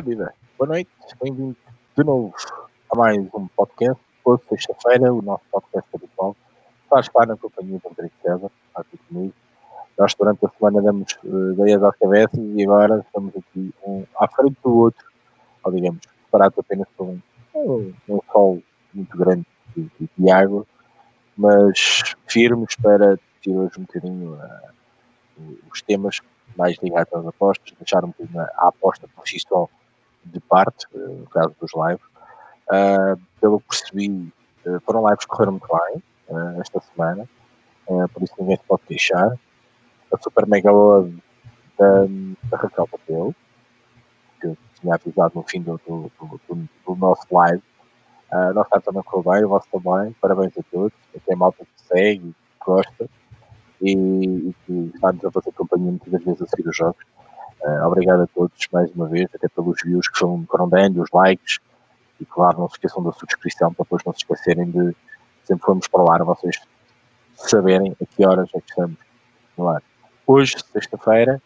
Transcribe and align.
Ora 0.00 0.34
boa 0.56 0.68
noite, 0.68 0.90
bem-vindo 1.22 1.54
de 1.94 2.04
novo 2.04 2.32
a 2.90 2.96
mais 2.96 3.18
um 3.34 3.46
podcast. 3.48 4.00
Hoje, 4.24 4.42
sexta-feira, 4.48 5.12
o 5.12 5.20
nosso 5.20 5.44
podcast 5.52 5.90
habitual 5.94 6.34
a 6.90 7.00
estar 7.00 7.26
na 7.26 7.36
companhia 7.36 7.78
do 7.78 7.88
André 7.90 8.10
César, 8.22 8.50
aqui 8.74 8.96
comigo. 8.96 9.34
Nós 9.98 10.14
durante 10.14 10.46
a 10.46 10.48
semana 10.48 10.80
damos 10.80 11.18
uh, 11.22 11.52
ideias 11.52 11.82
às 11.82 11.94
cabeças 11.98 12.40
e 12.40 12.62
agora 12.62 13.04
estamos 13.06 13.36
aqui 13.36 13.74
um 13.86 14.06
à 14.18 14.26
frente 14.26 14.56
do 14.64 14.74
outro, 14.74 15.06
ou 15.64 15.70
digamos, 15.70 16.00
separados 16.24 16.58
apenas 16.58 16.88
por 16.96 17.06
um, 17.06 17.20
um, 17.54 17.94
um 18.08 18.20
sol 18.32 18.62
muito 18.94 19.18
grande 19.18 19.46
de, 19.76 19.90
de, 20.16 20.30
água, 20.30 20.64
mas 21.36 22.14
firmes 22.26 22.74
para 22.76 23.18
ter 23.42 23.50
hoje 23.50 23.78
um 23.78 23.82
bocadinho 23.82 24.32
uh, 24.32 25.58
os 25.70 25.82
temas 25.82 26.22
mais 26.56 26.78
ligados 26.82 27.12
às 27.12 27.26
apostas, 27.26 27.74
deixar 27.78 28.02
um 28.02 28.08
bocadinho 28.08 28.40
a 28.40 28.68
aposta 28.68 29.06
por 29.14 29.28
si 29.28 29.38
só 29.38 29.68
de 30.24 30.40
parte, 30.40 30.86
uh, 30.94 31.20
no 31.20 31.26
caso 31.26 31.54
dos 31.60 31.70
lives. 31.74 32.06
Uh, 32.68 33.20
pelo 33.40 33.60
que 33.60 33.66
percebi, 33.68 34.32
foram 34.84 35.08
lives 35.08 35.24
que 35.24 35.26
correram 35.26 35.52
muito 35.52 35.66
bem 35.66 36.02
esta 36.60 36.80
semana, 36.80 37.28
por 37.86 38.22
isso 38.22 38.34
ninguém 38.38 38.56
se 38.56 38.62
pode 38.62 38.82
queixar. 38.82 39.36
A 40.12 40.18
Super 40.22 40.46
Mega 40.46 40.72
Ode 40.72 41.20
da, 41.80 42.04
da 42.48 42.56
Raquel 42.56 42.86
Papel, 42.86 43.34
que 44.40 44.46
eu 44.48 44.56
tinha 44.80 44.94
avisado 44.94 45.32
no 45.34 45.42
fim 45.42 45.62
do, 45.62 45.80
do, 45.86 46.10
do, 46.20 46.68
do 46.86 46.96
nosso 46.96 47.26
live. 47.30 47.62
Uh, 48.32 48.60
estamos 48.60 48.84
também 48.84 49.02
correu 49.02 49.32
bem, 49.32 49.44
o 49.44 49.48
vosso 49.48 49.66
também. 49.72 50.12
Parabéns 50.20 50.56
a 50.56 50.62
todos. 50.70 50.96
Aqui 51.16 51.32
é 51.32 51.34
malta 51.34 51.64
que 51.64 51.82
segue, 51.82 52.32
que 52.32 52.64
gosta 52.64 53.08
e, 53.80 53.92
e 53.92 54.54
que 54.64 54.92
está-nos 54.94 55.24
a 55.24 55.32
fazer 55.32 55.52
companhia 55.52 55.90
muitas 55.90 56.24
vezes 56.24 56.42
a 56.42 56.46
seguir 56.46 56.68
os 56.68 56.76
jogos. 56.76 57.04
Uh, 57.62 57.86
obrigado 57.86 58.22
a 58.22 58.26
todos 58.26 58.68
mais 58.72 58.90
uma 58.94 59.06
vez, 59.06 59.28
até 59.34 59.48
pelos 59.48 59.82
views 59.84 60.08
que 60.08 60.18
foram, 60.18 60.44
foram 60.50 60.68
dando, 60.68 61.02
os 61.02 61.10
likes. 61.12 61.58
E 62.20 62.24
claro, 62.24 62.58
não 62.58 62.68
se 62.68 62.74
esqueçam 62.74 63.02
da 63.02 63.12
subscrição 63.12 63.72
para 63.72 63.84
depois 63.84 64.02
não 64.04 64.12
se 64.12 64.20
esquecerem 64.20 64.70
de 64.70 64.94
sempre 65.44 65.64
formos 65.64 65.88
para 65.88 66.02
lá, 66.02 66.18
vocês 66.18 66.60
saberem 67.34 67.96
a 68.00 68.06
que 68.06 68.26
horas 68.26 68.48
é 68.54 68.60
que 68.60 68.70
estamos 68.70 68.98
no 69.56 69.68
ar. 69.68 69.82
Hoje, 70.26 70.56
sexta-feira, 70.72 71.42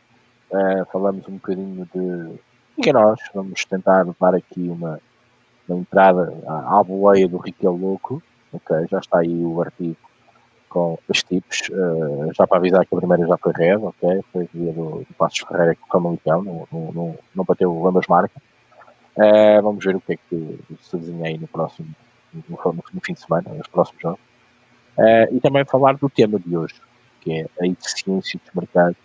uh, 0.51 0.85
falamos 0.93 1.27
um 1.29 1.35
bocadinho 1.35 1.89
de 1.95 2.39
quem 2.83 2.91
é 2.91 2.93
nós. 2.93 3.21
Vamos 3.35 3.65
tentar 3.65 4.05
dar 4.21 4.35
aqui 4.35 4.69
uma, 4.69 5.01
uma 5.69 5.79
entrada 5.81 6.37
à, 6.47 6.81
à 6.81 6.85
boleia 6.85 7.29
do 7.29 7.39
Riquel 7.39 7.73
Louco. 7.73 8.23
Ok, 8.53 8.87
já 8.91 8.99
está 8.99 9.19
aí 9.19 9.45
o 9.45 9.61
artigo 9.61 9.97
com 10.75 10.99
os 11.09 11.23
tipos. 11.23 11.61
Uh, 11.71 12.33
já 12.37 12.47
para 12.49 12.59
avisar 12.59 12.85
que 12.85 12.93
a 12.93 12.99
primeira 12.99 13.25
já 13.25 13.39
foi 13.39 13.53
red, 13.53 13.77
ok? 13.77 14.25
Foi 14.33 14.49
via 14.53 14.73
do, 14.73 15.05
do 15.09 15.15
Passos 15.17 15.39
Ferreira 15.39 15.77
com 15.77 15.87
o 15.87 15.93
Famalicão, 15.93 16.43
não, 16.43 16.69
não, 16.73 16.93
não, 16.93 17.19
não 17.33 17.45
bateu 17.45 17.87
ambas 17.87 18.09
marcas. 18.09 18.43
Uh, 19.17 19.63
vamos 19.63 19.85
ver 19.85 19.95
o 19.95 20.01
que 20.01 20.15
é 20.15 20.17
que 20.17 20.59
se 20.81 20.97
desenha 20.97 21.29
aí 21.29 21.39
no 21.39 21.47
próximo, 21.47 21.89
no, 22.35 22.75
no, 22.93 23.01
fim 23.01 23.13
de 23.13 23.21
semana, 23.21 23.49
nos 23.51 23.69
próximos 23.69 24.03
jogos. 24.03 24.21
Uh, 24.99 25.33
e 25.33 25.41
também 25.41 25.65
falar 25.65 25.97
do 25.97 26.11
tema 26.11 26.41
de 26.41 26.57
hoje, 26.57 26.75
que 27.21 27.33
é 27.33 27.47
a 27.61 27.67
eficiência 27.69 28.41
dos 28.45 28.55
mercados. 28.55 28.97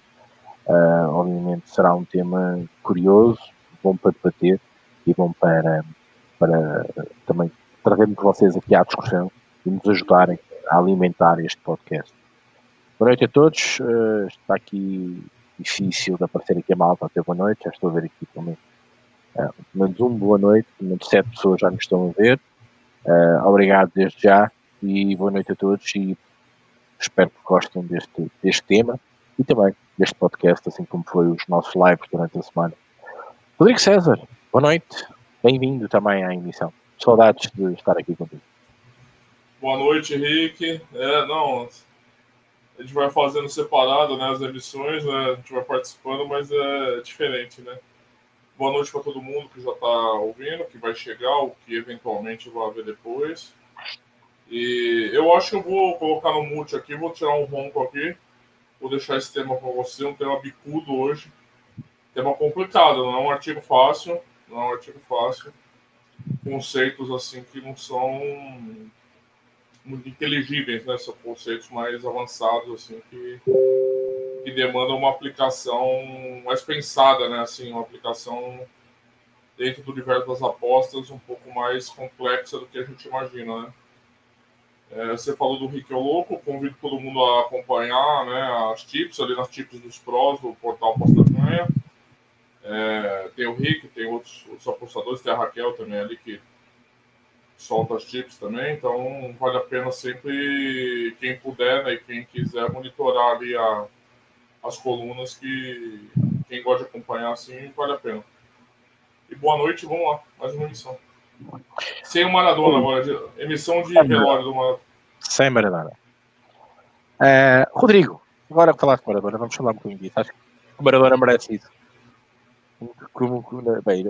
Obviamente 1.11 1.67
será 1.67 1.95
um 1.95 2.05
tema 2.05 2.63
curioso, 2.83 3.39
bom 3.83 3.97
para 3.97 4.11
debater 4.11 4.59
e 5.07 5.13
bom 5.15 5.33
para, 5.33 5.83
para 6.37 6.85
também 7.25 7.51
trazermos 7.83 8.17
vocês 8.21 8.55
aqui 8.55 8.75
à 8.75 8.83
discussão 8.83 9.31
e 9.65 9.71
nos 9.71 9.87
ajudarem 9.87 10.37
a 10.69 10.77
alimentar 10.77 11.39
este 11.39 11.59
podcast. 11.61 12.13
Boa 12.97 13.09
noite 13.09 13.25
a 13.25 13.27
todos. 13.27 13.79
Uh, 13.79 14.27
está 14.27 14.55
aqui 14.55 15.23
difícil 15.57 16.17
de 16.17 16.23
aparecer 16.23 16.57
aqui 16.57 16.73
a 16.73 16.75
malta 16.75 17.05
até 17.05 17.21
boa 17.21 17.35
noite. 17.35 17.63
Já 17.63 17.71
estou 17.71 17.89
a 17.89 17.93
ver 17.93 18.05
aqui 18.05 18.25
também. 18.33 18.57
Uh, 19.35 19.53
menos 19.73 19.99
um 19.99 20.09
boa 20.09 20.37
noite, 20.37 20.67
menos 20.79 21.07
sete 21.07 21.29
pessoas 21.29 21.59
já 21.59 21.71
nos 21.71 21.81
estão 21.81 22.09
a 22.09 22.21
ver. 22.21 22.39
Uh, 23.05 23.47
obrigado 23.47 23.91
desde 23.95 24.21
já 24.21 24.51
e 24.83 25.15
boa 25.15 25.31
noite 25.31 25.51
a 25.51 25.55
todos 25.55 25.93
e 25.95 26.17
espero 26.99 27.29
que 27.29 27.43
gostem 27.43 27.81
deste, 27.83 28.31
deste 28.43 28.63
tema 28.63 28.99
e 29.37 29.43
também 29.43 29.73
deste 29.97 30.15
podcast, 30.15 30.67
assim 30.67 30.85
como 30.85 31.03
foi 31.05 31.27
os 31.27 31.41
nossos 31.47 31.73
lives 31.75 32.07
durante 32.11 32.37
a 32.37 32.41
semana. 32.43 32.73
Rodrigo 33.57 33.79
César, 33.79 34.19
boa 34.51 34.61
noite, 34.61 35.05
bem-vindo 35.43 35.87
também 35.89 36.23
à 36.23 36.33
emissão. 36.33 36.71
Saudades 36.97 37.49
de 37.53 37.73
estar 37.73 37.97
aqui 37.97 38.15
contigo. 38.15 38.41
Boa 39.61 39.77
noite, 39.77 40.13
Henrique. 40.13 40.81
É, 40.93 41.25
não, 41.25 41.67
a 42.77 42.81
gente 42.81 42.93
vai 42.93 43.09
fazendo 43.09 43.49
separado 43.49 44.15
né, 44.15 44.29
as 44.29 44.39
emissões, 44.39 45.03
né, 45.03 45.31
a 45.31 45.35
gente 45.35 45.51
vai 45.51 45.61
participando, 45.65 46.25
mas 46.25 46.49
é 46.49 47.01
diferente, 47.01 47.61
né? 47.61 47.77
Boa 48.57 48.71
noite 48.71 48.89
para 48.89 49.03
todo 49.03 49.21
mundo 49.21 49.49
que 49.49 49.59
já 49.59 49.71
está 49.71 50.13
ouvindo, 50.13 50.63
que 50.63 50.77
vai 50.77 50.95
chegar, 50.95 51.35
ou 51.39 51.57
que 51.65 51.75
eventualmente 51.75 52.49
vai 52.49 52.71
ver 52.71 52.85
depois. 52.85 53.53
E 54.49 55.09
eu 55.11 55.33
acho 55.35 55.49
que 55.49 55.55
eu 55.57 55.61
vou 55.61 55.97
colocar 55.97 56.31
no 56.31 56.43
mute 56.45 56.77
aqui, 56.77 56.95
vou 56.95 57.11
tirar 57.11 57.35
um 57.35 57.43
ronco 57.43 57.83
aqui, 57.83 58.15
vou 58.79 58.89
deixar 58.89 59.17
esse 59.17 59.33
tema 59.33 59.57
para 59.57 59.71
você, 59.71 60.05
um 60.05 60.15
tema 60.15 60.39
bicudo 60.39 60.95
hoje. 60.95 61.29
Tema 62.13 62.33
complicado, 62.33 63.03
não 63.03 63.13
é 63.13 63.19
um 63.19 63.29
artigo 63.29 63.59
fácil, 63.59 64.21
não 64.47 64.61
é 64.61 64.65
um 64.67 64.73
artigo 64.73 64.99
fácil. 65.01 65.53
Conceitos 66.45 67.11
assim 67.11 67.43
que 67.43 67.59
não 67.59 67.75
são 67.75 68.89
muito 69.83 70.07
inteligíveis, 70.07 70.85
né? 70.85 70.97
São 70.97 71.13
conceitos 71.23 71.69
mais 71.69 72.05
avançados, 72.05 72.73
assim, 72.73 73.01
que, 73.09 73.41
que 74.43 74.51
demandam 74.51 74.97
uma 74.97 75.09
aplicação 75.09 76.01
mais 76.43 76.61
pensada, 76.61 77.29
né? 77.29 77.39
Assim, 77.39 77.71
uma 77.71 77.81
aplicação 77.81 78.65
dentro 79.57 79.83
do 79.83 79.91
universo 79.91 80.27
das 80.27 80.41
apostas 80.41 81.09
um 81.09 81.19
pouco 81.19 81.53
mais 81.53 81.89
complexa 81.89 82.57
do 82.57 82.65
que 82.65 82.79
a 82.79 82.83
gente 82.83 83.07
imagina, 83.07 83.63
né? 83.63 83.73
É, 84.91 85.11
você 85.11 85.35
falou 85.35 85.59
do 85.59 85.67
Rick 85.67 85.93
Louco, 85.93 86.39
convido 86.39 86.75
todo 86.81 86.99
mundo 86.99 87.23
a 87.23 87.41
acompanhar 87.41 88.25
né, 88.25 88.71
as 88.71 88.83
tips, 88.83 89.19
ali 89.19 89.35
nas 89.35 89.47
tips 89.47 89.79
dos 89.79 89.99
prós 89.99 90.39
do 90.39 90.53
portal 90.55 90.93
Aposta 90.95 91.23
Ganha. 91.31 91.67
É, 92.63 93.29
tem 93.35 93.45
o 93.45 93.53
Rick, 93.53 93.87
tem 93.89 94.07
outros, 94.07 94.45
outros, 94.49 94.67
apostadores, 94.67 95.21
tem 95.21 95.31
a 95.31 95.37
Raquel 95.37 95.73
também 95.73 95.99
ali 95.99 96.17
que 96.17 96.41
solta 97.59 97.97
as 97.97 98.05
tips 98.05 98.37
também, 98.37 98.73
então 98.73 99.35
vale 99.37 99.57
a 99.57 99.61
pena 99.61 99.91
sempre, 99.91 101.15
quem 101.19 101.37
puder 101.37 101.83
né, 101.83 101.93
e 101.93 101.97
quem 101.99 102.23
quiser 102.23 102.71
monitorar 102.71 103.35
ali 103.35 103.55
a, 103.55 103.85
as 104.63 104.77
colunas 104.77 105.35
que 105.35 106.09
quem 106.47 106.63
gosta 106.63 106.85
de 106.85 106.89
acompanhar 106.89 107.33
assim, 107.33 107.71
vale 107.75 107.93
a 107.93 107.97
pena. 107.97 108.23
E 109.29 109.35
boa 109.35 109.57
noite, 109.57 109.85
vamos 109.85 110.09
lá, 110.09 110.21
mais 110.39 110.55
uma 110.55 110.65
emissão. 110.65 110.97
Sem 112.03 112.25
o 112.25 112.31
Maradona 112.31 112.77
agora, 112.77 113.29
emissão 113.37 113.83
de 113.83 113.93
relógio 113.93 114.45
do 114.45 114.55
Maradona. 114.55 114.79
Sem 115.19 115.49
Maradona. 115.49 115.91
É, 117.21 117.67
Rodrigo, 117.73 118.21
agora 118.49 118.73
falaste 118.73 119.03
de 119.03 119.09
Maradona, 119.09 119.37
vamos 119.37 119.53
falar 119.53 119.71
um 119.71 119.75
pouquinho 119.75 119.97
disso. 119.97 120.13
Acho 120.15 120.31
que 120.31 120.37
o 120.77 120.83
Maradona 120.83 121.17
merece 121.17 121.55
isso. 121.55 121.69
Como, 123.13 123.43
bem, 123.85 124.05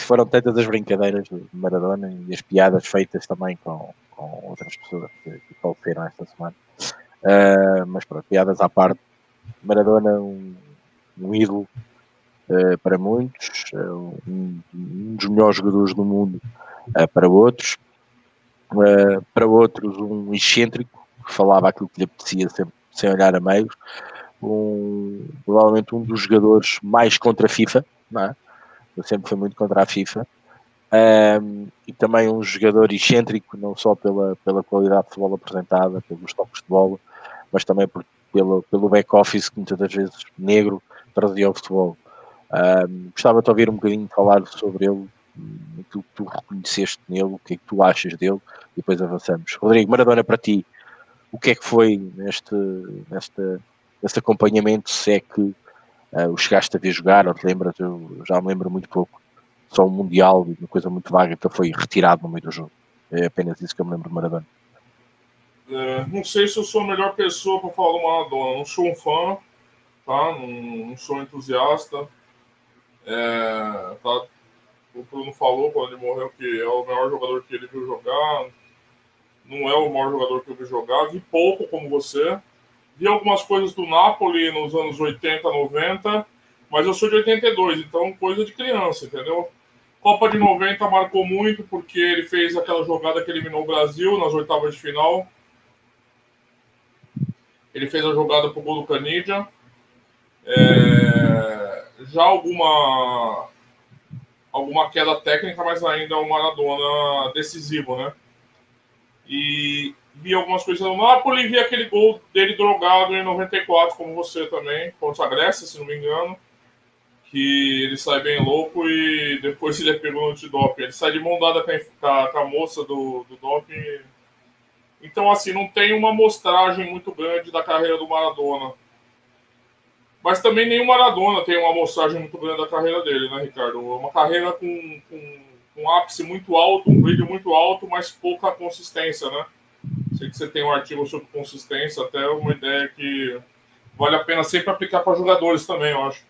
foram 0.00 0.26
tantas 0.26 0.58
as 0.58 0.66
brincadeiras 0.66 1.24
de 1.24 1.46
Maradona 1.52 2.12
e 2.28 2.34
as 2.34 2.42
piadas 2.42 2.86
feitas 2.86 3.26
também 3.26 3.56
com, 3.62 3.94
com 4.10 4.40
outras 4.48 4.76
pessoas 4.76 5.10
que, 5.22 5.30
que 5.30 5.54
faleceram 5.62 6.06
esta 6.06 6.26
semana. 6.26 6.54
Uh, 7.22 7.86
mas 7.86 8.04
pronto, 8.04 8.24
piadas 8.28 8.60
à 8.60 8.68
parte, 8.68 9.00
Maradona 9.62 10.18
um, 10.20 10.54
um 11.20 11.34
ídolo 11.34 11.68
uh, 12.48 12.78
para 12.82 12.98
muitos, 12.98 13.64
uh, 13.74 14.18
um, 14.26 14.60
um, 14.74 15.16
dos 15.16 15.28
melhores 15.28 15.56
jogadores 15.56 15.94
do 15.94 16.04
mundo 16.04 16.40
para 17.14 17.28
outros, 17.28 17.76
para 19.32 19.46
outros 19.46 19.96
um 19.98 20.34
excêntrico 20.34 21.06
que 21.24 21.32
falava 21.32 21.68
aquilo 21.68 21.88
que 21.88 22.00
lhe 22.00 22.04
apetecia 22.04 22.48
sempre, 22.48 22.74
sem 22.90 23.12
olhar 23.12 23.36
a 23.36 23.40
meios, 23.40 23.72
um, 24.42 25.28
provavelmente 25.44 25.94
um 25.94 26.02
dos 26.02 26.22
jogadores 26.22 26.78
mais 26.82 27.16
contra 27.18 27.46
a 27.46 27.48
FIFA, 27.48 27.84
não 28.10 28.24
é? 28.24 28.36
Eu 28.96 29.04
sempre 29.04 29.28
fui 29.28 29.38
muito 29.38 29.56
contra 29.56 29.82
a 29.82 29.86
FIFA. 29.86 30.26
Um, 30.92 31.68
e 31.86 31.92
também 31.92 32.28
um 32.28 32.42
jogador 32.42 32.92
excêntrico, 32.92 33.56
não 33.56 33.76
só 33.76 33.94
pela, 33.94 34.36
pela 34.44 34.62
qualidade 34.62 35.04
de 35.04 35.08
futebol 35.10 35.34
apresentada, 35.34 36.00
pelos 36.02 36.32
toques 36.32 36.62
de 36.62 36.68
bola, 36.68 36.98
mas 37.52 37.64
também 37.64 37.86
por, 37.86 38.04
pelo, 38.32 38.62
pelo 38.70 38.88
back-office 38.88 39.48
que 39.48 39.56
muitas 39.56 39.78
das 39.78 39.92
vezes 39.92 40.24
negro 40.36 40.82
trazia 41.14 41.46
ao 41.46 41.54
futebol. 41.54 41.96
Um, 42.52 43.10
gostava 43.12 43.40
de 43.40 43.48
ouvir 43.48 43.70
um 43.70 43.74
bocadinho 43.74 44.08
falar 44.08 44.44
sobre 44.46 44.86
ele, 44.86 45.08
aquilo 45.78 46.02
que 46.02 46.14
tu 46.14 46.24
reconheceste 46.24 47.00
nele, 47.08 47.24
o 47.24 47.38
que 47.38 47.54
é 47.54 47.56
que 47.56 47.64
tu 47.64 47.82
achas 47.82 48.16
dele, 48.16 48.40
e 48.72 48.80
depois 48.80 49.00
avançamos. 49.00 49.54
Rodrigo, 49.54 49.90
Maradona 49.90 50.24
para 50.24 50.36
ti, 50.36 50.66
o 51.30 51.38
que 51.38 51.50
é 51.50 51.54
que 51.54 51.64
foi 51.64 51.96
neste, 52.16 52.54
neste, 53.08 53.58
neste 54.02 54.18
acompanhamento, 54.18 54.90
se 54.90 55.12
é 55.12 55.20
que 55.20 55.54
uh, 56.12 56.32
o 56.32 56.36
chegaste 56.36 56.76
a 56.76 56.80
ver 56.80 56.92
jogar, 56.92 57.26
ou 57.26 57.34
te 57.34 57.46
lembras, 57.46 57.74
eu 57.78 58.22
já 58.26 58.40
me 58.40 58.48
lembro 58.48 58.70
muito 58.70 58.88
pouco, 58.88 59.20
só 59.68 59.86
um 59.86 59.90
Mundial 59.90 60.42
uma 60.42 60.68
coisa 60.68 60.90
muito 60.90 61.12
vaga 61.12 61.36
que 61.36 61.46
ele 61.46 61.54
foi 61.54 61.70
retirado 61.70 62.22
no 62.22 62.28
meio 62.28 62.42
do 62.42 62.50
jogo. 62.50 62.70
É 63.10 63.26
apenas 63.26 63.60
isso 63.60 63.74
que 63.74 63.80
eu 63.80 63.84
me 63.84 63.92
lembro 63.92 64.08
de 64.08 64.14
Maradona. 64.14 64.46
É, 65.70 66.06
não 66.06 66.24
sei 66.24 66.48
se 66.48 66.58
eu 66.58 66.64
sou 66.64 66.82
a 66.82 66.86
melhor 66.86 67.14
pessoa 67.14 67.60
para 67.60 67.70
falar 67.70 67.92
do 67.92 68.02
Maradona. 68.02 68.58
Não 68.58 68.64
sou 68.64 68.90
um 68.90 68.94
fã, 68.94 69.36
tá? 70.04 70.38
não, 70.38 70.86
não 70.88 70.96
sou 70.96 71.22
entusiasta. 71.22 72.08
É, 73.06 73.96
tá? 74.02 74.26
o 74.94 75.02
Bruno 75.04 75.32
falou 75.32 75.70
quando 75.70 75.92
ele 75.92 76.04
morreu 76.04 76.30
que 76.36 76.60
é 76.60 76.66
o 76.66 76.84
melhor 76.84 77.10
jogador 77.10 77.42
que 77.44 77.54
ele 77.54 77.66
viu 77.66 77.86
jogar. 77.86 78.50
Não 79.44 79.68
é 79.68 79.74
o 79.74 79.92
maior 79.92 80.10
jogador 80.10 80.42
que 80.42 80.50
eu 80.50 80.56
vi 80.56 80.64
jogar. 80.64 81.06
Vi 81.06 81.20
pouco 81.20 81.66
como 81.68 81.88
você. 81.88 82.40
Vi 83.00 83.08
algumas 83.08 83.42
coisas 83.42 83.72
do 83.72 83.86
Napoli 83.86 84.52
nos 84.52 84.74
anos 84.74 85.00
80, 85.00 85.42
90, 85.42 86.26
mas 86.70 86.86
eu 86.86 86.92
sou 86.92 87.08
de 87.08 87.16
82, 87.16 87.78
então 87.78 88.12
coisa 88.12 88.44
de 88.44 88.52
criança, 88.52 89.06
entendeu? 89.06 89.50
Copa 90.02 90.28
de 90.28 90.38
90 90.38 90.86
marcou 90.90 91.24
muito 91.24 91.64
porque 91.64 91.98
ele 91.98 92.24
fez 92.24 92.54
aquela 92.58 92.84
jogada 92.84 93.24
que 93.24 93.30
eliminou 93.30 93.62
o 93.62 93.66
Brasil 93.66 94.18
nas 94.18 94.34
oitavas 94.34 94.74
de 94.74 94.80
final. 94.82 95.26
Ele 97.72 97.88
fez 97.88 98.04
a 98.04 98.12
jogada 98.12 98.50
pro 98.50 98.60
gol 98.60 98.82
do 98.82 98.86
Canidia. 98.86 99.48
É... 100.44 101.84
Já 102.12 102.22
alguma 102.22 103.48
alguma 104.52 104.90
queda 104.90 105.18
técnica, 105.22 105.64
mas 105.64 105.82
ainda 105.82 106.18
o 106.18 106.28
Maradona 106.28 107.32
decisivo, 107.32 107.96
né? 107.96 108.12
E 109.26 109.94
vi 110.20 110.34
algumas 110.34 110.62
coisas 110.62 110.86
no 110.86 110.96
Napoli, 110.96 111.48
vi 111.48 111.58
aquele 111.58 111.86
gol 111.86 112.20
dele 112.32 112.54
drogado 112.54 113.14
em 113.14 113.22
94, 113.22 113.96
como 113.96 114.14
você 114.14 114.46
também, 114.46 114.92
contra 115.00 115.24
a 115.24 115.28
Grécia, 115.28 115.66
se 115.66 115.78
não 115.78 115.86
me 115.86 115.96
engano, 115.96 116.36
que 117.30 117.84
ele 117.84 117.96
sai 117.96 118.20
bem 118.20 118.44
louco 118.44 118.88
e 118.88 119.40
depois 119.40 119.80
ele 119.80 119.90
é 119.90 119.94
pego 119.94 120.20
no 120.20 120.30
antidoping. 120.30 120.82
Ele 120.82 120.92
sai 120.92 121.12
de 121.12 121.20
mão 121.20 121.38
dada 121.38 121.62
com 121.62 122.38
a, 122.38 122.44
moça 122.44 122.84
do, 122.84 123.24
do 123.28 123.36
doping. 123.36 124.00
Então, 125.00 125.30
assim, 125.30 125.52
não 125.52 125.68
tem 125.68 125.94
uma 125.94 126.12
mostragem 126.12 126.90
muito 126.90 127.12
grande 127.12 127.50
da 127.50 127.62
carreira 127.62 127.96
do 127.96 128.08
Maradona. 128.08 128.74
Mas 130.22 130.42
também 130.42 130.68
nem 130.68 130.82
o 130.82 130.86
Maradona 130.86 131.42
tem 131.44 131.56
uma 131.56 131.70
amostragem 131.70 132.20
muito 132.20 132.36
grande 132.36 132.60
da 132.60 132.68
carreira 132.68 133.02
dele, 133.02 133.30
né, 133.30 133.42
Ricardo? 133.42 133.78
É 133.78 133.96
uma 133.96 134.10
carreira 134.10 134.52
com, 134.52 135.00
com 135.08 135.40
um 135.76 135.90
ápice 135.90 136.22
muito 136.22 136.56
alto, 136.56 136.90
um 136.90 137.00
brilho 137.00 137.26
muito 137.26 137.54
alto, 137.54 137.88
mas 137.88 138.10
pouca 138.10 138.50
consistência, 138.50 139.30
né? 139.30 139.46
Sei 140.20 140.28
que 140.28 140.36
você 140.36 140.48
tem 140.48 140.62
um 140.62 140.70
artigo 140.70 141.06
sobre 141.06 141.28
consistência, 141.28 142.04
até 142.04 142.28
uma 142.28 142.52
ideia 142.52 142.86
que 142.88 143.40
vale 143.96 144.16
a 144.16 144.22
pena 144.22 144.44
sempre 144.44 144.68
aplicar 144.68 145.00
para 145.00 145.16
jogadores 145.16 145.66
também, 145.66 145.92
eu 145.92 146.02
acho. 146.02 146.22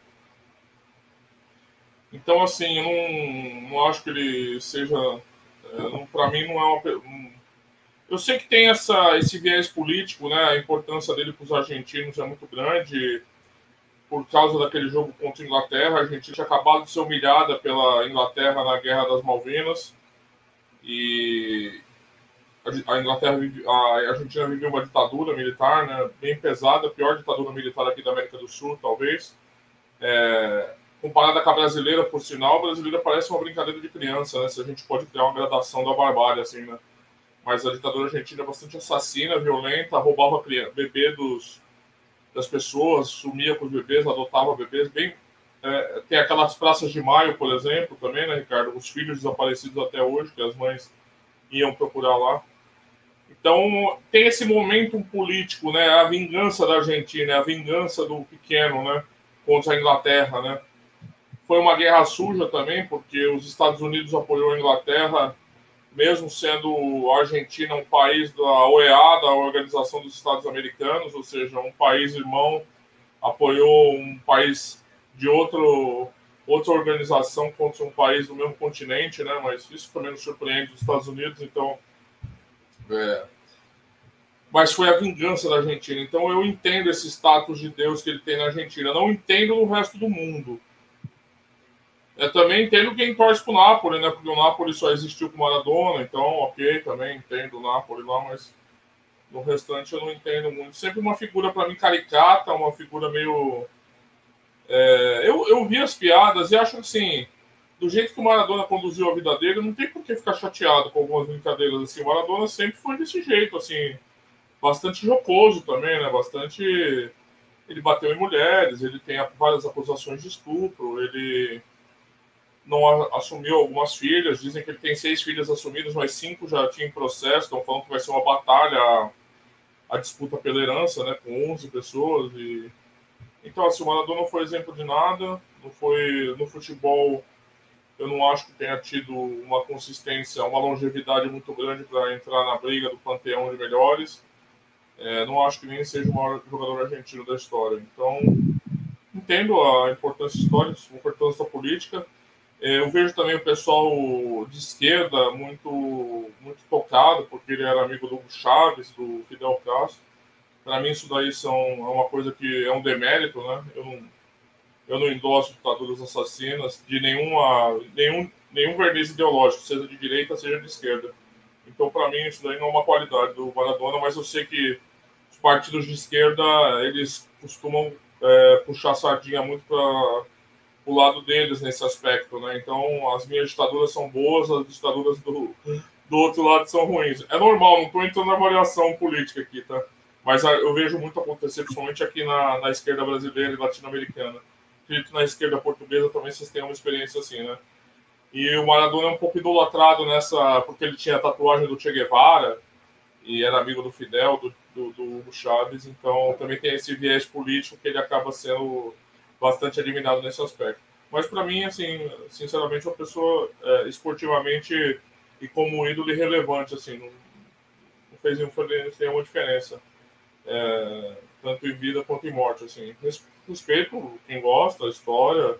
Então, 2.12 2.40
assim, 2.40 2.78
eu 2.78 2.84
não, 2.84 3.70
não 3.70 3.86
acho 3.88 4.04
que 4.04 4.10
ele 4.10 4.60
seja. 4.60 4.94
É, 4.96 6.06
para 6.12 6.30
mim, 6.30 6.46
não 6.46 6.60
é 6.60 6.64
uma. 6.64 6.88
Um, 6.98 7.32
eu 8.08 8.16
sei 8.16 8.38
que 8.38 8.46
tem 8.46 8.68
essa, 8.68 9.18
esse 9.18 9.40
viés 9.40 9.66
político, 9.66 10.28
né? 10.28 10.40
A 10.50 10.56
importância 10.56 11.12
dele 11.16 11.32
para 11.32 11.42
os 11.42 11.52
argentinos 11.52 12.16
é 12.16 12.24
muito 12.24 12.46
grande 12.46 13.24
por 14.08 14.24
causa 14.28 14.56
daquele 14.56 14.88
jogo 14.88 15.12
contra 15.14 15.42
a 15.42 15.46
Inglaterra. 15.46 15.98
A 15.98 16.06
gente 16.06 16.30
tinha 16.30 16.44
acabado 16.44 16.84
de 16.84 16.92
ser 16.92 17.00
humilhada 17.00 17.58
pela 17.58 18.06
Inglaterra 18.06 18.62
na 18.62 18.78
Guerra 18.78 19.08
das 19.08 19.22
Malvinas. 19.24 19.96
E 20.84 21.80
a 22.64 23.00
Inglaterra, 23.00 23.38
a 23.66 24.10
Argentina 24.10 24.46
viveu 24.46 24.68
uma 24.68 24.84
ditadura 24.84 25.34
militar, 25.34 25.86
né, 25.86 26.10
bem 26.20 26.38
pesada, 26.38 26.86
a 26.86 26.90
pior 26.90 27.16
ditadura 27.16 27.52
militar 27.52 27.86
aqui 27.86 28.02
da 28.02 28.12
América 28.12 28.36
do 28.36 28.48
Sul, 28.48 28.78
talvez. 28.80 29.34
É, 30.00 30.74
comparada 31.00 31.40
com 31.40 31.50
a 31.50 31.54
brasileira, 31.54 32.04
por 32.04 32.20
sinal, 32.20 32.58
a 32.58 32.62
brasileira 32.62 32.98
parece 32.98 33.30
uma 33.30 33.40
brincadeira 33.40 33.80
de 33.80 33.88
criança, 33.88 34.40
né? 34.40 34.48
Se 34.48 34.60
a 34.60 34.64
gente 34.64 34.84
pode 34.84 35.06
criar 35.06 35.24
uma 35.24 35.34
gradação 35.34 35.84
da 35.84 35.94
barbárie, 35.94 36.42
assim, 36.42 36.62
né? 36.62 36.78
Mas 37.44 37.66
a 37.66 37.72
ditadura 37.72 38.04
argentina 38.04 38.42
é 38.42 38.46
bastante 38.46 38.76
assassina, 38.76 39.38
violenta, 39.38 39.98
roubava 39.98 40.42
bebê 40.74 41.12
dos, 41.12 41.60
das 42.34 42.46
pessoas, 42.46 43.08
sumia 43.08 43.54
com 43.54 43.64
os 43.64 43.72
bebês, 43.72 44.06
adotava 44.06 44.54
bebês, 44.54 44.88
bem. 44.88 45.14
É, 45.62 46.02
tem 46.08 46.18
aquelas 46.18 46.54
praças 46.54 46.90
de 46.90 47.02
maio, 47.02 47.36
por 47.36 47.54
exemplo, 47.54 47.96
também, 48.00 48.26
né, 48.26 48.36
Ricardo? 48.36 48.76
Os 48.76 48.88
filhos 48.88 49.18
desaparecidos 49.18 49.82
até 49.84 50.02
hoje, 50.02 50.32
que 50.32 50.42
as 50.42 50.54
mães 50.54 50.92
iam 51.50 51.74
procurar 51.74 52.16
lá. 52.16 52.42
Então, 53.30 53.98
tem 54.10 54.26
esse 54.26 54.44
momento 54.44 55.00
político, 55.12 55.72
né? 55.72 55.88
A 55.88 56.04
vingança 56.04 56.66
da 56.66 56.76
Argentina, 56.76 57.38
a 57.38 57.42
vingança 57.42 58.04
do 58.04 58.22
pequeno, 58.22 58.82
né? 58.82 59.04
Contra 59.46 59.74
a 59.74 59.76
Inglaterra, 59.76 60.42
né? 60.42 60.60
Foi 61.46 61.58
uma 61.58 61.76
guerra 61.76 62.04
suja 62.04 62.46
também, 62.46 62.86
porque 62.86 63.26
os 63.28 63.46
Estados 63.46 63.80
Unidos 63.80 64.14
apoiou 64.14 64.52
a 64.52 64.58
Inglaterra 64.58 65.36
mesmo 65.92 66.30
sendo 66.30 67.10
a 67.10 67.18
Argentina 67.20 67.74
um 67.74 67.84
país 67.84 68.32
da 68.32 68.68
OEA, 68.68 69.20
da 69.20 69.32
Organização 69.32 70.00
dos 70.00 70.14
Estados 70.14 70.46
Americanos, 70.46 71.14
ou 71.14 71.22
seja, 71.22 71.58
um 71.58 71.72
país 71.72 72.14
irmão, 72.14 72.62
apoiou 73.20 73.94
um 73.94 74.18
país 74.18 74.84
de 75.14 75.28
outro, 75.28 76.08
outra 76.46 76.72
organização 76.72 77.50
contra 77.52 77.84
um 77.84 77.90
país 77.90 78.28
do 78.28 78.34
mesmo 78.34 78.54
continente, 78.54 79.22
né? 79.24 79.38
Mas 79.42 79.68
isso 79.70 79.90
também 79.92 80.10
não 80.10 80.16
surpreende 80.16 80.72
os 80.72 80.80
Estados 80.80 81.08
Unidos, 81.08 81.42
então. 81.42 81.78
É... 82.90 83.24
Mas 84.52 84.72
foi 84.72 84.88
a 84.88 84.98
vingança 84.98 85.48
da 85.48 85.56
Argentina. 85.56 86.00
Então 86.00 86.28
eu 86.28 86.44
entendo 86.44 86.90
esse 86.90 87.08
status 87.08 87.58
de 87.60 87.68
Deus 87.68 88.02
que 88.02 88.10
ele 88.10 88.18
tem 88.20 88.36
na 88.36 88.46
Argentina. 88.46 88.92
Não 88.92 89.10
entendo 89.10 89.54
no 89.54 89.72
resto 89.72 89.96
do 89.96 90.08
mundo. 90.08 90.60
Eu 92.16 92.30
também 92.32 92.66
entendo 92.66 92.94
quem 92.94 93.14
torce 93.14 93.42
pro 93.42 93.54
Napoli, 93.54 93.98
né? 93.98 94.10
Porque 94.10 94.28
o 94.28 94.36
Napoli 94.36 94.74
só 94.74 94.90
existiu 94.90 95.30
com 95.30 95.38
Maradona, 95.38 96.02
então, 96.02 96.20
ok, 96.20 96.80
também 96.80 97.16
entendo 97.16 97.58
o 97.58 97.62
Napoli 97.62 98.02
lá, 98.02 98.24
mas 98.24 98.52
no 99.30 99.40
restante 99.42 99.94
eu 99.94 100.00
não 100.00 100.12
entendo 100.12 100.50
muito. 100.50 100.76
Sempre 100.76 101.00
uma 101.00 101.14
figura 101.14 101.50
para 101.50 101.66
mim 101.66 101.76
caricata, 101.76 102.52
uma 102.52 102.72
figura 102.72 103.08
meio. 103.08 103.64
É, 104.68 105.22
eu, 105.24 105.48
eu 105.48 105.64
vi 105.66 105.78
as 105.78 105.94
piadas 105.94 106.50
e 106.50 106.56
acho 106.56 106.72
que 106.72 106.80
assim, 106.80 107.26
do 107.80 107.88
jeito 107.88 108.12
que 108.12 108.20
o 108.20 108.22
Maradona 108.22 108.64
conduziu 108.64 109.10
a 109.10 109.14
vida 109.14 109.36
dele, 109.38 109.62
não 109.62 109.72
tem 109.72 109.88
por 109.88 110.04
que 110.04 110.14
ficar 110.14 110.34
chateado 110.34 110.90
com 110.90 111.00
algumas 111.00 111.26
brincadeiras 111.26 111.82
assim. 111.82 112.02
O 112.02 112.06
Maradona 112.06 112.46
sempre 112.46 112.76
foi 112.76 112.98
desse 112.98 113.22
jeito, 113.22 113.56
assim, 113.56 113.96
bastante 114.60 115.06
jocoso 115.06 115.62
também, 115.62 115.98
né? 115.98 116.10
Bastante. 116.10 116.62
Ele 117.68 117.80
bateu 117.80 118.12
em 118.12 118.18
mulheres, 118.18 118.82
ele 118.82 118.98
tem 118.98 119.16
várias 119.38 119.64
acusações 119.64 120.20
de 120.20 120.28
estupro, 120.28 121.00
ele 121.02 121.62
não 122.66 123.14
assumiu 123.14 123.56
algumas 123.56 123.94
filhas. 123.94 124.40
Dizem 124.40 124.62
que 124.62 124.70
ele 124.70 124.78
tem 124.78 124.94
seis 124.94 125.22
filhas 125.22 125.48
assumidas, 125.48 125.94
mas 125.94 126.12
cinco 126.12 126.48
já 126.48 126.68
tinham 126.68 126.88
em 126.88 126.92
processo. 126.92 127.46
Estão 127.46 127.62
falando 127.62 127.84
que 127.84 127.90
vai 127.90 128.00
ser 128.00 128.10
uma 128.10 128.24
batalha 128.24 129.10
a 129.88 129.98
disputa 129.98 130.36
pela 130.36 130.62
herança, 130.62 131.02
né? 131.04 131.16
Com 131.24 131.52
11 131.52 131.68
pessoas. 131.68 132.32
E... 132.34 132.70
Então, 133.42 133.66
assim, 133.66 133.82
o 133.82 133.86
Maradona 133.86 134.20
não 134.20 134.28
foi 134.28 134.42
exemplo 134.42 134.74
de 134.74 134.84
nada. 134.84 135.40
Não 135.62 135.70
foi 135.70 136.34
no 136.38 136.46
futebol. 136.46 137.24
Eu 138.00 138.08
não 138.08 138.28
acho 138.30 138.46
que 138.46 138.52
tenha 138.52 138.78
tido 138.78 139.14
uma 139.14 139.62
consistência, 139.64 140.42
uma 140.42 140.58
longevidade 140.58 141.28
muito 141.28 141.52
grande 141.52 141.84
para 141.84 142.14
entrar 142.14 142.44
na 142.46 142.56
briga 142.56 142.88
do 142.88 142.96
panteão 142.96 143.50
de 143.50 143.58
melhores. 143.58 144.24
É, 144.98 145.26
não 145.26 145.46
acho 145.46 145.60
que 145.60 145.66
nem 145.66 145.84
seja 145.84 146.10
o 146.10 146.14
maior 146.14 146.42
jogador 146.50 146.82
argentino 146.82 147.24
da 147.24 147.34
história. 147.34 147.76
Então, 147.76 148.18
entendo 149.14 149.60
a 149.60 149.90
importância 149.90 150.38
histórica, 150.38 150.80
a 150.92 150.96
importância 150.96 151.44
política 151.44 152.06
é, 152.60 152.78
eu 152.78 152.90
vejo 152.90 153.14
também 153.14 153.34
o 153.34 153.44
pessoal 153.44 154.46
de 154.46 154.58
esquerda 154.58 155.30
muito, 155.30 156.30
muito 156.40 156.62
tocado, 156.68 157.24
porque 157.24 157.52
ele 157.52 157.62
era 157.62 157.82
amigo 157.82 158.06
do 158.06 158.16
Hugo 158.16 158.30
Chaves, 158.30 158.90
do 158.90 159.24
Fidel 159.28 159.60
Castro. 159.64 160.02
Para 160.62 160.78
mim, 160.80 160.90
isso 160.90 161.08
daí 161.08 161.32
são, 161.32 161.54
é 161.54 161.88
uma 161.88 162.04
coisa 162.04 162.32
que 162.32 162.66
é 162.66 162.72
um 162.72 162.82
demérito, 162.82 163.40
né? 163.40 163.64
Eu 163.74 163.84
não, 163.84 164.02
eu 164.90 164.98
não 164.98 165.06
endosso 165.06 165.52
ditaduras 165.52 166.02
assassinas 166.02 166.82
de 166.86 167.00
nenhuma, 167.00 167.80
nenhum, 167.94 168.28
nenhum 168.50 168.76
verniz 168.76 169.10
ideológico, 169.10 169.62
seja 169.62 169.86
de 169.86 169.96
direita, 169.96 170.36
seja 170.36 170.58
de 170.58 170.66
esquerda. 170.66 171.14
Então, 171.64 171.88
para 171.88 172.10
mim, 172.10 172.26
isso 172.26 172.42
daí 172.42 172.58
não 172.58 172.66
é 172.66 172.70
uma 172.70 172.82
qualidade 172.82 173.34
do 173.34 173.52
Maradona, 173.54 174.00
mas 174.00 174.16
eu 174.16 174.24
sei 174.24 174.44
que 174.44 174.80
os 175.30 175.38
partidos 175.38 175.86
de 175.86 175.92
esquerda, 175.92 176.42
eles 176.82 177.30
costumam 177.40 177.92
é, 178.20 178.56
puxar 178.66 178.94
sardinha 178.94 179.42
muito 179.42 179.62
para 179.62 180.24
o 180.84 180.96
lado 180.96 181.22
deles 181.22 181.60
nesse 181.60 181.84
aspecto, 181.84 182.40
né? 182.40 182.58
Então, 182.58 183.14
as 183.14 183.28
minhas 183.28 183.50
ditaduras 183.50 183.92
são 183.92 184.10
boas, 184.10 184.50
as 184.50 184.66
ditaduras 184.66 185.20
do, 185.20 185.54
do 186.08 186.16
outro 186.16 186.42
lado 186.42 186.66
são 186.66 186.84
ruins. 186.84 187.24
É 187.30 187.38
normal, 187.38 187.78
não 187.78 187.86
estou 187.86 188.02
entrando 188.02 188.26
na 188.26 188.34
avaliação 188.34 188.92
política 188.94 189.40
aqui, 189.40 189.62
tá? 189.62 189.80
Mas 190.24 190.44
ah, 190.44 190.52
eu 190.52 190.74
vejo 190.74 190.98
muito 190.98 191.20
acontecer, 191.20 191.62
principalmente 191.62 192.02
aqui 192.02 192.24
na, 192.24 192.58
na 192.58 192.70
esquerda 192.70 193.04
brasileira 193.04 193.52
e 193.52 193.56
latino-americana. 193.56 194.40
Acredito 194.90 195.14
na 195.14 195.22
esquerda 195.22 195.56
portuguesa 195.56 196.10
também 196.10 196.32
vocês 196.32 196.50
têm 196.50 196.62
uma 196.62 196.72
experiência 196.72 197.20
assim, 197.20 197.44
né? 197.44 197.56
E 198.32 198.56
o 198.56 198.66
Maradona 198.66 199.06
é 199.06 199.10
um 199.12 199.16
pouco 199.16 199.38
idolatrado 199.38 200.04
nessa, 200.04 200.60
porque 200.62 200.82
ele 200.82 200.96
tinha 200.96 201.16
tatuagem 201.16 201.68
do 201.68 201.78
Che 201.78 201.92
Guevara 201.92 202.60
e 203.22 203.44
era 203.44 203.60
amigo 203.60 203.82
do 203.82 203.92
Fidel, 203.92 204.36
do, 204.38 204.54
do, 204.74 204.92
do 204.92 205.18
Hugo 205.18 205.32
Chaves, 205.32 205.86
então 205.86 206.34
também 206.36 206.58
tem 206.58 206.74
esse 206.74 206.92
viés 206.96 207.24
político 207.24 207.76
que 207.76 207.86
ele 207.86 207.98
acaba 207.98 208.32
sendo 208.32 208.92
bastante 209.40 209.78
eliminado 209.78 210.22
nesse 210.22 210.42
aspecto. 210.42 210.80
Mas 211.08 211.28
para 211.28 211.44
mim, 211.44 211.62
assim, 211.62 212.10
sinceramente, 212.28 212.88
uma 212.88 212.96
pessoa 212.96 213.48
é, 213.62 213.88
esportivamente 213.88 215.00
e 215.40 215.46
como 215.46 215.86
ídolo 215.86 216.10
irrelevante, 216.10 216.74
assim, 216.74 216.98
não, 216.98 217.06
não 217.06 218.18
fez 218.20 218.38
nenhuma 218.98 219.22
diferença, 219.22 219.80
é, 220.44 221.16
tanto 221.40 221.68
em 221.68 221.74
vida 221.74 222.02
quanto 222.02 222.26
em 222.26 222.32
morte, 222.32 222.64
assim. 222.64 222.96
Respeito 223.50 224.12
quem 224.26 224.40
gosta, 224.40 224.84
a 224.84 224.88
história 224.88 225.56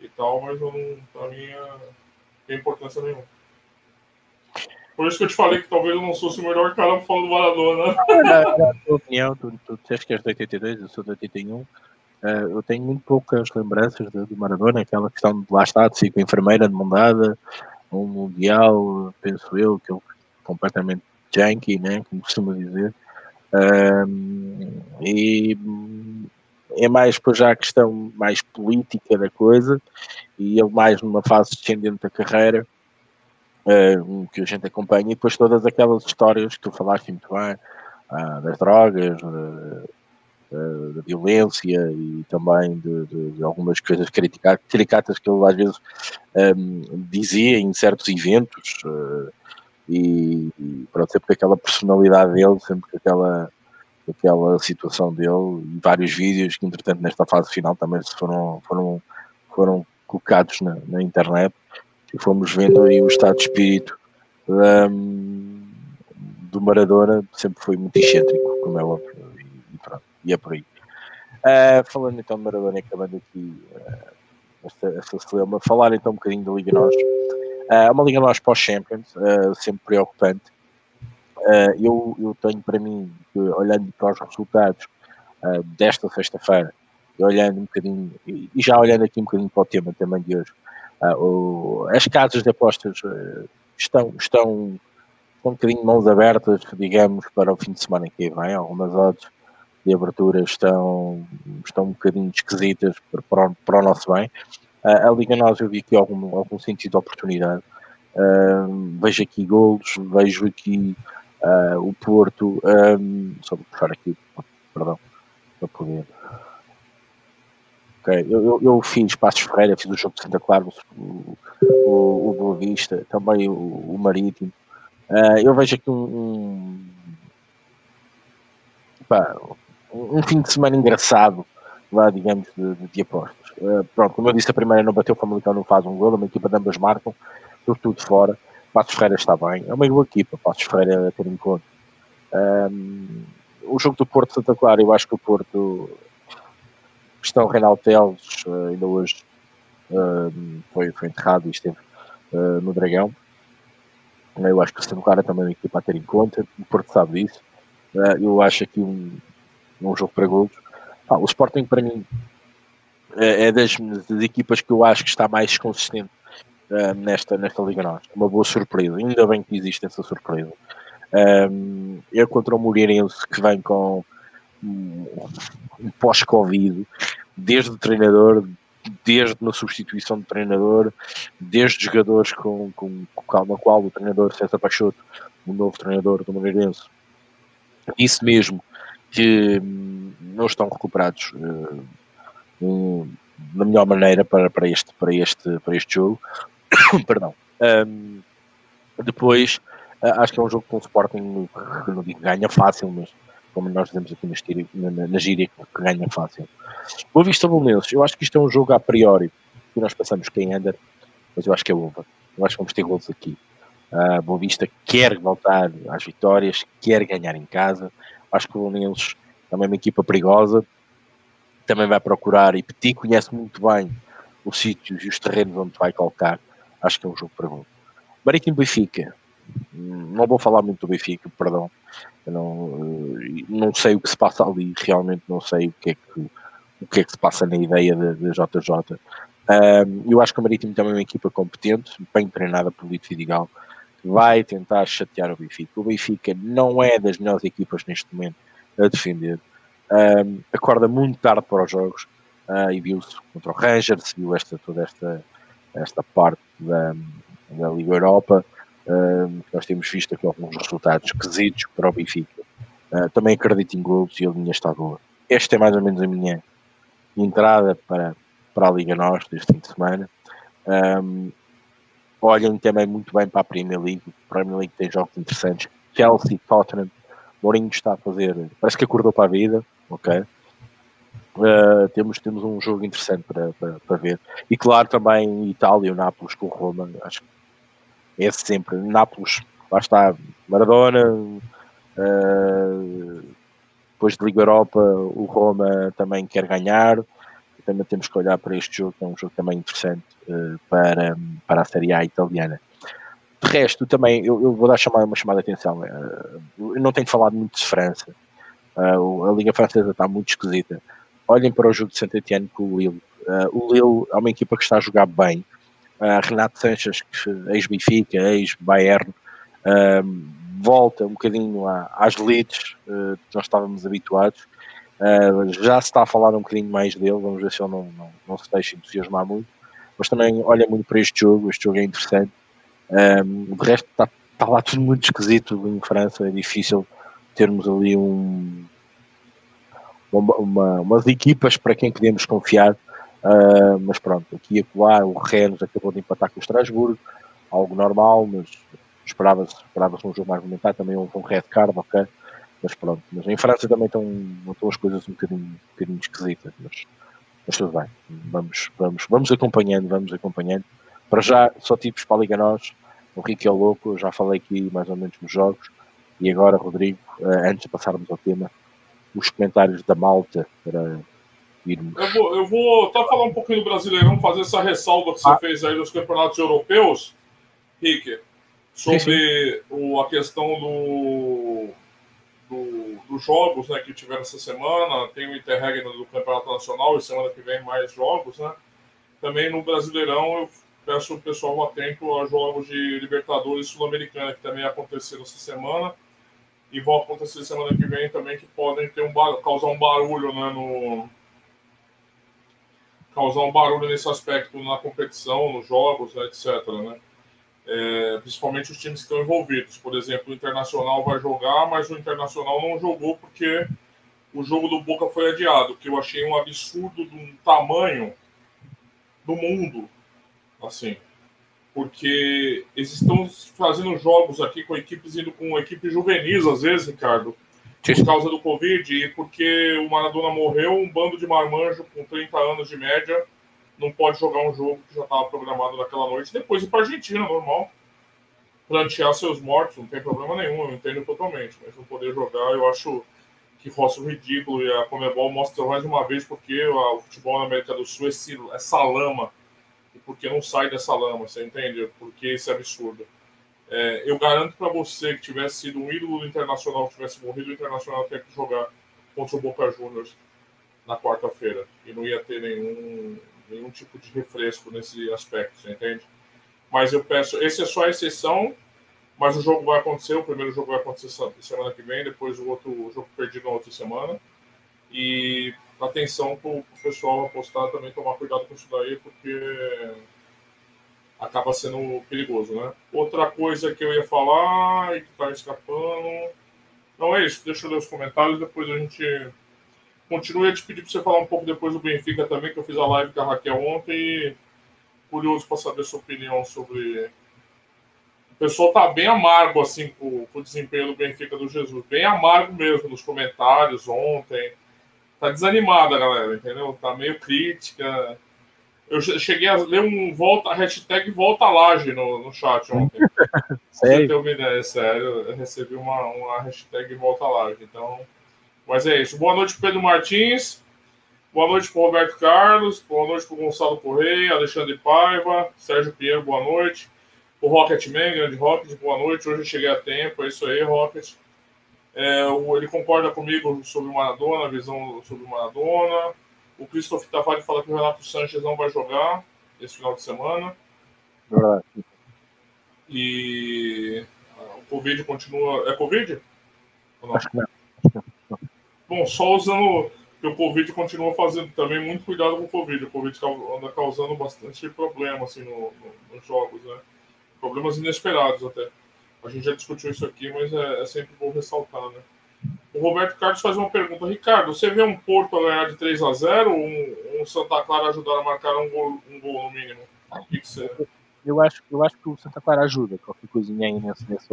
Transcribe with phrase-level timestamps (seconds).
[0.00, 1.72] e tal, mas eu não, pra mim, é,
[2.46, 3.22] tem importância nenhuma.
[4.96, 7.26] Por isso que eu te falei que talvez eu não fosse o melhor cara falando
[7.26, 7.94] do Maradona.
[8.24, 11.56] Na, tua opinião, tu, disseste que és de 82, eu sou de 81.
[11.56, 11.66] Uh,
[12.22, 16.20] eh, eu tenho muito poucas lembranças do Maradona, aquela questão de lá está, de com
[16.20, 16.88] enfermeira de mão
[17.92, 20.00] um mundial, penso eu, que ele
[20.44, 21.02] completamente
[21.34, 22.94] janky, né, como costuma dizer.
[23.52, 25.56] Um, e
[26.76, 29.80] é mais depois já a questão mais política da coisa
[30.38, 32.66] e ele mais numa fase descendente da carreira
[33.64, 37.54] uh, que a gente acompanha e depois todas aquelas histórias que tu falaste muito bem
[37.54, 39.88] uh, das drogas uh,
[40.94, 45.80] da violência e também de, de, de algumas coisas caricatas que ele às vezes
[46.56, 48.82] um, dizia em certos eventos
[49.90, 53.50] e, e pronto, sempre com aquela personalidade dele, sempre com aquela,
[54.10, 59.02] aquela situação dele e vários vídeos que entretanto nesta fase final também foram, foram,
[59.54, 61.54] foram colocados na, na internet
[62.12, 63.98] e fomos vendo aí o estado de espírito
[64.48, 65.70] um,
[66.50, 69.32] do Maradona, sempre foi muito excêntrico, como é óbvio,
[69.72, 70.64] e, pronto, e é por aí.
[71.40, 75.18] Uh, falando então de Maradona, acabando aqui uh, esta, esta
[75.60, 76.94] falar então um bocadinho da Liga Nós.
[77.70, 80.40] É uma liga nós pós-Champions, uh, sempre preocupante.
[81.40, 84.86] Uh, eu, eu tenho para mim, olhando para os resultados
[85.42, 86.72] uh, desta sexta-feira,
[87.18, 90.36] e olhando um bocadinho, e já olhando aqui um bocadinho para o tema também de
[90.36, 90.52] hoje,
[91.18, 93.02] o, as casas de apostas
[93.78, 94.78] estão, estão,
[95.40, 98.54] estão um bocadinho mãos abertas, digamos, para o fim de semana que vem.
[98.54, 99.28] Algumas odds
[99.84, 101.26] de abertura estão,
[101.64, 104.30] estão um bocadinho esquisitas para, para, para o nosso bem.
[104.84, 107.62] Uh, a Liga Nós eu vi aqui algum, algum sentido de oportunidade.
[108.14, 110.96] Uh, vejo aqui golos, vejo aqui
[111.42, 112.60] uh, o Porto.
[112.64, 114.16] Um, só vou puxar aqui,
[114.74, 114.98] perdão,
[115.58, 116.06] para poder.
[118.02, 118.26] Okay.
[118.30, 122.36] Eu, eu, eu, fiz Passos Ferreira, fiz o jogo de Santa Clara, o, o, o
[122.38, 124.50] Boa Vista, também o, o Marítimo.
[125.10, 126.80] Uh, eu vejo aqui um, um,
[129.06, 129.36] pá,
[129.92, 131.44] um, fim de semana engraçado,
[131.92, 133.50] lá, digamos, de, de, de apostas.
[133.58, 136.14] Uh, pronto, como eu disse, a primeira não bateu, o Famalicão não faz um gol,
[136.14, 137.14] uma equipa de ambas marcam,
[137.66, 138.38] por tudo fora.
[138.72, 141.64] Passos Ferreira está bem, é uma boa equipa, Passos Ferreira a ter em conta.
[142.32, 143.24] Um,
[143.62, 145.90] o jogo do Porto Santa Clara, eu acho que o Porto,
[147.20, 149.16] questão Reinaldo Teles, uh, ainda hoje
[149.90, 151.76] uh, foi, foi enterrado e esteve
[152.32, 153.14] uh, no Dragão.
[154.36, 156.64] Eu acho que o Santa Clara também é uma equipa a ter em conta, o
[156.64, 157.40] Porto sabe disso.
[158.20, 159.18] eu acho aqui um,
[159.82, 160.52] um jogo para golos.
[161.08, 162.06] Ah, o Sporting, para mim,
[163.16, 166.08] é, é das, das, equipas que eu acho que está mais consistente
[166.70, 168.08] uh, nesta, nesta Liga Norte.
[168.14, 170.52] Uma boa surpresa, ainda bem que existe essa surpresa.
[171.12, 174.04] Um, é contra o Moreirense que vem com
[174.62, 175.06] um,
[175.80, 176.86] um pós-Covid,
[177.36, 178.46] desde treinador,
[179.04, 180.92] desde na substituição de treinador,
[181.38, 184.98] desde jogadores com, com, com na qual o treinador César Pachoto,
[185.46, 186.82] o novo treinador do Moreirense,
[187.98, 188.62] disse mesmo
[189.10, 191.84] que hum, não estão recuperados uh,
[192.62, 193.10] um,
[193.52, 196.20] da melhor maneira para, para, este, para, este, para este jogo.
[197.06, 197.34] Perdão.
[197.60, 198.20] Um,
[199.02, 199.60] depois,
[200.02, 201.48] uh, acho que é um jogo com o Sporting
[201.84, 203.12] que não digo ganha fácil, mas
[203.52, 206.48] como nós dizemos aqui na, na, na gíria, que ganha fácil.
[207.12, 209.30] Boa Vista Bolonenses, eu acho que isto é um jogo a priori,
[209.74, 210.74] que nós pensamos quem anda,
[211.36, 212.04] mas eu acho que é over.
[212.38, 213.36] Eu acho que vamos ter gols aqui.
[213.92, 217.92] Uh, Boa Vista quer voltar às vitórias, quer ganhar em casa.
[218.30, 219.16] Acho que o Bolonenses
[219.50, 220.64] também é uma equipa perigosa,
[221.66, 223.90] também vai procurar e Petit conhece muito bem
[224.44, 226.38] os sítios e os terrenos onde vai colocar.
[226.82, 227.64] Acho que é um jogo para bom.
[228.24, 229.14] Marítimo Benfica.
[229.72, 231.70] Não vou falar muito do Benfica, perdão.
[232.26, 235.90] Eu não, eh, não sei o que se passa ali, realmente não sei o que
[235.90, 236.20] é que,
[236.80, 238.98] o que, é que se passa na ideia da JJ.
[239.48, 243.08] Um, eu acho que o Marítimo também é uma equipa competente, bem treinada por Lito
[243.08, 243.50] Fidigal,
[244.00, 245.72] que vai tentar chatear o Benfica.
[245.74, 248.36] O Benfica não é das melhores equipas neste momento
[248.78, 249.40] a defender.
[249.90, 252.06] Um, acorda muito tarde para os jogos
[252.48, 255.24] uh, e viu-se contra o Rangers, viu esta, toda esta,
[255.74, 256.94] esta parte da,
[257.50, 258.44] da Liga Europa.
[258.86, 262.42] Um, nós temos visto aqui alguns resultados quesitos para o Benfica.
[262.92, 265.00] Uh, também acredito em gols e a linha está boa.
[265.28, 266.42] Esta é mais ou menos a minha
[267.16, 268.16] entrada para,
[268.54, 270.10] para a Liga Norte deste fim de semana.
[270.66, 271.30] Um,
[272.20, 274.02] olhem também muito bem para a Premier League.
[274.06, 275.68] A Premier League tem jogos interessantes.
[275.94, 276.90] Chelsea, Tottenham.
[277.42, 280.24] Mourinho está a fazer, parece que acordou para a vida ok?
[281.40, 284.20] Uh, temos, temos um jogo interessante para, para, para, ver.
[284.50, 288.76] E claro, também Itália, o Nápoles com Roma, acho que é sempre.
[288.76, 289.40] Nápoles,
[289.72, 290.14] lá está,
[290.46, 291.40] Maradona, uh,
[293.92, 296.98] depois de Liga Europa, o Roma também quer ganhar.
[297.64, 301.16] também temos que olhar para este jogo, que é um jogo também interessante uh, para,
[301.46, 302.60] para a Série A italiana.
[303.42, 305.80] De resto, também, eu, eu vou dar chamar, uma chamada de atenção.
[305.80, 308.14] Uh, eu não tenho falado muito de França.
[308.76, 310.82] Uh, a Liga Francesa está muito esquisita.
[311.30, 313.02] Olhem para o jogo de Saint-Etienne com o Lille.
[313.52, 315.44] o Lille é uma equipa que está a jogar bem.
[316.24, 317.02] Renato Sanches,
[317.48, 319.12] ex-Benfica, ex-Bayern,
[320.60, 324.46] volta um bocadinho às leads que nós estávamos habituados
[325.00, 327.84] Uh, já se está a falar um bocadinho mais dele, vamos ver se ele não,
[327.96, 329.48] não, não se deixa entusiasmar muito.
[329.96, 332.30] Mas também olha muito para este jogo, este jogo é interessante.
[332.90, 336.86] Um, de resto, está, está lá tudo muito esquisito em França, é difícil
[337.34, 338.64] termos ali um,
[340.12, 342.72] uma, uma, umas equipas para quem podemos confiar.
[343.22, 346.98] Uh, mas pronto, aqui e acolá, o Rennes acabou de empatar com o Estrasburgo,
[347.50, 348.48] algo normal, mas
[349.04, 352.06] esperava-se esperava um jogo mais movimentado, também houve um red card, ok.
[352.62, 354.04] Mas pronto, mas em França também estão,
[354.50, 356.84] estão as coisas um bocadinho, um bocadinho esquisitas, mas,
[357.46, 357.88] mas tudo bem.
[358.30, 360.64] Vamos, vamos, vamos acompanhando, vamos acompanhando.
[361.08, 362.72] Para já, só tipos para a Liga Nós,
[363.16, 365.70] o Rico é o louco, já falei aqui mais ou menos nos jogos.
[366.20, 368.50] E agora, Rodrigo, eh, antes de passarmos ao tema,
[369.14, 371.00] os comentários da malta para
[371.66, 371.94] irmos.
[371.96, 375.34] Eu vou, eu vou até falar um pouquinho do Brasileirão, fazer essa ressalva que ah.
[375.34, 377.14] você fez aí nos campeonatos europeus,
[377.80, 378.18] Rick,
[378.74, 379.62] sobre.
[379.68, 381.70] O, a questão do
[382.50, 387.00] do, dos jogos né, que tiveram essa semana, tem o Interregno do Campeonato Nacional e
[387.00, 388.52] semana que vem mais jogos, né?
[389.20, 390.50] Também no Brasileirão eu
[390.84, 395.94] peço o pessoal atento aos jogos de Libertadores Sul-Americana que também aconteceram essa semana
[396.72, 399.12] e vão acontecer semana que vem também que podem ter um
[399.42, 401.08] causar um barulho, né, no
[403.14, 407.00] causar um barulho nesse aspecto na competição, nos jogos, né, etc, né?
[407.66, 409.78] é, principalmente os times que estão envolvidos.
[409.78, 413.66] Por exemplo, o Internacional vai jogar, mas o Internacional não jogou porque
[414.34, 418.12] o jogo do Boca foi adiado, que eu achei um absurdo um tamanho
[419.24, 419.88] do mundo,
[420.62, 420.96] assim,
[421.74, 427.36] porque eles estão fazendo jogos aqui com equipes indo com equipes juvenis às vezes, Ricardo,
[427.82, 432.36] por causa do Covid e porque o Maradona morreu, um bando de marmanjo com 30
[432.38, 433.24] anos de média
[433.80, 436.82] não pode jogar um jogo que já estava programado naquela noite, depois ir para a
[436.82, 437.72] Argentina, normal.
[438.68, 441.58] Plantear seus mortos, não tem problema nenhum, eu entendo totalmente.
[441.64, 443.02] Mas não poder jogar, eu acho
[443.58, 444.62] que roça ridículo.
[444.62, 448.54] E a Comebol mostra mais uma vez porque o futebol na América do Sul é,
[448.54, 449.32] essa lama.
[450.10, 451.88] Porque não sai dessa lama, você entende?
[451.96, 453.06] Porque isso é absurdo.
[453.70, 457.48] É, eu garanto para você que tivesse sido um ídolo do Internacional, que tivesse morrido
[457.48, 458.66] o Internacional, teria que jogar
[459.14, 460.16] contra o Boca Juniors
[460.84, 461.64] na quarta-feira.
[461.86, 466.04] E não ia ter nenhum, nenhum tipo de refresco nesse aspecto, você entende?
[466.72, 468.52] Mas eu peço, esse é só a exceção,
[469.16, 471.08] mas o jogo vai acontecer, o primeiro jogo vai acontecer
[471.40, 474.20] semana que vem, depois o outro o jogo perdido na outra semana.
[474.90, 475.54] E
[475.88, 479.94] atenção para o pessoal apostar também tomar cuidado com isso daí, porque
[481.18, 482.72] acaba sendo perigoso, né?
[482.92, 486.30] Outra coisa que eu ia falar e que está escapando.
[486.98, 489.32] Não é isso, deixa eu ler os comentários, depois a gente
[490.10, 492.64] Continue a te pedir para você falar um pouco depois do Benfica também, que eu
[492.64, 494.36] fiz a live com a Raquel ontem e
[495.08, 497.08] curioso para saber sua opinião sobre.
[498.32, 502.52] O pessoal tá bem amargo assim com, o desempenho do Benfica do Jesus, bem amargo
[502.52, 504.52] mesmo nos comentários ontem.
[505.20, 506.76] Tá desanimada, galera, entendeu?
[506.80, 508.18] Tá meio crítica.
[508.88, 512.98] Eu cheguei a ler um volta, hashtag volta laje no, no chat ontem.
[513.70, 513.98] Sério?
[514.00, 515.04] Você ter uma ideia, sério.
[515.28, 517.58] Eu recebi uma, uma hashtag volta laje.
[517.60, 518.00] Então,
[518.66, 519.18] mas é isso.
[519.18, 520.62] Boa noite, Pedro Martins.
[521.32, 522.80] Boa noite para Roberto Carlos.
[522.80, 526.90] Boa noite para Gonçalo Correia, Alexandre Paiva, Sérgio Pinheiro, boa noite.
[527.40, 529.28] O Rocketman, grande Rocket, boa noite.
[529.28, 531.12] Hoje eu cheguei a tempo, é isso aí, Rocket.
[531.94, 532.26] É,
[532.56, 536.14] ele concorda comigo sobre o Maradona, a visão sobre o Maradona.
[536.58, 539.24] O Christoph Tavares fala que o Renato Sanches não vai jogar
[539.60, 540.56] esse final de semana.
[542.88, 544.04] E
[544.38, 545.70] ah, o Covid continua.
[545.70, 546.20] É Covid?
[547.14, 547.46] Acho que não.
[548.88, 552.84] Bom, só usando que o Covid continua fazendo também muito cuidado com o Covid.
[552.84, 553.18] O Covid
[553.56, 556.76] anda causando bastante problema assim, no, no, nos jogos, né?
[557.40, 558.68] Problemas inesperados até.
[559.22, 562.00] A gente já discutiu isso aqui, mas é, é sempre bom ressaltar, né?
[562.72, 564.06] O Roberto Carlos faz uma pergunta.
[564.06, 567.62] Ricardo, você vê um Porto a ganhar de 3 a 0 ou um, um Santa
[567.62, 569.80] Clara ajudar a marcar um gol, um gol no mínimo?
[571.24, 574.28] Eu, acho, eu acho que o Santa Clara ajuda, qualquer coisinha aí nesse, nesse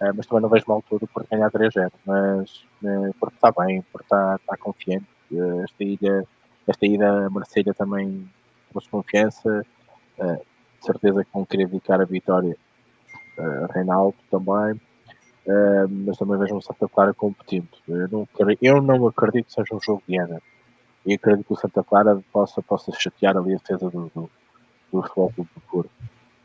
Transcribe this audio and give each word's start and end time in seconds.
Uh, 0.00 0.14
mas 0.14 0.26
também 0.26 0.42
não 0.42 0.48
vejo 0.48 0.64
mal 0.68 0.80
todo 0.88 1.08
por 1.08 1.26
ganhar 1.26 1.50
3-0. 1.50 1.90
Mas 2.06 2.64
uh, 2.84 3.12
porque 3.18 3.34
está 3.34 3.50
bem, 3.50 3.82
porque 3.90 4.04
está, 4.04 4.36
está 4.36 4.56
confiante. 4.56 5.04
Uh, 5.28 5.64
esta 5.64 5.82
ida, 5.82 6.24
esta 6.68 6.86
ida 6.86 7.26
a 7.26 7.30
Marselha 7.30 7.74
também 7.74 8.30
trouxe 8.70 8.88
confiança. 8.88 9.66
de 10.16 10.86
certeza 10.86 11.24
que 11.24 11.30
vão 11.34 11.44
querer 11.44 11.66
dedicar 11.66 12.00
a 12.00 12.04
vitória 12.04 12.56
Reinaldo 13.72 14.16
também. 14.30 14.80
mas 16.04 16.16
também 16.18 16.38
vejo 16.38 16.56
um 16.56 16.60
Santa 16.60 16.88
Clara 16.88 17.14
competente. 17.14 17.82
Eu 17.86 18.08
não, 18.08 18.28
eu 18.60 18.82
não 18.82 19.06
acredito 19.06 19.46
que 19.46 19.52
seja 19.52 19.74
um 19.74 19.80
jogo 19.80 20.02
de 20.06 20.18
Ana. 20.18 20.40
e 21.06 21.14
acredito 21.14 21.46
que 21.46 21.52
o 21.52 21.56
Santa 21.56 21.82
Clara 21.82 22.20
possa, 22.32 22.62
possa 22.62 22.92
chatear 22.92 23.36
ali 23.36 23.54
a 23.54 23.58
defesa 23.58 23.90
do, 23.90 24.10
do, 24.14 24.30
do 24.92 25.02
futebol 25.02 25.32
do 25.36 25.46
Porto. 25.70 25.90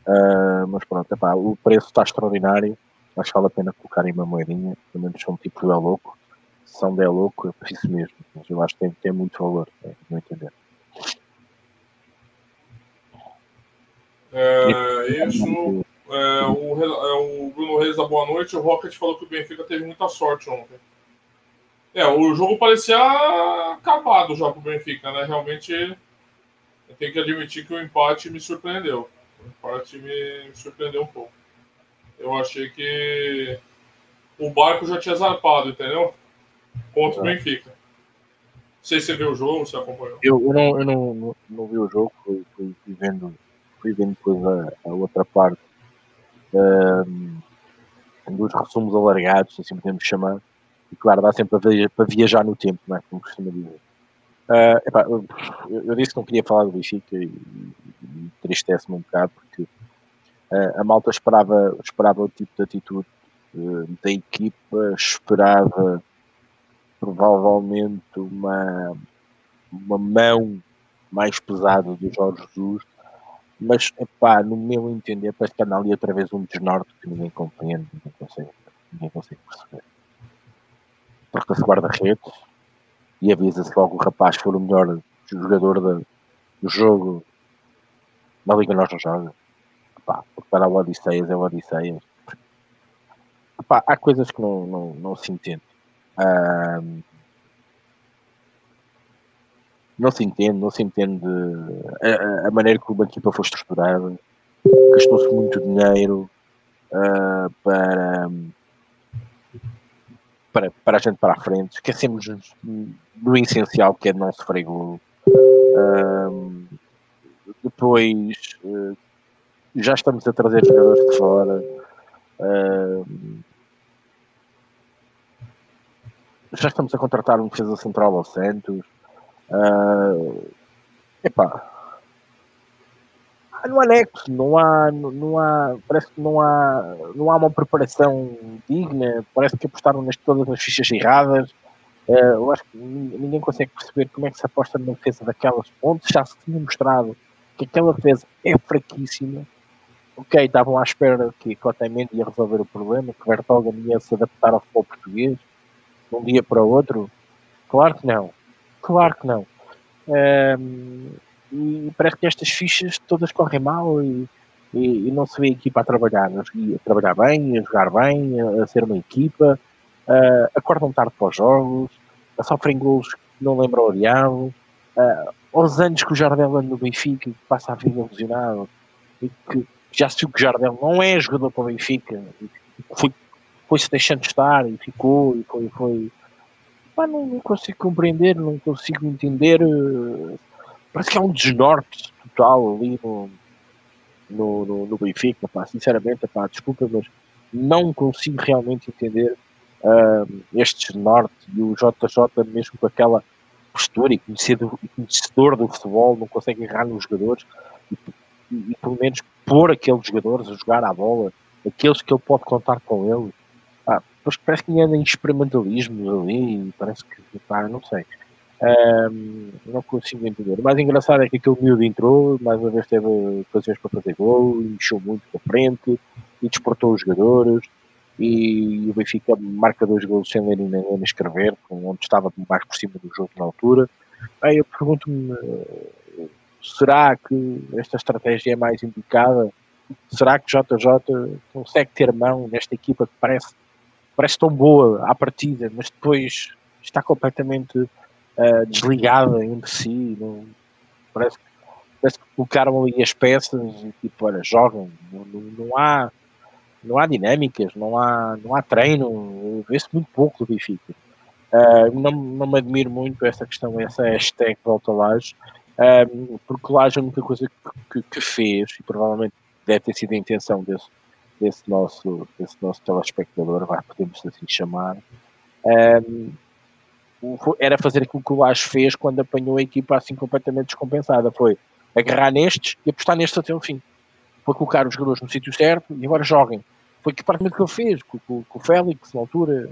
Uh, 0.06 0.67
mas 0.67 0.84
pronto, 0.84 1.10
epá, 1.13 1.34
o 1.34 1.58
preço 1.63 1.88
está 1.88 2.03
extraordinário, 2.03 2.77
acho 3.17 3.32
que 3.32 3.39
vale 3.39 3.47
a 3.47 3.49
pena 3.49 3.73
colocar 3.73 4.06
em 4.06 4.12
uma 4.12 4.25
moedinha, 4.25 4.75
pelo 4.91 5.06
menos 5.06 5.21
são 5.21 5.38
tipo 5.38 5.71
é 5.71 5.75
louco, 5.75 6.17
se 6.65 6.77
são 6.77 6.93
de 6.93 7.06
louco, 7.06 7.47
é 7.47 7.51
por 7.53 7.71
isso 7.71 7.89
mesmo, 7.89 8.15
mas 8.36 8.49
eu 8.49 8.62
acho 8.62 8.73
que 8.73 8.82
tem, 8.82 8.91
tem 9.01 9.12
muito 9.13 9.41
valor, 9.41 9.69
é, 9.84 9.91
não 10.10 10.17
entender. 10.17 10.51
É, 14.34 15.25
isso, 15.25 15.86
é, 16.10 16.46
o, 16.46 16.84
é, 16.84 17.46
o 17.48 17.52
Bruno 17.56 17.80
Reis 17.80 17.96
da 17.96 18.06
Boa 18.06 18.26
Noite, 18.26 18.56
o 18.56 18.62
Rocket 18.62 18.94
falou 18.96 19.18
que 19.18 19.26
o 19.26 19.30
Benfica 19.30 19.63
teve 19.63 19.86
muita 19.86 20.08
sorte 20.10 20.50
ontem. 20.50 20.78
É, 21.94 22.06
o 22.08 22.34
jogo 22.34 22.58
parecia 22.58 22.98
acabado 23.72 24.36
já 24.36 24.52
pro 24.52 24.62
Benfica, 24.62 25.12
né? 25.12 25.26
Realmente, 25.26 25.72
eu 26.89 26.96
tenho 26.96 27.13
que 27.13 27.20
admitir 27.20 27.66
que 27.66 27.74
o 27.74 27.82
empate 27.82 28.30
me 28.30 28.39
surpreendeu. 28.39 29.10
O 29.39 29.48
empate 29.48 29.98
me 29.98 30.54
surpreendeu 30.54 31.04
um 31.04 31.08
pouco. 31.08 31.32
Eu 32.18 32.36
achei 32.36 32.70
que 32.70 33.60
o 34.39 34.50
barco 34.50 34.86
já 34.88 35.00
tinha 35.00 35.16
zarpado, 35.16 35.70
entendeu? 35.70 36.13
Contra 36.94 37.22
o 37.22 37.28
é. 37.28 37.36
Benfica. 37.36 37.70
Não 37.70 37.76
sei 38.82 39.00
se 39.00 39.08
você 39.08 39.16
viu 39.16 39.32
o 39.32 39.36
jogo, 39.36 39.66
você 39.66 39.78
acompanhou. 39.78 40.18
Eu, 40.22 40.42
eu, 40.42 40.54
não, 40.54 40.80
eu 40.80 40.86
não, 40.86 41.13
não, 41.13 41.36
não, 41.50 41.68
vi 41.68 41.78
o 41.78 41.88
jogo, 41.88 42.12
fui, 42.26 42.44
fui, 42.56 42.76
fui, 42.84 42.94
vendo, 42.94 43.34
fui 43.80 43.94
vendo 43.94 44.10
depois 44.10 44.44
a, 44.46 44.74
a 44.89 44.94
outra 44.94 45.24
parte 45.24 45.60
um, 46.54 48.36
dos 48.36 48.54
resumos 48.54 48.96
alargados, 48.96 49.60
assim 49.60 49.76
podemos 49.76 50.04
chamar 50.04 50.42
e 50.94 50.96
claro, 50.96 51.24
dá 51.24 51.34
sempre 51.34 51.60
para 51.96 52.06
viajar 52.06 52.46
no 52.46 52.56
tempo, 52.56 52.80
não 52.88 52.98
é? 52.98 53.02
Como 53.10 53.22
costuma 53.22 53.50
dizer. 53.50 53.82
Uh, 54.48 54.78
epá, 54.86 55.02
eu, 55.04 55.26
eu, 55.70 55.96
disse 55.96 56.12
que 56.12 56.18
não 56.18 56.26
queria 56.26 56.44
falar 56.44 56.66
do 56.66 56.72
Benfica 56.72 57.16
e, 57.16 57.26
e 57.26 58.32
tristece-me 58.42 58.98
um 58.98 59.00
bocado 59.00 59.32
porque 59.34 59.63
uh, 59.63 60.80
a 60.80 60.84
malta 60.84 61.10
esperava, 61.10 61.76
esperava 61.84 62.22
o 62.22 62.30
tipo 62.30 62.52
de 62.56 62.62
atitude 62.62 63.08
uh, 63.56 63.88
da 64.04 64.12
equipa, 64.12 64.94
esperava 64.96 66.04
provavelmente 67.00 68.04
uma, 68.18 68.96
uma 69.72 69.98
mão 69.98 70.62
mais 71.12 71.39
pesada 71.39 71.96
do 71.96 72.13
Jorge 72.13 72.44
Jesus, 72.54 72.84
mas 73.60 73.92
epá, 74.00 74.44
no 74.44 74.58
meu 74.58 74.89
entender 74.89 75.34
parece 75.34 75.56
que 75.56 75.63
anda 75.63 75.78
ali 75.78 75.92
outra 75.92 76.13
vez 76.13 76.32
um 76.34 76.44
desnorte 76.44 76.94
que 77.02 77.10
ninguém 77.10 77.30
compreende, 77.30 77.88
ninguém 77.94 78.13
consegue, 78.20 78.50
ninguém 78.92 79.10
consegue 79.10 79.42
perceber 79.48 79.84
troca-se 81.34 81.63
guarda-redes 81.63 82.32
e 83.22 83.34
avisa-se 83.34 83.74
logo 83.76 83.96
o 83.96 83.98
rapaz 83.98 84.38
que 84.38 84.44
for 84.44 84.56
o 84.56 84.60
melhor 84.60 85.00
jogador 85.26 85.80
de, 85.80 86.06
do 86.62 86.70
jogo 86.70 87.26
na 88.46 88.56
Liga 88.56 88.74
Nós 88.76 88.89
não 88.92 89.00
joga. 89.00 89.34
Epá, 89.98 90.24
porque 90.36 90.50
para 90.50 90.68
o 90.68 90.76
Odisseias 90.76 91.30
é 91.30 91.36
o 91.36 91.39
Odisseias. 91.39 92.04
Epá, 93.60 93.84
há 93.88 93.98
coisas 93.98 94.30
que 94.30 94.42
não, 94.42 94.68
não, 94.68 94.94
não 94.94 95.16
se 95.16 95.32
entende. 95.32 95.63
Não 99.97 100.12
se 100.12 100.23
entende, 100.23 100.60
não 100.60 100.69
se 100.69 100.84
entende 100.84 101.25
a, 102.01 102.47
a 102.47 102.51
maneira 102.51 102.79
como 102.79 103.03
a 103.03 103.06
equipa 103.06 103.32
foi 103.32 103.43
estruturada. 103.43 104.13
Gastou-se 104.93 105.27
muito 105.29 105.60
dinheiro 105.60 106.29
uh, 106.91 107.51
para 107.63 108.29
para, 110.53 110.71
para 110.86 110.97
a 110.97 110.99
gente 110.99 111.17
para 111.17 111.34
a 111.34 111.39
frente, 111.39 111.73
esquecemos 111.73 112.27
do 112.63 113.38
essencial 113.38 113.95
que 113.95 114.10
é 114.10 114.13
não 114.13 114.32
sofrer 114.32 114.63
golo. 114.63 115.01
Um, 115.27 116.67
depois 117.63 118.56
uh, 118.63 118.95
já 119.75 119.95
estamos 119.95 120.27
a 120.27 120.32
trazer 120.32 120.63
jogadores 120.63 121.10
de 121.10 121.17
fora. 121.17 121.63
Um, 122.39 123.39
já 126.53 126.67
estamos 126.67 126.93
a 126.93 126.97
contratar 126.99 127.39
um 127.39 127.47
defesa 127.47 127.75
central 127.75 128.15
ao 128.15 128.23
Santos. 128.23 128.86
Uh, 129.49 130.49
epá, 131.23 131.73
no 133.67 133.79
anexo, 133.79 134.29
não 134.29 134.58
há, 134.58 134.91
não 134.91 135.39
há, 135.39 135.77
parece 135.88 136.08
que 136.08 136.19
não 136.19 136.41
há, 136.41 136.95
não 137.15 137.32
há 137.32 137.38
uma 137.38 137.49
preparação 137.49 138.38
digna, 138.67 139.25
parece 139.34 139.58
que 139.58 139.67
apostaram 139.67 140.01
nas 140.01 140.17
todas 140.17 140.49
as 140.49 140.62
fichas 140.62 140.91
erradas. 140.91 141.51
Uh, 142.08 142.13
eu 142.13 142.51
acho 142.51 142.63
que 142.65 142.77
ninguém 142.77 143.39
consegue 143.39 143.71
perceber 143.71 144.10
como 144.10 144.27
é 144.27 144.32
que 144.32 144.38
se 144.38 144.45
aposta 144.45 144.77
na 144.77 144.91
defesa 144.93 145.23
daquelas 145.23 145.69
pontes. 145.79 146.10
Já 146.12 146.25
se 146.25 146.36
tinha 146.43 146.60
mostrado 146.60 147.15
que 147.58 147.65
aquela 147.65 147.93
defesa 147.93 148.25
é 148.43 148.58
fraquíssima. 148.58 149.45
Ok, 150.15 150.43
estavam 150.43 150.77
à 150.77 150.84
espera 150.84 151.34
que 151.39 151.58
Otamendi 151.63 152.17
ia 152.17 152.25
resolver 152.25 152.62
o 152.62 152.65
problema, 152.65 153.13
que 153.13 153.27
Vertonghen 153.27 153.73
ia 153.88 153.99
se 153.99 154.13
adaptar 154.13 154.53
ao 154.53 154.60
futebol 154.60 154.84
português 154.84 155.38
de 156.10 156.15
um 156.15 156.23
dia 156.23 156.43
para 156.43 156.62
o 156.62 156.69
outro. 156.69 157.10
Claro 157.69 157.95
que 157.95 158.06
não. 158.06 158.32
Claro 158.84 159.15
que 159.15 159.26
não. 159.26 159.48
Um, 160.08 161.12
e 161.52 161.91
parece 161.98 162.17
que 162.17 162.28
estas 162.28 162.50
fichas 162.50 163.00
todas 163.00 163.32
correm 163.32 163.60
mal 163.60 164.04
e, 164.04 164.28
e, 164.74 165.08
e 165.08 165.12
não 165.12 165.26
se 165.26 165.39
vê 165.39 165.48
a 165.48 165.52
equipa 165.52 165.80
a 165.80 165.84
trabalhar, 165.84 166.30
a 166.30 166.80
trabalhar 166.84 167.15
bem, 167.15 167.58
a 167.58 167.62
jogar 167.62 167.89
bem, 167.89 168.41
a, 168.41 168.63
a 168.63 168.67
ser 168.67 168.84
uma 168.84 168.98
equipa, 168.98 169.58
uh, 170.08 170.50
acordam 170.54 170.91
tarde 170.91 171.13
para 171.17 171.28
os 171.28 171.36
jogos, 171.36 171.91
a 172.38 172.43
sofrem 172.43 172.78
gols 172.78 173.13
que 173.13 173.19
não 173.39 173.58
lembram 173.58 173.88
o 173.88 173.93
diabo, 173.93 174.54
uh, 174.98 175.34
aos 175.54 175.80
anos 175.80 176.04
que 176.04 176.12
o 176.12 176.15
Jardel 176.15 176.58
anda 176.58 176.69
no 176.69 176.78
Benfica 176.78 177.30
e 177.30 177.36
passa 177.48 177.72
a 177.72 177.76
vida 177.76 177.98
ilusionado 177.98 178.67
e 179.22 179.30
que 179.50 179.65
já 179.91 180.10
se 180.10 180.17
viu 180.19 180.30
que 180.30 180.41
o 180.41 180.41
Jardel 180.41 180.78
não 180.82 181.02
é 181.02 181.17
jogador 181.22 181.52
para 181.52 181.63
o 181.63 181.67
Benfica, 181.67 182.22
foi, 182.98 183.13
foi-se 183.69 183.89
deixando 183.89 184.24
estar 184.24 184.67
e 184.67 184.76
ficou 184.78 185.38
e 185.38 185.43
foi, 185.43 185.69
foi 185.69 186.12
Pá, 186.95 187.08
não, 187.08 187.25
não, 187.25 187.39
consigo 187.39 187.77
compreender, 187.77 188.36
não 188.36 188.60
consigo 188.60 189.06
entender 189.08 189.62
uh, 189.63 190.39
parece 190.91 191.10
que 191.10 191.17
há 191.17 191.21
um 191.21 191.32
desnorte 191.32 192.13
total 192.21 192.75
ali 192.75 192.99
no, 193.03 193.29
no, 194.29 194.65
no, 194.65 194.86
no 194.86 194.97
Benfica, 194.97 195.47
pá, 195.47 195.65
sinceramente, 195.65 196.27
pá, 196.27 196.47
desculpa, 196.47 196.88
mas 196.91 197.08
não 197.51 197.93
consigo 197.93 198.41
realmente 198.41 198.89
entender 198.89 199.36
uh, 199.84 200.43
este 200.53 200.93
desnorte 200.93 201.34
e 201.56 201.62
o 201.62 201.75
JJ 201.75 202.43
mesmo 202.45 202.77
com 202.79 202.88
aquela 202.88 203.23
postura 203.71 204.13
e 204.13 204.19
conhecedor, 204.19 204.77
conhecedor 204.95 205.58
do 205.58 205.67
futebol, 205.67 206.15
não 206.15 206.27
consegue 206.27 206.63
errar 206.63 206.86
nos 206.86 207.03
jogadores 207.03 207.45
e, 207.91 207.97
e, 208.51 208.71
e, 208.71 208.77
pelo 208.79 208.97
menos 209.01 209.19
pôr 209.45 209.71
aqueles 209.71 210.06
jogadores 210.06 210.47
a 210.47 210.53
jogar 210.53 210.84
à 210.84 210.93
bola, 210.93 211.34
aqueles 211.65 212.01
que 212.01 212.13
ele 212.13 212.21
pode 212.21 212.43
contar 212.43 212.79
com 212.82 213.06
ele. 213.06 213.34
Ah, 214.25 214.29
parece 214.45 214.63
que 214.63 214.79
anda 214.79 214.95
em 214.95 215.01
experimentalismo 215.01 216.21
ali, 216.21 216.73
parece 216.77 217.03
que, 217.05 217.39
pá, 217.39 217.67
não 217.67 217.81
sei. 217.83 218.05
Um, 218.62 219.49
não 219.65 219.81
consigo 219.81 220.25
entender. 220.25 220.57
O 220.57 220.63
mais 220.63 220.77
engraçado 220.77 221.21
é 221.23 221.29
que 221.29 221.36
aquele 221.36 221.57
miúdo 221.62 221.83
entrou, 221.83 222.39
mais 222.41 222.59
uma 222.59 222.69
vez 222.69 222.88
teve 222.88 223.05
ocasiões 223.05 223.77
para 223.77 223.89
fazer 223.89 224.15
gol, 224.15 224.62
encheu 224.62 225.01
muito 225.01 225.23
para 225.31 225.41
frente 225.41 225.99
e 226.41 226.49
desportou 226.49 226.93
os 226.93 227.01
jogadores. 227.01 227.67
E 228.17 228.89
o 228.89 228.93
Benfica 228.93 229.36
marca 229.38 229.86
dois 229.86 230.05
gols 230.05 230.29
sem 230.29 230.39
ler 230.47 230.57
nem, 230.57 230.69
nem 230.69 231.03
escrever, 231.03 231.55
onde 231.69 232.03
estava 232.03 232.31
mais 232.47 232.63
por 232.63 232.75
cima 232.75 232.93
do 233.01 233.09
jogo 233.13 233.31
na 233.36 233.45
altura. 233.45 233.89
Aí 234.41 234.57
eu 234.57 234.65
pergunto-me: 234.65 235.36
será 236.62 237.17
que 237.17 237.67
esta 237.77 237.97
estratégia 237.97 238.53
é 238.53 238.55
mais 238.55 238.81
indicada? 238.83 239.49
Será 240.09 240.39
que 240.39 240.45
JJ 240.47 241.39
consegue 241.51 241.91
ter 241.93 242.13
mão 242.13 242.47
nesta 242.47 242.73
equipa 242.73 243.05
que 243.05 243.13
parece, 243.19 243.53
parece 244.15 244.38
tão 244.38 244.49
boa 244.49 245.06
à 245.10 245.15
partida, 245.15 245.71
mas 245.73 245.89
depois 245.89 246.54
está 246.82 247.02
completamente 247.02 247.78
uh, 247.78 248.65
desligada 248.67 249.43
entre 249.43 249.69
si. 249.69 250.17
Não, 250.19 250.45
parece, 251.13 251.38
parece 252.02 252.19
que 252.19 252.26
colocaram 252.36 252.84
ali 252.84 253.02
as 253.02 253.13
peças 253.13 253.62
e 253.84 253.93
tipo, 254.02 254.26
olha, 254.26 254.41
jogam. 254.43 254.89
Não, 255.12 255.26
não, 255.26 255.41
não, 255.41 255.78
há, 255.78 256.12
não 256.84 256.97
há 256.97 257.08
dinâmicas, 257.08 257.73
não 257.76 257.97
há, 257.97 258.38
não 258.43 258.56
há 258.56 258.62
treino. 258.62 259.63
Vê-se 259.67 259.88
muito 259.93 260.08
pouco 260.13 260.45
do 260.45 260.54
Benfica. 260.54 260.93
Uh, 261.54 261.99
não, 261.99 262.12
não 262.12 262.47
me 262.47 262.58
admiro 262.58 262.89
muito 262.89 263.23
essa 263.26 263.45
questão, 263.45 263.80
essa 263.80 264.02
hashtag 264.04 264.58
volta 264.65 264.91
Laje, 264.91 265.36
uh, 265.78 266.39
porque 266.47 266.73
Laje 266.73 266.97
a 266.97 267.04
única 267.04 267.21
coisa 267.21 267.47
que, 267.47 268.02
que, 268.02 268.10
que, 268.10 268.21
fez, 268.21 268.76
e 268.80 268.82
provavelmente 268.82 269.36
deve 269.63 269.82
ter 269.82 269.93
sido 269.93 270.13
a 270.13 270.17
intenção 270.17 270.63
desse, 270.63 270.88
desse, 271.43 271.69
nosso, 271.69 272.27
desse 272.39 272.56
nosso 272.62 272.82
telespectador, 272.82 273.65
vai, 273.65 273.82
podemos 273.82 274.21
assim 274.25 274.45
chamar, 274.47 274.97
era 277.60 277.77
fazer 277.77 278.03
aquilo 278.03 278.23
que 278.23 278.34
o 278.34 278.38
Lage 278.38 278.63
fez 278.63 278.95
quando 278.95 279.19
apanhou 279.19 279.58
a 279.58 279.62
equipa 279.62 279.97
assim 279.97 280.15
completamente 280.15 280.67
descompensada. 280.67 281.32
Foi 281.32 281.58
agarrar 281.95 282.32
nestes 282.32 282.75
e 282.86 282.89
apostar 282.89 283.15
nestes 283.15 283.38
até 283.38 283.53
o 283.53 283.62
fim. 283.62 283.82
Foi 284.43 284.53
colocar 284.53 284.86
os 284.86 284.93
jogadores 284.93 285.21
no 285.21 285.29
sítio 285.29 285.53
certo 285.53 285.95
e 285.97 286.06
agora 286.06 286.23
joguem. 286.23 286.63
Foi 287.01 287.13
que 287.13 287.23
praticamente 287.23 287.56
que 287.56 287.62
ele 287.62 287.69
fez 287.69 288.03
com, 288.03 288.19
com, 288.19 288.43
com, 288.43 288.60
o 288.60 288.62
Félix 288.62 289.13
na 289.13 289.21
altura. 289.21 289.69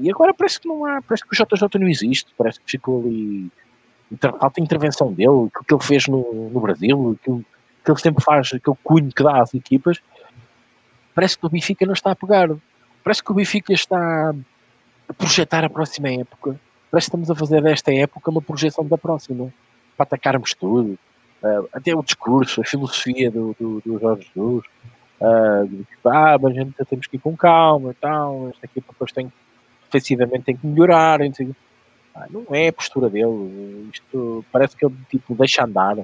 e 0.00 0.10
agora 0.10 0.32
parece 0.32 0.60
que 0.60 0.68
não 0.68 0.84
há, 0.84 1.02
parece 1.02 1.24
que 1.24 1.32
o 1.32 1.36
JJ 1.36 1.80
não 1.80 1.88
existe, 1.88 2.32
parece 2.36 2.60
que 2.60 2.70
ficou 2.70 3.02
ali. 3.02 3.50
Falta 4.20 4.60
intervenção 4.60 5.10
dele, 5.10 5.28
o 5.28 5.50
que 5.50 5.74
ele 5.74 5.82
fez 5.82 6.06
no, 6.06 6.50
no 6.50 6.60
Brasil, 6.60 7.16
aquilo 7.18 7.42
que 7.84 7.90
ele 7.90 7.98
sempre 7.98 8.22
faz, 8.22 8.52
aquele 8.52 8.76
cunho 8.84 9.10
que 9.10 9.22
dá 9.22 9.40
às 9.40 9.54
equipas. 9.54 10.00
Parece 11.14 11.38
que 11.38 11.46
o 11.46 11.48
Benfica 11.48 11.84
não 11.86 11.92
está 11.92 12.12
a 12.12 12.16
pegar. 12.16 12.48
Parece 13.04 13.22
que 13.22 13.30
o 13.30 13.34
Benfica 13.34 13.72
está 13.72 14.34
a 15.08 15.12
projetar 15.12 15.64
a 15.64 15.70
próxima 15.70 16.08
época. 16.08 16.58
Parece 16.90 17.06
que 17.06 17.16
estamos 17.16 17.30
a 17.30 17.34
fazer 17.34 17.62
desta 17.62 17.92
época 17.92 18.30
uma 18.30 18.42
projeção 18.42 18.86
da 18.86 18.98
próxima. 18.98 19.52
Para 19.96 20.04
atacarmos 20.04 20.54
tudo. 20.54 20.98
Uh, 21.42 21.68
até 21.72 21.94
o 21.94 22.02
discurso, 22.02 22.60
a 22.60 22.64
filosofia 22.64 23.30
do, 23.30 23.54
do, 23.58 23.82
do 23.84 23.98
Jorge 23.98 24.30
Jesus. 24.34 24.64
Uh, 25.20 25.86
ah, 26.04 26.36
mas 26.40 26.52
a 26.52 26.60
gente 26.60 26.84
temos 26.88 27.06
que 27.06 27.16
ir 27.16 27.20
com 27.20 27.36
calma 27.36 27.90
e 27.90 27.94
tal. 27.94 28.48
Esta 28.50 28.66
equipa 28.66 28.92
depois 28.92 29.12
tem, 29.12 29.32
defensivamente 29.84 30.44
tem 30.44 30.56
que 30.56 30.66
melhorar. 30.66 31.20
Ah, 32.14 32.26
não 32.30 32.46
é 32.50 32.68
a 32.68 32.72
postura 32.72 33.08
dele. 33.10 33.88
Isto 33.92 34.44
parece 34.52 34.76
que 34.76 34.84
ele 34.84 34.94
tipo, 35.08 35.34
deixa 35.34 35.64
andar. 35.64 35.98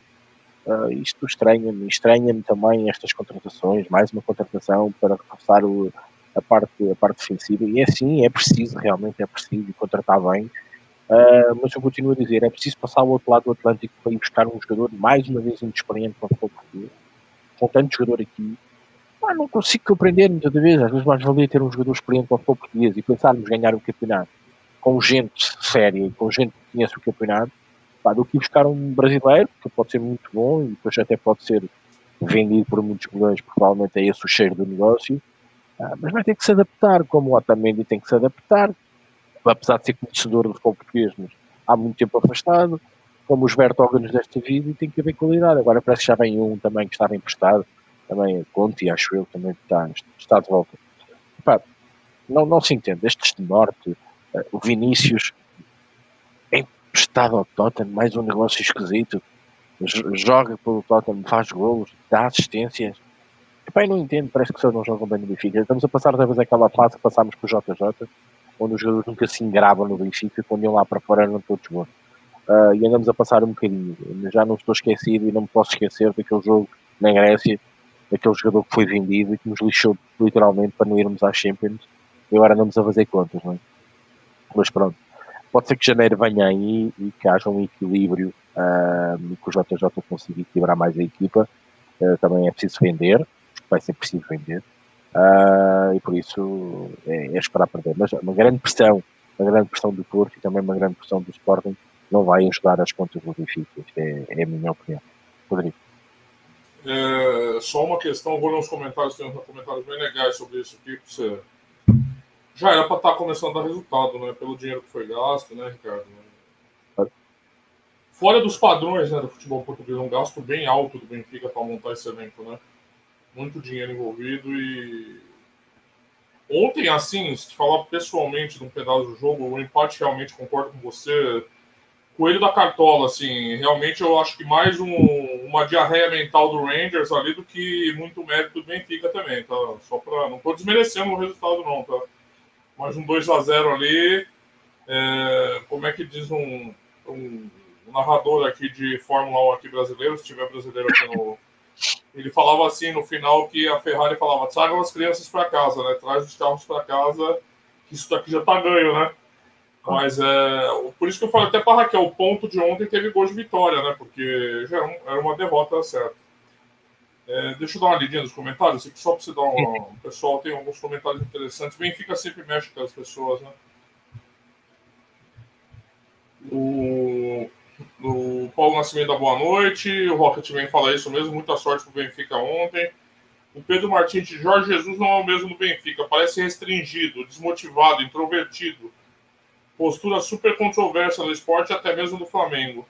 Uh, 0.68 0.92
isto 0.92 1.24
estranha-me. 1.24 1.88
Estranha-me 1.88 2.42
também 2.42 2.90
estas 2.90 3.12
contratações. 3.14 3.88
Mais 3.88 4.12
uma 4.12 4.20
contratação 4.20 4.92
para 5.00 5.14
reforçar 5.14 5.64
o, 5.64 5.90
a 6.38 6.42
parte, 6.42 6.90
a 6.90 6.94
parte 6.94 7.18
defensiva, 7.18 7.64
e 7.64 7.81
é 7.81 7.87
sim, 7.87 8.24
é 8.24 8.31
preciso, 8.31 8.78
realmente 8.78 9.22
é 9.22 9.26
preciso 9.26 9.72
contratar 9.74 10.20
bem, 10.20 10.44
uh, 10.44 11.59
mas 11.61 11.74
eu 11.74 11.81
continuo 11.81 12.12
a 12.12 12.14
dizer, 12.14 12.42
é 12.44 12.50
preciso 12.50 12.78
passar 12.78 13.00
ao 13.00 13.09
outro 13.09 13.31
lado 13.31 13.44
do 13.44 13.52
Atlântico 13.52 13.92
para 14.02 14.12
ir 14.12 14.18
buscar 14.18 14.46
um 14.46 14.59
jogador 14.62 14.90
mais 14.92 15.28
uma 15.28 15.40
vez 15.40 15.61
inexperiente 15.61 16.16
para 16.18 16.26
o 16.26 16.28
futebol 16.28 16.50
português, 16.50 16.90
com 17.59 17.68
tanto 17.68 17.96
jogador 17.96 18.22
aqui, 18.22 18.57
ah, 19.24 19.35
não 19.35 19.48
consigo 19.48 19.85
compreender 19.85 20.31
muitas 20.31 20.52
vezes, 20.52 20.81
às 20.81 20.90
vezes 20.90 21.04
mais 21.04 21.22
valia 21.22 21.48
ter 21.48 21.61
um 21.61 21.70
jogador 21.70 21.92
experiente 21.92 22.28
para 22.28 22.37
o 22.37 22.38
futebol 22.38 22.57
português 22.57 22.96
e 22.96 23.02
pensarmos 23.02 23.44
ganhar 23.44 23.74
o 23.74 23.81
campeonato 23.81 24.31
com 24.81 25.00
gente 25.00 25.57
séria, 25.61 26.11
com 26.16 26.31
gente 26.31 26.50
que 26.50 26.72
conhece 26.72 26.96
o 26.96 27.00
campeonato, 27.00 27.52
pá, 28.09 28.14
do 28.14 28.25
que 28.25 28.38
buscar 28.38 28.66
um 28.66 28.92
brasileiro, 28.94 29.49
que 29.62 29.68
pode 29.68 29.90
ser 29.90 30.01
muito 30.01 30.31
bom 30.33 30.62
e 30.62 30.68
depois 30.68 30.97
até 30.99 31.16
pode 31.16 31.44
ser 31.44 31.62
vendido 32.21 32.64
por 32.66 32.83
muitos 32.83 33.07
milhões, 33.12 33.40
provavelmente 33.40 33.99
é 33.99 34.07
esse 34.07 34.25
o 34.25 34.29
cheiro 34.29 34.55
do 34.55 34.66
negócio, 34.66 35.21
ah, 35.81 35.94
mas 36.01 36.12
vai 36.12 36.25
ter 36.25 36.35
que 36.35 36.44
se 36.44 36.53
adaptar, 36.53 37.05
como 37.05 37.31
o 37.31 37.37
Otamendi 37.37 37.85
tem 37.85 38.01
que 38.01 38.09
se 38.09 38.14
adaptar, 38.14 38.75
apesar 39.44 39.79
de 39.79 39.87
ser 39.87 39.94
conhecedor 39.94 40.44
do 40.44 40.55
futebol 40.55 40.75
português, 40.75 41.12
mas 41.16 41.31
há 41.66 41.77
muito 41.77 41.97
tempo 41.97 42.18
afastado, 42.18 42.81
como 43.27 43.44
os 43.44 43.55
Bertógenes 43.55 44.11
desta 44.11 44.40
vida, 44.40 44.71
e 44.71 44.75
tem 44.75 44.90
que 44.90 45.01
haver 45.01 45.14
qualidade. 45.14 45.61
Agora 45.61 45.83
parece 45.83 46.03
que 46.03 46.07
já 46.07 46.14
vem 46.14 46.40
um 46.40 46.59
também 46.59 46.88
que 46.88 46.94
estava 46.94 47.14
emprestado, 47.14 47.64
também 48.09 48.44
Conte, 48.53 48.90
acho 48.90 49.14
eu, 49.14 49.27
também 49.31 49.53
está, 49.53 49.88
está 50.18 50.40
de 50.40 50.49
volta. 50.49 50.77
Epá, 51.38 51.61
não, 52.29 52.44
não 52.44 52.61
se 52.61 52.75
entende, 52.75 53.01
estes 53.07 53.35
de 53.35 53.42
Norte, 53.42 53.90
uh, 53.90 54.44
o 54.51 54.59
Vinícius, 54.59 55.33
emprestado 56.88 57.37
ao 57.37 57.44
Tottenham, 57.44 57.92
mais 57.92 58.16
um 58.16 58.22
negócio 58.22 58.61
esquisito, 58.62 59.22
joga 60.14 60.57
pelo 60.59 60.83
Tottenham, 60.83 61.22
faz 61.24 61.51
golos, 61.53 61.92
dá 62.11 62.27
assistências, 62.27 62.96
Epá, 63.68 63.87
não 63.87 63.98
entendo, 63.98 64.31
parece 64.33 64.51
que 64.51 64.61
só 64.61 64.72
não 64.72 64.83
jogam 64.83 65.07
bem 65.07 65.18
no 65.18 65.27
Benfica. 65.27 65.61
Estamos 65.61 65.85
a 65.85 65.88
passar 65.88 66.14
outra 66.14 66.24
vez 66.24 66.38
aquela 66.38 66.70
fase 66.70 66.96
que 66.96 67.03
passámos 67.03 67.35
com 67.35 67.46
o 67.46 67.51
JJ, 67.51 68.09
onde 68.59 68.74
os 68.74 68.81
jogadores 68.81 69.07
nunca 69.07 69.27
se 69.27 69.44
engravam 69.44 69.87
no 69.87 69.98
Benfica, 69.98 70.42
quando 70.48 70.64
iam 70.64 70.72
lá 70.72 70.87
para 70.87 70.98
fora 71.01 71.24
eram 71.24 71.38
todos 71.42 71.68
bons. 71.68 71.87
Uh, 72.48 72.74
e 72.74 72.87
andamos 72.87 73.11
a 73.11 73.12
passar 73.12 73.44
um 73.44 73.48
bocadinho. 73.48 73.94
Já 74.33 74.46
não 74.46 74.55
estou 74.55 74.72
esquecido 74.72 75.29
e 75.29 75.33
não 75.33 75.42
me 75.42 75.48
posso 75.48 75.72
esquecer 75.72 76.14
daquele 76.14 76.40
jogo 76.40 76.66
na 76.98 77.12
Grécia, 77.12 77.61
daquele 78.11 78.35
jogador 78.35 78.64
que 78.64 78.74
foi 78.74 78.87
vendido 78.87 79.35
e 79.35 79.38
que 79.38 79.46
nos 79.46 79.61
lixou 79.61 79.94
literalmente 80.18 80.72
para 80.72 80.88
não 80.88 80.98
irmos 80.98 81.22
às 81.22 81.37
Champions. 81.37 81.87
E 82.33 82.37
agora 82.37 82.55
andamos 82.55 82.79
a 82.79 82.83
fazer 82.83 83.05
contas, 83.05 83.44
não 83.44 83.53
é? 83.53 83.59
Mas 84.57 84.70
pronto. 84.70 84.96
Pode 85.50 85.68
ser 85.68 85.76
que 85.76 85.87
janeiro 85.87 86.16
venha 86.16 86.46
aí 86.46 86.92
e 86.98 87.12
que 87.20 87.28
haja 87.28 87.48
um 87.48 87.62
equilíbrio 87.62 88.32
uh, 88.56 89.32
e 89.32 89.37
que 89.37 89.48
o 89.48 89.50
JJ 89.50 89.88
consiga 90.08 90.40
equilibrar 90.40 90.76
mais 90.76 90.98
a 90.98 91.02
equipa. 91.02 91.48
Uh, 92.00 92.16
também 92.18 92.46
é 92.46 92.50
preciso 92.50 92.78
vender 92.80 93.26
vai 93.68 93.80
ser 93.80 93.92
preciso 93.92 94.24
vender. 94.28 94.62
Uh, 95.14 95.94
e 95.94 96.00
por 96.00 96.16
isso 96.16 96.90
é, 97.06 97.28
é, 97.28 97.38
esperar 97.38 97.66
perder. 97.66 97.94
Mas 97.96 98.12
uma 98.12 98.34
grande 98.34 98.58
pressão, 98.58 99.02
uma 99.38 99.50
grande 99.50 99.68
pressão 99.68 99.92
do 99.92 100.04
Porto 100.04 100.37
e 100.37 100.40
também 100.40 100.62
uma 100.62 100.76
grande 100.76 100.94
pressão 100.94 101.20
do 101.20 101.30
Sporting 101.30 101.76
não 102.11 102.24
vai 102.24 102.46
ajudar 102.46 102.80
as 102.80 102.92
contas 102.92 103.22
do 103.22 103.34
Benfica. 103.37 103.82
É, 103.96 104.24
é 104.28 104.42
a 104.42 104.46
minha 104.46 104.72
opinião. 104.72 105.00
Rodrigo. 105.48 105.74
É, 106.84 107.61
só 107.61 107.84
uma 107.84 107.98
questão, 107.98 108.38
vou 108.40 108.50
ler 108.50 108.58
uns 108.58 108.68
comentários, 108.68 109.16
tem 109.16 109.28
uns 109.28 109.44
comentários 109.44 109.84
bem 109.84 109.98
legais 109.98 110.37
sobre 110.37 110.61
isso 110.61 110.78
aqui. 110.80 110.98
Você... 111.04 111.38
Já 112.59 112.73
era 112.73 112.85
para 112.85 112.97
estar 112.97 113.11
tá 113.11 113.16
começando 113.16 113.57
a 113.57 113.62
dar 113.62 113.68
resultado, 113.68 114.18
né? 114.18 114.33
Pelo 114.33 114.57
dinheiro 114.57 114.83
que 114.83 114.90
foi 114.90 115.07
gasto, 115.07 115.55
né, 115.55 115.68
Ricardo? 115.68 116.07
Fora 118.11 118.40
dos 118.40 118.57
padrões 118.57 119.12
né, 119.12 119.21
do 119.21 119.29
futebol 119.29 119.62
português, 119.62 119.97
um 119.97 120.09
gasto 120.09 120.40
bem 120.40 120.66
alto 120.66 120.99
do 120.99 121.07
Benfica 121.07 121.49
para 121.49 121.62
montar 121.62 121.92
esse 121.92 122.09
elenco, 122.09 122.42
né? 122.42 122.59
muito 123.38 123.61
dinheiro 123.61 123.92
envolvido 123.92 124.53
e 124.53 125.21
ontem, 126.51 126.88
assim, 126.88 127.35
se 127.37 127.55
falar 127.55 127.85
pessoalmente 127.85 128.59
de 128.59 128.64
um 128.64 128.68
pedaço 128.68 129.05
do 129.05 129.16
jogo, 129.16 129.44
o 129.44 129.61
empate 129.61 130.01
realmente 130.01 130.35
concordo 130.35 130.73
com 130.73 130.79
você. 130.79 131.47
Coelho 132.16 132.40
da 132.40 132.51
cartola, 132.51 133.07
assim, 133.07 133.55
realmente 133.57 134.03
eu 134.03 134.18
acho 134.18 134.37
que 134.37 134.44
mais 134.44 134.81
um, 134.81 134.92
uma 135.47 135.64
diarreia 135.64 136.11
mental 136.11 136.51
do 136.51 136.64
Rangers 136.64 137.12
ali 137.12 137.33
do 137.33 137.44
que 137.44 137.92
muito 137.97 138.27
mérito 138.27 138.55
do 138.55 138.66
Benfica 138.66 139.09
também, 139.11 139.44
tá? 139.44 139.55
Só 139.83 139.99
para 139.99 140.29
não 140.29 140.40
tô 140.40 140.53
desmerecendo 140.53 141.12
o 141.12 141.16
resultado 141.16 141.62
não, 141.62 141.85
tá? 141.85 142.01
Mas 142.78 142.96
um 142.96 143.02
2 143.02 143.28
a 143.28 143.40
0 143.40 143.74
ali, 143.74 144.26
é, 144.86 145.62
como 145.68 145.86
é 145.86 145.92
que 145.92 146.04
diz 146.04 146.30
um, 146.30 146.72
um, 147.06 147.50
narrador 147.88 148.46
aqui 148.46 148.68
de 148.68 148.98
Fórmula 148.98 149.50
1 149.50 149.52
aqui 149.54 149.68
brasileiro, 149.68 150.16
se 150.16 150.24
tiver 150.24 150.48
brasileiro 150.48 150.88
aqui 150.88 151.16
no 151.16 151.36
ele 152.14 152.30
falava 152.30 152.66
assim 152.66 152.92
no 152.92 153.04
final 153.04 153.48
que 153.48 153.68
a 153.68 153.80
Ferrari 153.80 154.16
falava: 154.16 154.48
tragam 154.48 154.80
as 154.80 154.92
crianças 154.92 155.28
para 155.28 155.44
casa, 155.44 155.82
né? 155.82 155.94
Traz 155.94 156.24
os 156.24 156.36
carros 156.36 156.64
para 156.64 156.84
casa, 156.84 157.38
que 157.88 157.94
isso 157.94 158.10
daqui 158.10 158.30
já 158.30 158.42
tá 158.42 158.60
ganho, 158.60 158.92
né? 158.94 159.12
Mas 159.86 160.18
é, 160.18 160.68
por 160.98 161.08
isso 161.08 161.18
que 161.18 161.24
eu 161.24 161.30
falei 161.30 161.48
até 161.48 161.60
para 161.60 161.82
Raquel: 161.82 162.02
o 162.02 162.14
ponto 162.14 162.48
de 162.48 162.60
ontem 162.60 162.86
teve 162.86 163.10
gol 163.10 163.26
de 163.26 163.32
vitória, 163.32 163.82
né? 163.82 163.94
Porque 163.96 164.66
já 164.66 164.78
era 165.06 165.20
uma 165.20 165.36
derrota 165.36 165.82
certa. 165.82 166.14
É, 167.28 167.54
deixa 167.56 167.76
eu 167.76 167.82
dar 167.82 167.88
uma 167.88 167.98
lidinha 167.98 168.22
nos 168.22 168.32
comentários, 168.32 168.90
só 168.94 169.12
para 169.12 169.20
você 169.20 169.34
dar 169.34 169.42
uma. 169.42 169.80
O 169.82 169.96
pessoal 170.02 170.38
tem 170.38 170.56
alguns 170.56 170.80
comentários 170.80 171.20
interessantes. 171.20 171.76
Benfica 171.76 172.16
sempre 172.16 172.42
mexe 172.44 172.70
com 172.70 172.82
as 172.82 172.90
pessoas, 172.90 173.42
né? 173.42 173.50
O, 176.50 177.50
o 178.02 178.50
Paulo 178.56 178.76
Nascimento 178.76 179.08
da 179.08 179.18
Boa 179.18 179.38
Noite. 179.38 180.08
O 180.08 180.16
Rocketman 180.16 180.68
fala 180.68 180.94
isso 180.94 181.10
mesmo. 181.10 181.34
Muita 181.34 181.54
sorte 181.58 181.84
pro 181.84 182.02
Benfica 182.02 182.34
ontem. 182.36 182.90
O 183.54 183.62
Pedro 183.62 183.90
Martins 183.90 184.26
de 184.26 184.38
Jorge 184.38 184.72
Jesus 184.72 184.98
não 184.98 185.06
é 185.06 185.20
o 185.20 185.26
mesmo 185.26 185.50
do 185.50 185.58
Benfica. 185.58 186.04
Parece 186.04 186.40
restringido, 186.40 187.26
desmotivado, 187.26 188.02
introvertido. 188.02 188.90
Postura 189.76 190.20
super 190.20 190.56
controversa 190.56 191.22
no 191.22 191.30
esporte, 191.30 191.74
até 191.74 191.94
mesmo 191.94 192.18
do 192.18 192.24
Flamengo. 192.26 192.88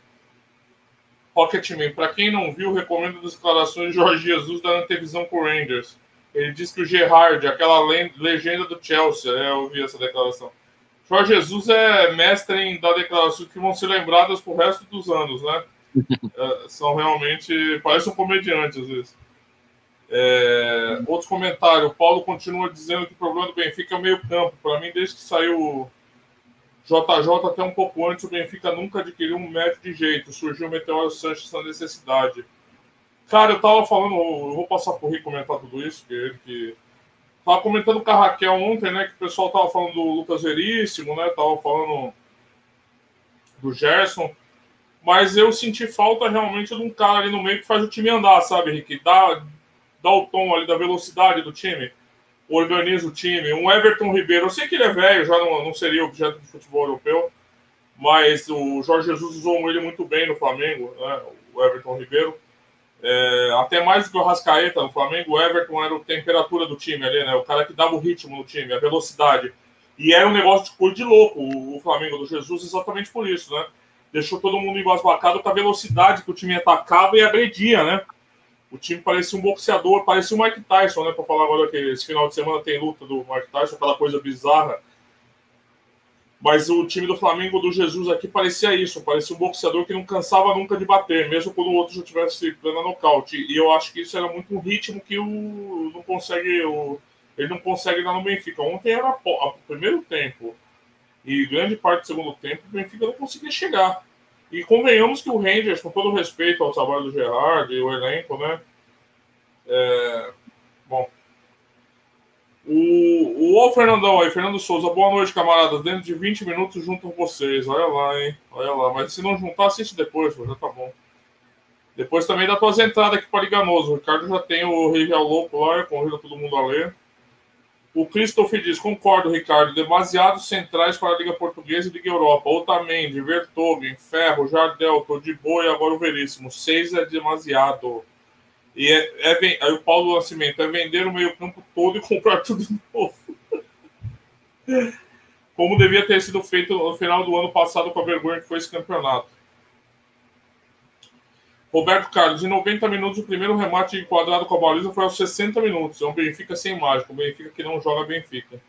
Rocketman, 1.38 1.92
para 1.92 2.12
quem 2.12 2.33
não 2.33 2.53
viu, 2.53 2.72
recomendo 2.72 3.24
as 3.24 3.35
declarações 3.35 3.90
de 3.90 3.94
Jorge 3.94 4.24
Jesus 4.24 4.61
da 4.61 4.81
antevisão 4.81 5.24
com 5.24 5.38
o 5.38 5.44
Rangers. 5.44 5.96
Ele 6.35 6.53
diz 6.53 6.72
que 6.72 6.83
o 6.83 6.85
Gerrard, 6.85 7.46
aquela 7.46 7.81
legenda 8.16 8.64
do 8.64 8.79
Chelsea, 8.81 9.31
é, 9.33 9.51
eu 9.51 9.62
ouvi 9.62 9.83
essa 9.83 9.98
declaração 9.98 10.51
Jorge 11.09 11.35
Jesus 11.35 11.70
é 11.70 12.12
mestre 12.12 12.59
em 12.61 12.79
dar 12.79 12.92
declarações 12.92 13.48
que 13.48 13.59
vão 13.59 13.74
ser 13.74 13.87
lembradas 13.87 14.42
pro 14.42 14.57
resto 14.57 14.85
dos 14.90 15.09
anos, 15.09 15.42
né? 15.42 15.64
é, 16.37 16.68
são 16.68 16.94
realmente. 16.94 17.81
Parece 17.83 18.11
um 18.11 18.14
comediante 18.14 18.79
às 18.79 18.87
vezes. 18.87 19.16
É, 20.11 21.01
outro 21.07 21.29
comentário: 21.29 21.87
o 21.87 21.94
Paulo 21.94 22.22
continua 22.22 22.70
dizendo 22.70 23.07
que 23.07 23.14
o 23.14 23.16
problema 23.16 23.46
do 23.46 23.55
Benfica 23.55 23.94
é 23.94 23.98
o 23.98 24.03
meio-campo. 24.03 24.55
Para 24.62 24.81
mim, 24.81 24.90
desde 24.92 25.16
que 25.16 25.22
saiu 25.22 25.90
JJ 26.88 27.46
até 27.46 27.62
um 27.62 27.70
pouco 27.70 28.09
antes, 28.09 28.24
o 28.24 28.31
Benfica 28.31 28.72
nunca 28.72 29.01
adquiriu 29.01 29.37
um 29.37 29.51
médio 29.51 29.79
de 29.83 29.92
jeito. 29.92 30.33
Surgiu 30.33 30.68
o 30.68 30.70
Meteoro 30.70 31.11
Sanches 31.11 31.53
na 31.53 31.62
necessidade. 31.62 32.44
Cara, 33.29 33.53
eu 33.53 33.61
tava 33.61 33.85
falando, 33.85 34.14
eu 34.14 34.55
vou 34.55 34.66
passar 34.66 34.94
por 34.94 35.11
Rico 35.11 35.24
comentar 35.24 35.59
tudo 35.59 35.87
isso, 35.87 36.07
que 36.07 36.14
ele 36.14 36.38
que 36.44 36.77
Tava 37.48 37.62
comentando 37.62 38.03
com 38.03 38.11
a 38.11 38.14
Raquel 38.14 38.53
ontem, 38.53 38.92
né? 38.92 39.07
Que 39.07 39.14
o 39.14 39.27
pessoal 39.27 39.48
tava 39.48 39.70
falando 39.70 39.94
do 39.94 40.03
Lucas 40.03 40.42
Veríssimo, 40.42 41.16
né? 41.16 41.31
Tava 41.31 41.57
falando 41.62 42.12
do 43.62 43.72
Gerson. 43.72 44.35
Mas 45.03 45.35
eu 45.35 45.51
senti 45.51 45.87
falta 45.87 46.29
realmente 46.29 46.77
de 46.77 46.83
um 46.83 46.90
cara 46.90 47.20
ali 47.20 47.33
no 47.33 47.42
meio 47.42 47.61
que 47.61 47.66
faz 47.66 47.83
o 47.83 47.88
time 47.88 48.11
andar, 48.11 48.42
sabe, 48.42 48.72
Rick? 48.72 49.03
Dá, 49.03 49.42
dá 50.03 50.11
o 50.11 50.27
tom 50.27 50.55
ali 50.55 50.66
da 50.66 50.77
velocidade 50.77 51.40
do 51.40 51.51
time, 51.51 51.90
organiza 52.49 53.07
o 53.07 53.13
time. 53.13 53.53
Um 53.53 53.71
Everton 53.71 54.13
Ribeiro, 54.13 54.47
eu 54.47 54.51
sei 54.51 54.69
que 54.69 54.75
ele 54.75 54.85
é 54.85 54.93
velho, 54.93 55.25
já 55.25 55.37
não, 55.37 55.65
não 55.65 55.75
seria 55.75 56.05
objeto 56.05 56.41
de 56.41 56.47
futebol 56.47 56.85
europeu, 56.85 57.31
mas 57.97 58.49
o 58.49 58.83
Jorge 58.83 59.09
Jesus 59.09 59.37
usou 59.37 59.69
ele 59.71 59.81
muito 59.81 60.05
bem 60.05 60.27
no 60.27 60.37
Flamengo, 60.37 60.95
né? 60.99 61.21
O 61.53 61.63
Everton 61.63 61.99
Ribeiro. 61.99 62.37
É, 63.01 63.51
até 63.61 63.85
mais 63.85 64.05
do 64.05 64.11
que 64.11 64.19
o 64.19 64.23
Rascaeta 64.23 64.83
no 64.83 64.91
Flamengo, 64.91 65.33
o 65.33 65.41
Everton 65.41 65.85
era 65.85 65.95
a 65.95 66.01
temperatura 66.01 66.67
do 66.67 66.77
time 66.77 67.05
ali, 67.05 67.25
né? 67.25 67.35
O 67.35 67.45
cara 67.45 67.65
que 67.65 67.73
dava 67.73 67.95
o 67.95 68.01
ritmo 68.01 68.37
no 68.37 68.45
time, 68.45 68.73
a 68.73 68.81
velocidade. 68.81 69.53
E 69.99 70.15
era 70.15 70.29
um 70.29 70.33
negócio 70.33 70.67
de 70.67 70.79
cor 70.79 70.95
de 70.95 71.03
louco 71.03 71.41
o, 71.41 71.81
Flamengo 71.81 72.19
do 72.19 72.27
Jesus, 72.27 72.63
exatamente 72.63 73.11
por 73.11 73.29
isso, 73.29 73.53
né? 73.53 73.67
Deixou 74.13 74.41
todo 74.41 74.61
mundo 74.61 74.79
embasbacado 74.79 75.41
com 75.41 75.49
a 75.49 75.53
velocidade 75.55 76.23
que 76.23 76.31
o 76.31 76.35
time 76.35 76.55
atacava 76.55 77.17
e 77.17 77.21
agredia, 77.21 77.85
né? 77.85 78.03
O 78.71 78.77
time 78.77 79.01
parecia 79.01 79.39
um 79.39 79.43
boxeador, 79.43 80.05
parecia 80.05 80.37
o 80.37 80.43
Mike 80.43 80.61
Tyson, 80.63 81.05
né? 81.05 81.13
Para 81.13 81.25
falar 81.25 81.45
agora 81.45 81.71
que 81.71 81.77
esse 81.77 82.07
final 82.07 82.29
de 82.29 82.35
semana 82.35 82.63
tem 82.63 82.79
luta 82.79 83.07
do 83.07 83.25
Mike 83.29 83.51
Tyson, 83.51 83.77
aquela 83.77 83.97
coisa 83.97 84.21
bizarra. 84.21 84.81
Mas 86.41 86.71
o 86.71 86.87
time 86.87 87.07
do 87.07 87.17
Flamengo 87.17 87.59
do 87.59 87.73
Jesus 87.73 88.09
aqui 88.09 88.29
parecia 88.29 88.73
isso, 88.75 89.03
parecia 89.03 89.35
um 89.35 89.39
boxeador 89.39 89.85
que 89.85 89.93
não 89.93 90.05
cansava 90.05 90.55
nunca 90.55 90.77
de 90.77 90.85
bater, 90.85 91.29
mesmo 91.29 91.53
quando 91.53 91.69
o 91.69 91.75
outro 91.75 91.97
já 91.97 92.03
tivesse 92.03 92.53
plena 92.53 92.83
nocaute. 92.83 93.37
E 93.37 93.57
eu 93.57 93.73
acho 93.73 93.93
que 93.93 94.03
isso 94.03 94.17
era 94.17 94.29
muito 94.29 94.55
um 94.55 94.61
ritmo 94.61 95.01
que 95.01 95.19
o 95.19 95.91
não 95.93 96.03
consegue 96.03 96.63
o, 96.65 97.01
ele 97.37 97.49
não 97.49 97.59
consegue 97.59 98.05
dar 98.05 98.13
no 98.13 98.23
Benfica. 98.23 98.63
Ontem 98.63 98.93
era 98.93 99.17
o 99.25 99.53
primeiro 99.67 100.03
tempo 100.03 100.55
e 101.25 101.47
grande 101.47 101.77
parte 101.77 102.03
do 102.03 102.07
segundo 102.07 102.35
tempo 102.35 102.63
o 102.69 102.71
Benfica 102.71 103.07
não 103.07 103.13
conseguia 103.15 103.51
chegar. 103.51 104.07
E 104.51 104.65
convenhamos 104.65 105.23
que 105.23 105.31
o 105.31 105.37
Rangers, 105.37 105.83
com 105.83 105.91
todo 105.91 106.15
respeito 106.15 106.65
ao 106.65 106.73
trabalho 106.73 107.05
do 107.05 107.13
Gerard 107.13 107.73
e 107.73 107.81
o 107.81 107.93
elenco, 107.93 108.39
né? 108.39 108.61
É, 109.67 110.33
bom, 110.87 111.09
o, 112.71 113.55
o, 113.55 113.67
o 113.67 113.73
Fernandão 113.73 114.21
aí, 114.21 114.31
Fernando 114.31 114.59
Souza, 114.59 114.93
boa 114.93 115.11
noite, 115.11 115.33
camaradas. 115.33 115.83
Dentro 115.83 116.03
de 116.03 116.13
20 116.13 116.45
minutos 116.45 116.85
junto 116.85 117.11
com 117.11 117.17
vocês. 117.17 117.67
Olha 117.67 117.87
lá, 117.87 118.21
hein? 118.21 118.37
Olha 118.53 118.73
lá. 118.75 118.93
Mas 118.93 119.15
se 119.15 119.23
não 119.23 119.39
juntar, 119.39 119.67
assiste 119.67 119.97
depois, 119.97 120.35
já 120.37 120.55
tá 120.55 120.69
bom. 120.69 120.93
Depois 121.97 122.27
também 122.27 122.47
dá 122.47 122.57
tuas 122.57 122.79
entradas 122.79 123.19
aqui 123.19 123.27
para 123.31 123.43
Liganoso. 123.43 123.93
O 123.93 123.95
Ricardo 123.95 124.29
já 124.29 124.39
tem 124.39 124.67
o 124.67 124.93
Rival 124.93 125.23
Louco 125.25 125.65
lá, 125.65 125.83
convida 125.85 126.19
todo 126.19 126.37
mundo 126.37 126.55
a 126.57 126.67
ler. 126.67 126.95
O 127.99 128.07
Christopher 128.07 128.63
diz: 128.63 128.79
concordo, 128.79 129.29
Ricardo. 129.29 129.75
Demasiados 129.75 130.47
centrais 130.47 130.97
para 130.97 131.17
a 131.17 131.19
Liga 131.19 131.33
Portuguesa 131.33 131.89
e 131.89 131.93
Liga 131.93 132.09
Europa. 132.09 132.49
Otamendi, 132.49 133.21
Vertogen, 133.21 133.97
Ferro, 133.97 134.47
Jardel, 134.47 135.01
Todibo 135.01 135.65
e 135.65 135.69
agora 135.69 135.95
o 135.95 135.99
Veríssimo. 135.99 136.49
Seis 136.49 136.95
é 136.95 137.05
demasiado. 137.05 138.05
E 138.77 138.87
é, 138.89 139.33
é, 139.33 139.59
aí 139.61 139.73
o 139.73 139.83
Paulo 139.83 140.15
Nascimento 140.15 140.63
é 140.63 140.69
vender 140.69 141.09
o 141.09 141.13
meio-campo 141.13 141.61
todo 141.75 141.99
e 141.99 142.01
comprar 142.01 142.37
tudo 142.43 142.65
novo. 142.95 143.15
Como 145.57 145.77
devia 145.77 146.07
ter 146.07 146.23
sido 146.23 146.41
feito 146.41 146.79
no 146.79 146.97
final 146.97 147.25
do 147.25 147.37
ano 147.37 147.51
passado 147.51 147.91
com 147.91 147.99
a 147.99 148.05
vergonha 148.05 148.41
que 148.41 148.47
foi 148.47 148.59
esse 148.59 148.71
campeonato. 148.71 149.29
Roberto 151.73 152.11
Carlos, 152.11 152.43
em 152.43 152.49
90 152.49 152.89
minutos, 152.89 153.19
o 153.19 153.25
primeiro 153.25 153.57
remate 153.57 153.99
enquadrado 153.99 154.47
com 154.47 154.57
a 154.57 154.61
baliza 154.61 154.93
foi 154.93 155.05
aos 155.05 155.17
60 155.17 155.61
minutos. 155.61 156.01
É 156.01 156.07
um 156.07 156.15
Benfica 156.15 156.57
sem 156.57 156.79
mágica, 156.79 157.13
um 157.13 157.17
Benfica 157.17 157.51
que 157.51 157.63
não 157.63 157.81
joga 157.81 158.07
Benfica. 158.07 158.61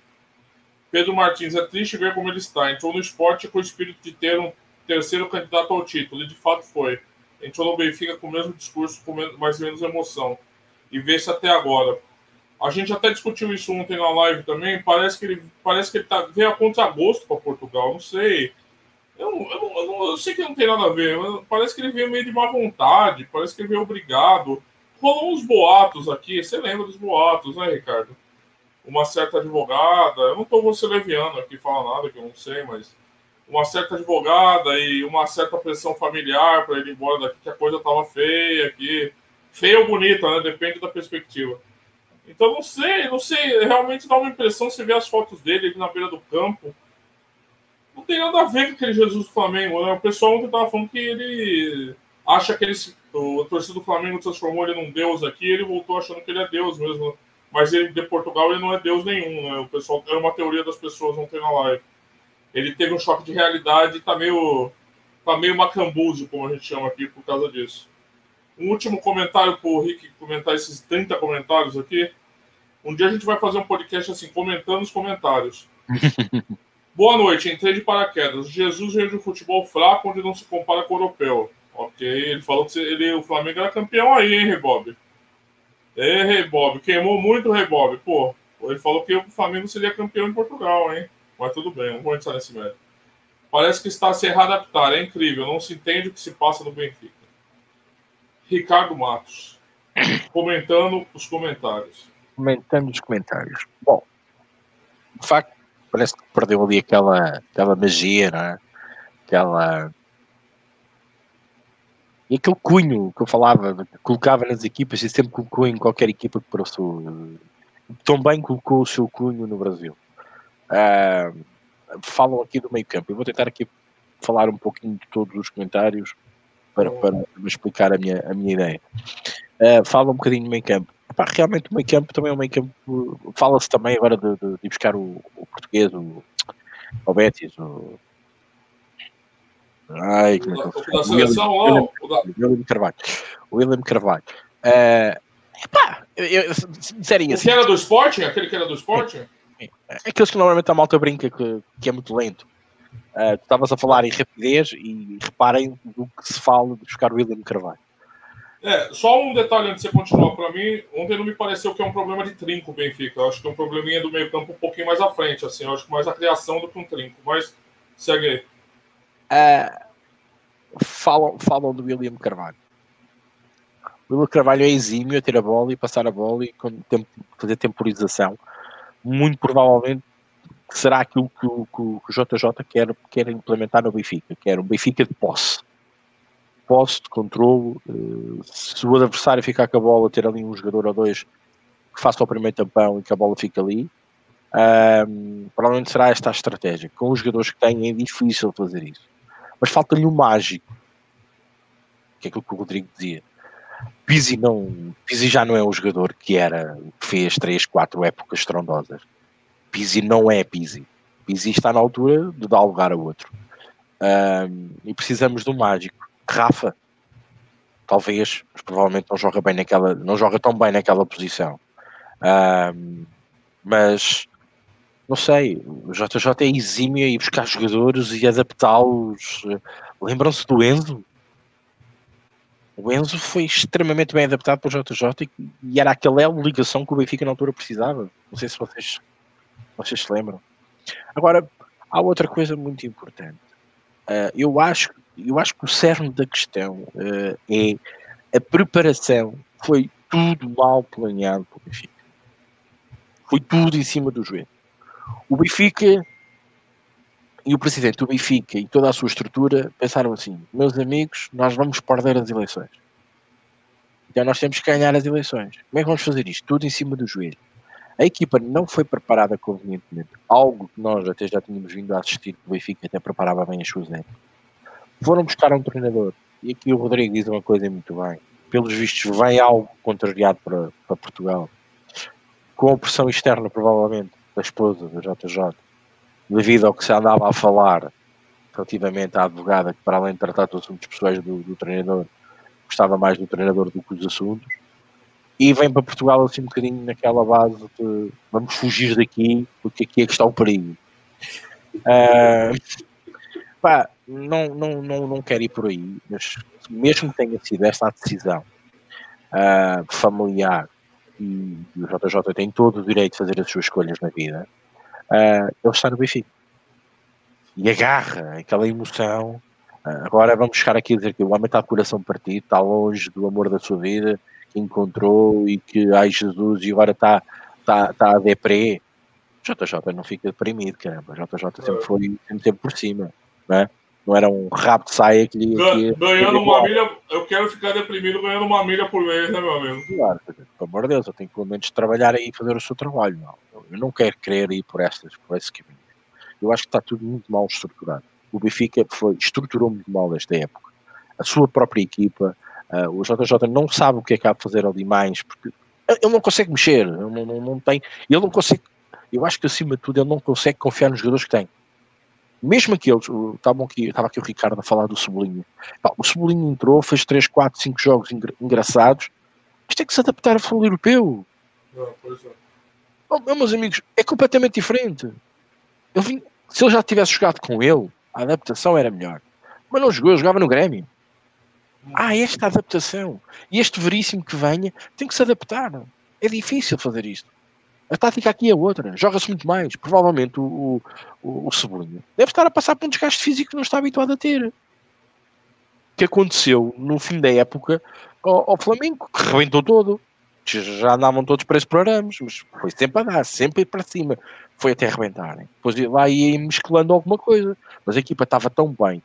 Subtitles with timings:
[0.92, 2.72] Pedro Martins, é triste ver como ele está.
[2.72, 4.52] Entrou no esporte com o espírito de ter um
[4.86, 7.00] terceiro candidato ao título, e de fato foi
[7.42, 10.38] entrou no Benfica com o mesmo discurso, com mais ou menos emoção.
[10.92, 12.00] E vê-se até agora.
[12.62, 14.82] A gente até discutiu isso ontem na live também.
[14.82, 17.94] Parece que ele, parece que ele tá, veio a contragosto para Portugal.
[17.94, 18.52] Não sei.
[19.19, 21.19] Eu, eu, eu, eu, sei que não tem nada a ver.
[21.49, 23.27] Parece que ele veio meio de má vontade.
[23.29, 24.63] Parece que ele veio obrigado.
[25.01, 26.41] Rolou uns boatos aqui.
[26.41, 28.15] Você lembra dos boatos, né, Ricardo?
[28.86, 30.21] Uma certa advogada.
[30.21, 32.95] Eu não estou você leviano aqui falar nada que eu não sei, mas
[33.45, 37.53] uma certa advogada e uma certa pressão familiar para ele ir embora daqui, que a
[37.53, 39.12] coisa estava feia aqui.
[39.51, 40.41] Feia ou bonita, né?
[40.41, 41.60] Depende da perspectiva.
[42.25, 43.65] Então, não sei, não sei.
[43.65, 46.73] Realmente dá uma impressão, se vê as fotos dele na beira do campo.
[48.00, 49.94] Não tem nada a ver com aquele Jesus do Flamengo, né?
[49.94, 52.74] O pessoal ontem estava falando que ele acha que ele,
[53.14, 56.48] o torcedor do Flamengo transformou ele num deus aqui ele voltou achando que ele é
[56.48, 57.18] deus mesmo.
[57.52, 59.60] Mas ele de Portugal ele não é deus nenhum, né?
[59.60, 61.82] O pessoal era uma teoria das pessoas ontem na live
[62.54, 64.72] ele teve um choque de realidade e tá meio,
[65.24, 67.88] tá meio macambuzo, como a gente chama aqui, por causa disso.
[68.58, 72.12] Um último comentário para o Rick comentar esses 30 comentários aqui.
[72.84, 75.70] Um dia a gente vai fazer um podcast assim, comentando os comentários.
[77.00, 78.50] Boa noite, entrei de paraquedas.
[78.50, 81.50] Jesus veio de um futebol fraco onde não se compara com o europeu.
[81.74, 84.98] Ok, ele falou que ele, o Flamengo era campeão aí, hein, Rebob?
[85.96, 88.00] É, Rebob, queimou muito o Rebob.
[88.00, 91.10] Pô, ele falou que o Flamengo seria campeão em Portugal, hein?
[91.40, 92.76] Mas tudo bem, não vou entrar nesse mérito.
[93.50, 96.66] Parece que está a se readaptar, é incrível, não se entende o que se passa
[96.66, 97.14] no Benfica.
[98.46, 99.58] Ricardo Matos,
[100.34, 102.10] comentando os comentários.
[102.36, 103.66] Comentando os comentários.
[103.82, 104.04] Bom,
[105.18, 105.59] de facto,
[105.91, 108.58] parece que perdeu ali aquela, aquela magia, não é?
[109.25, 109.91] Aquela.
[112.30, 116.10] E aquele cunho que eu falava, que colocava nas equipas e sempre colocou em qualquer
[116.10, 117.04] equipa que passou.
[118.04, 119.97] Também colocou o seu cunho no Brasil.
[120.69, 121.43] Uh,
[122.02, 123.12] falam aqui do meio campo.
[123.12, 123.67] Eu vou tentar aqui
[124.21, 126.13] falar um pouquinho de todos os comentários
[126.75, 128.82] para, para explicar a minha, a minha ideia.
[129.60, 130.93] Uh, fala um bocadinho do meio campo.
[131.10, 133.19] Epá, realmente o meio campo também é um meio campo.
[133.36, 136.24] Fala-se também agora de, de, de buscar o, o, português, o,
[137.06, 138.00] o Betis, o.
[139.89, 141.88] Ai, como é que o, seleção, William,
[142.38, 142.95] William Carvalho.
[143.52, 144.24] William Carvalho.
[144.63, 145.19] Uh,
[145.63, 147.50] epá, eu, eu, disserem assim.
[147.50, 148.22] O que era do Sporting?
[148.22, 149.26] Aquele que era do Sporting?
[149.60, 149.69] É
[150.06, 152.48] aqueles que normalmente a malta brinca que, que é muito lento.
[153.15, 157.12] Uh, tu estavas a falar em rapidez e reparem do que se fala de buscar
[157.12, 157.80] o William Carvalho.
[158.62, 160.84] É, só um detalhe antes de você continuar para mim.
[160.93, 163.22] Ontem não me pareceu que é um problema de trinco, Benfica.
[163.22, 165.45] Eu acho que é um probleminha do meio-campo um pouquinho mais à frente.
[165.45, 167.16] Assim, eu acho que mais a criação do que um trinco.
[167.26, 167.55] Mas
[167.95, 168.45] segue aí.
[169.32, 172.57] Uh, falam, falam do William Carvalho.
[174.10, 176.53] O William Carvalho é exímio a ter a bola e passar a bola e
[177.38, 178.38] fazer temporização
[179.03, 180.03] muito provavelmente
[180.72, 184.64] será aquilo que o, que o JJ quer, quer implementar no Benfica, que era um
[184.64, 185.60] Benfica de posse.
[186.70, 190.86] Posse, de controle, eh, se o adversário ficar com a bola, ter ali um jogador
[190.86, 193.89] ou dois que faça o primeiro tampão e que a bola fique ali,
[195.07, 196.91] um, provavelmente será esta a estratégia.
[196.95, 199.01] Com os jogadores que têm é difícil fazer isso.
[199.59, 200.72] Mas falta-lhe o mágico,
[202.20, 203.24] que é aquilo que o Rodrigo dizia.
[204.05, 208.39] Pizzi não, Pizzi já não é o jogador que era, que fez 3, 4 épocas
[208.39, 209.01] estrondosas.
[209.72, 210.86] Pizzi não é Pizzi.
[211.26, 213.32] Pizzi está na altura de dar lugar a outro.
[214.01, 216.09] Um, e precisamos um mágico.
[216.30, 216.75] Rafa,
[217.88, 221.59] talvez, mas provavelmente não joga bem naquela, não joga tão bem naquela posição.
[222.21, 223.05] Um,
[223.63, 224.27] mas
[225.07, 229.43] não sei, o JJ é exímio ir buscar jogadores e adaptá-los.
[229.99, 231.03] Lembram-se do Enzo?
[232.77, 236.93] O Enzo foi extremamente bem adaptado para o JJ e, e era aquela ligação que
[236.93, 238.09] o Benfica na altura precisava.
[238.32, 239.01] Não sei se vocês,
[239.75, 240.39] vocês se lembram.
[241.15, 241.49] Agora,
[241.89, 243.38] há outra coisa muito importante.
[244.07, 244.93] Uh, eu, acho,
[245.28, 249.34] eu acho que o cerne da questão uh, é a preparação.
[249.63, 251.93] Foi tudo mal planeado pelo Benfica.
[253.30, 254.47] Foi tudo em cima do joelho.
[255.28, 256.03] O Benfica
[257.45, 261.55] e o presidente do Benfica e toda a sua estrutura pensaram assim: meus amigos, nós
[261.55, 262.70] vamos perder as eleições.
[264.09, 265.55] Então nós temos que ganhar as eleições.
[265.70, 266.45] Como é que vamos fazer isto?
[266.45, 267.38] Tudo em cima do joelho.
[267.97, 272.32] A equipa não foi preparada convenientemente, algo que nós até já tínhamos vindo a assistir,
[272.34, 274.15] que o Benfica até preparava bem as suas épocas.
[275.02, 278.20] Foram buscar um treinador, e aqui o Rodrigo diz uma coisa muito bem.
[278.50, 281.50] Pelos vistos, vem algo contrariado para, para Portugal,
[282.56, 285.52] com a pressão externa, provavelmente, da esposa do JJ,
[286.30, 287.91] devido ao que se andava a falar
[288.54, 292.06] relativamente à advogada, que para além de tratar dos assuntos pessoais do, do treinador,
[292.66, 294.47] gostava mais do treinador do que dos assuntos,
[295.39, 300.02] e vem para Portugal assim um bocadinho naquela base de vamos fugir daqui, porque aqui
[300.02, 300.76] é que está o perigo.
[301.76, 302.58] Uh,
[303.62, 306.36] pá, não, não, não, não quero ir por aí, mas
[306.70, 308.43] mesmo que tenha sido esta a decisão
[309.34, 310.68] uh, familiar
[311.20, 314.47] e o JJ tem todo o direito de fazer as suas escolhas na vida,
[315.12, 316.30] uh, ele está no Benfica.
[317.57, 319.41] E agarra aquela emoção.
[319.86, 322.60] Uh, agora vamos chegar aqui a dizer que o homem está de coração partido, está
[322.60, 324.20] longe do amor da sua vida,
[324.51, 327.22] que encontrou e que, ai Jesus, e agora está,
[327.60, 328.82] está, está a deprê.
[329.43, 331.16] JJ não fica deprimido, caramba.
[331.16, 333.12] JJ sempre foi sempre, sempre por cima,
[333.50, 333.70] não é?
[334.06, 335.56] Não era um rabo de saia que lhe.
[335.56, 339.58] Que, ganhando uma milha, eu quero ficar deprimido ganhando uma milha por mês, né, meu
[339.58, 339.86] amigo?
[339.88, 342.76] Claro, pelo amor de Deus, eu tenho pelo menos trabalhar aí e fazer o seu
[342.76, 343.18] trabalho.
[343.18, 343.36] Não.
[343.70, 345.78] Eu não quero querer ir por, estas, por esse caminho.
[346.41, 348.04] Eu acho que está tudo muito mal estruturado.
[348.32, 350.72] O Benfica foi, estruturou muito mal esta época.
[351.18, 352.36] A sua própria equipa,
[352.72, 355.50] uh, o JJ não sabe o que é que há de fazer ali mais, porque
[355.88, 358.62] ele não consegue mexer, não, não, não tem, ele não consegue,
[359.12, 361.50] eu acho que acima de tudo ele não consegue confiar nos jogadores que tem
[362.42, 365.46] mesmo aqueles, estavam aqui, estava aqui o Ricardo a falar do Cebolinha.
[365.98, 368.10] o Cebolinha entrou, fez 3, 4, 5 jogos
[368.42, 369.10] engraçados,
[369.68, 371.26] mas tem que se adaptar ao futebol europeu.
[371.76, 372.30] Não, pois é.
[373.10, 375.10] Oh, meus amigos, é completamente diferente.
[375.96, 379.22] Eu vim, se ele já tivesse jogado com ele, a adaptação era melhor.
[379.70, 380.88] Mas não jogou, jogava no Grêmio.
[381.94, 383.20] Ah, esta adaptação.
[383.52, 385.72] E este veríssimo que venha tem que se adaptar.
[386.22, 387.28] É difícil fazer isto.
[387.90, 389.76] A tática aqui é outra, joga-se muito mais.
[389.76, 390.82] Provavelmente o,
[391.24, 394.14] o, o Cebolinha deve estar a passar por um desgaste físico que não está habituado
[394.14, 394.54] a ter.
[395.98, 397.82] Que aconteceu no fim da época
[398.24, 400.00] ao, ao Flamengo, que rebentou todo.
[400.46, 404.18] Já andavam todos presos por arames, mas foi sempre a dar, sempre para cima.
[404.58, 405.48] Foi até arrebentarem.
[405.58, 407.56] Depois lá ia mesclando alguma coisa.
[407.86, 409.02] Mas a equipa estava tão bem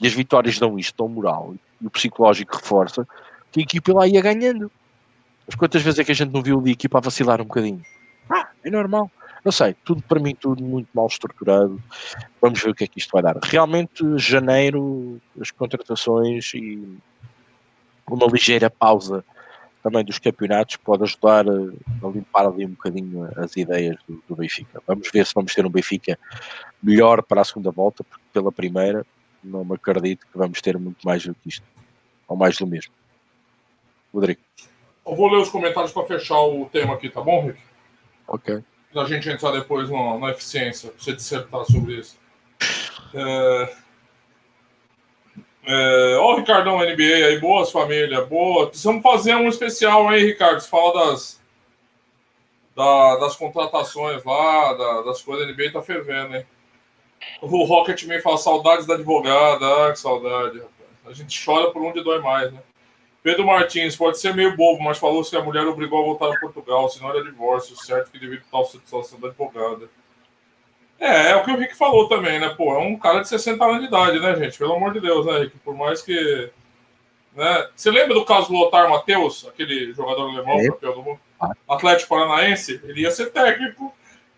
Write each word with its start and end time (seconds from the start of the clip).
e 0.00 0.06
as 0.06 0.12
vitórias 0.12 0.58
dão 0.58 0.78
isto, 0.78 0.96
dão 0.96 1.08
moral 1.08 1.54
e 1.80 1.86
o 1.86 1.90
psicológico 1.90 2.56
reforça 2.56 3.06
que 3.50 3.60
a 3.60 3.62
equipa 3.62 3.92
lá 3.92 4.06
ia 4.06 4.20
ganhando. 4.20 4.70
Mas 5.46 5.54
quantas 5.56 5.82
vezes 5.82 5.98
é 5.98 6.04
que 6.04 6.12
a 6.12 6.14
gente 6.14 6.32
não 6.32 6.42
viu 6.42 6.58
ali 6.58 6.70
a 6.70 6.72
equipa 6.72 6.98
a 6.98 7.00
vacilar 7.00 7.40
um 7.40 7.44
bocadinho? 7.44 7.82
Ah, 8.30 8.48
é 8.62 8.70
normal. 8.70 9.10
Não 9.44 9.52
sei, 9.52 9.74
tudo 9.84 10.02
para 10.02 10.18
mim, 10.18 10.34
tudo 10.34 10.64
muito 10.64 10.88
mal 10.94 11.06
estruturado. 11.06 11.82
Vamos 12.40 12.62
ver 12.62 12.70
o 12.70 12.74
que 12.74 12.84
é 12.84 12.86
que 12.86 12.98
isto 12.98 13.10
vai 13.12 13.22
dar. 13.22 13.36
Realmente, 13.42 14.02
janeiro, 14.16 15.20
as 15.38 15.50
contratações 15.50 16.54
e 16.54 16.96
uma 18.08 18.26
ligeira 18.26 18.70
pausa 18.70 19.22
também 19.82 20.02
dos 20.02 20.18
campeonatos 20.18 20.76
pode 20.76 21.02
ajudar 21.02 21.44
a, 21.46 22.08
limpar 22.08 22.46
ali 22.46 22.64
um 22.64 22.70
bocadinho 22.70 23.30
as 23.36 23.54
ideias 23.54 23.98
do, 24.08 24.22
do, 24.26 24.34
Benfica. 24.34 24.82
Vamos 24.86 25.10
ver 25.12 25.26
se 25.26 25.34
vamos 25.34 25.54
ter 25.54 25.66
um 25.66 25.70
Benfica 25.70 26.18
melhor 26.82 27.22
para 27.22 27.42
a 27.42 27.44
segunda 27.44 27.70
volta, 27.70 28.02
porque 28.02 28.24
pela 28.32 28.50
primeira 28.50 29.04
não 29.42 29.62
me 29.62 29.74
acredito 29.74 30.26
que 30.26 30.38
vamos 30.38 30.62
ter 30.62 30.78
muito 30.78 31.04
mais 31.04 31.26
do 31.26 31.34
que 31.34 31.50
isto, 31.50 31.66
ou 32.26 32.34
mais 32.34 32.56
do 32.56 32.66
mesmo. 32.66 32.94
Rodrigo. 34.12 34.40
Eu 35.06 35.14
vou 35.14 35.30
ler 35.30 35.42
os 35.42 35.50
comentários 35.50 35.92
para 35.92 36.06
fechar 36.06 36.40
o 36.40 36.66
tema 36.66 36.94
aqui, 36.94 37.08
tá 37.08 37.20
bom, 37.20 37.46
Rick? 37.46 37.60
Ok. 38.26 38.62
Pra 38.92 39.04
gente 39.04 39.28
entrar 39.28 39.50
depois 39.50 39.90
na, 39.90 40.18
na 40.18 40.30
eficiência, 40.30 40.90
pra 40.90 41.02
você 41.02 41.12
dissertar 41.12 41.64
sobre 41.64 41.94
isso. 41.94 42.18
É... 43.14 43.74
É... 45.66 46.16
Ó, 46.18 46.32
o 46.32 46.36
Ricardão 46.36 46.78
NBA 46.78 47.26
aí, 47.26 47.38
boas 47.38 47.70
família, 47.70 48.24
boa. 48.24 48.68
Precisamos 48.68 49.02
fazer 49.02 49.34
um 49.34 49.48
especial 49.48 50.08
aí, 50.08 50.24
Ricardo. 50.24 50.60
Você 50.60 50.68
fala 50.68 51.06
das, 51.06 51.40
da, 52.74 53.16
das 53.16 53.36
contratações 53.36 54.24
lá, 54.24 54.74
da, 54.74 55.02
das 55.02 55.22
coisas 55.22 55.46
da 55.46 55.52
NBA, 55.52 55.72
tá 55.72 55.82
fervendo, 55.82 56.36
hein? 56.36 56.46
O 57.40 57.64
Rocket 57.64 58.02
me 58.04 58.20
fala 58.20 58.36
saudades 58.36 58.86
da 58.86 58.94
advogada. 58.94 59.88
Ah, 59.88 59.92
que 59.92 59.98
saudade, 59.98 60.58
rapaz. 60.58 60.72
A 61.06 61.12
gente 61.12 61.44
chora 61.44 61.70
por 61.70 61.82
onde 61.82 62.02
dói 62.02 62.20
mais, 62.20 62.52
né? 62.52 62.60
Pedro 63.24 63.46
Martins, 63.46 63.96
pode 63.96 64.18
ser 64.18 64.34
meio 64.34 64.54
bobo, 64.54 64.82
mas 64.82 64.98
falou 64.98 65.24
que 65.24 65.34
a 65.34 65.42
mulher 65.42 65.66
obrigou 65.66 66.02
a 66.02 66.04
voltar 66.04 66.30
a 66.30 66.38
Portugal, 66.38 66.90
senão 66.90 67.08
era 67.08 67.24
divórcio, 67.24 67.74
certo 67.74 68.12
que 68.12 68.18
devido 68.18 68.42
a 68.46 68.50
tal 68.50 68.66
situação 68.66 69.18
da 69.18 69.28
advogada. 69.28 69.88
É, 71.00 71.30
é 71.30 71.36
o 71.36 71.42
que 71.42 71.50
o 71.50 71.56
Rick 71.56 71.74
falou 71.74 72.06
também, 72.06 72.38
né? 72.38 72.50
Pô, 72.50 72.74
é 72.74 72.78
um 72.78 72.98
cara 72.98 73.20
de 73.20 73.28
60 73.30 73.64
anos 73.64 73.80
de 73.80 73.86
idade, 73.86 74.20
né, 74.20 74.36
gente? 74.36 74.58
Pelo 74.58 74.74
amor 74.74 74.92
de 74.92 75.00
Deus, 75.00 75.24
né, 75.24 75.38
Rick? 75.38 75.58
Por 75.60 75.74
mais 75.74 76.02
que. 76.02 76.50
Né? 77.34 77.68
Você 77.74 77.90
lembra 77.90 78.12
do 78.12 78.26
caso 78.26 78.48
do 78.48 78.58
Lothar 78.58 78.90
Matheus, 78.90 79.48
aquele 79.48 79.94
jogador 79.94 80.28
alemão, 80.28 80.60
é. 80.60 80.68
campeão 80.68 80.92
do 80.92 81.02
mundo? 81.02 81.20
Atlético 81.66 82.10
Paranaense? 82.10 82.78
Ele 82.84 83.00
ia 83.00 83.10
ser 83.10 83.32
técnico. 83.32 83.90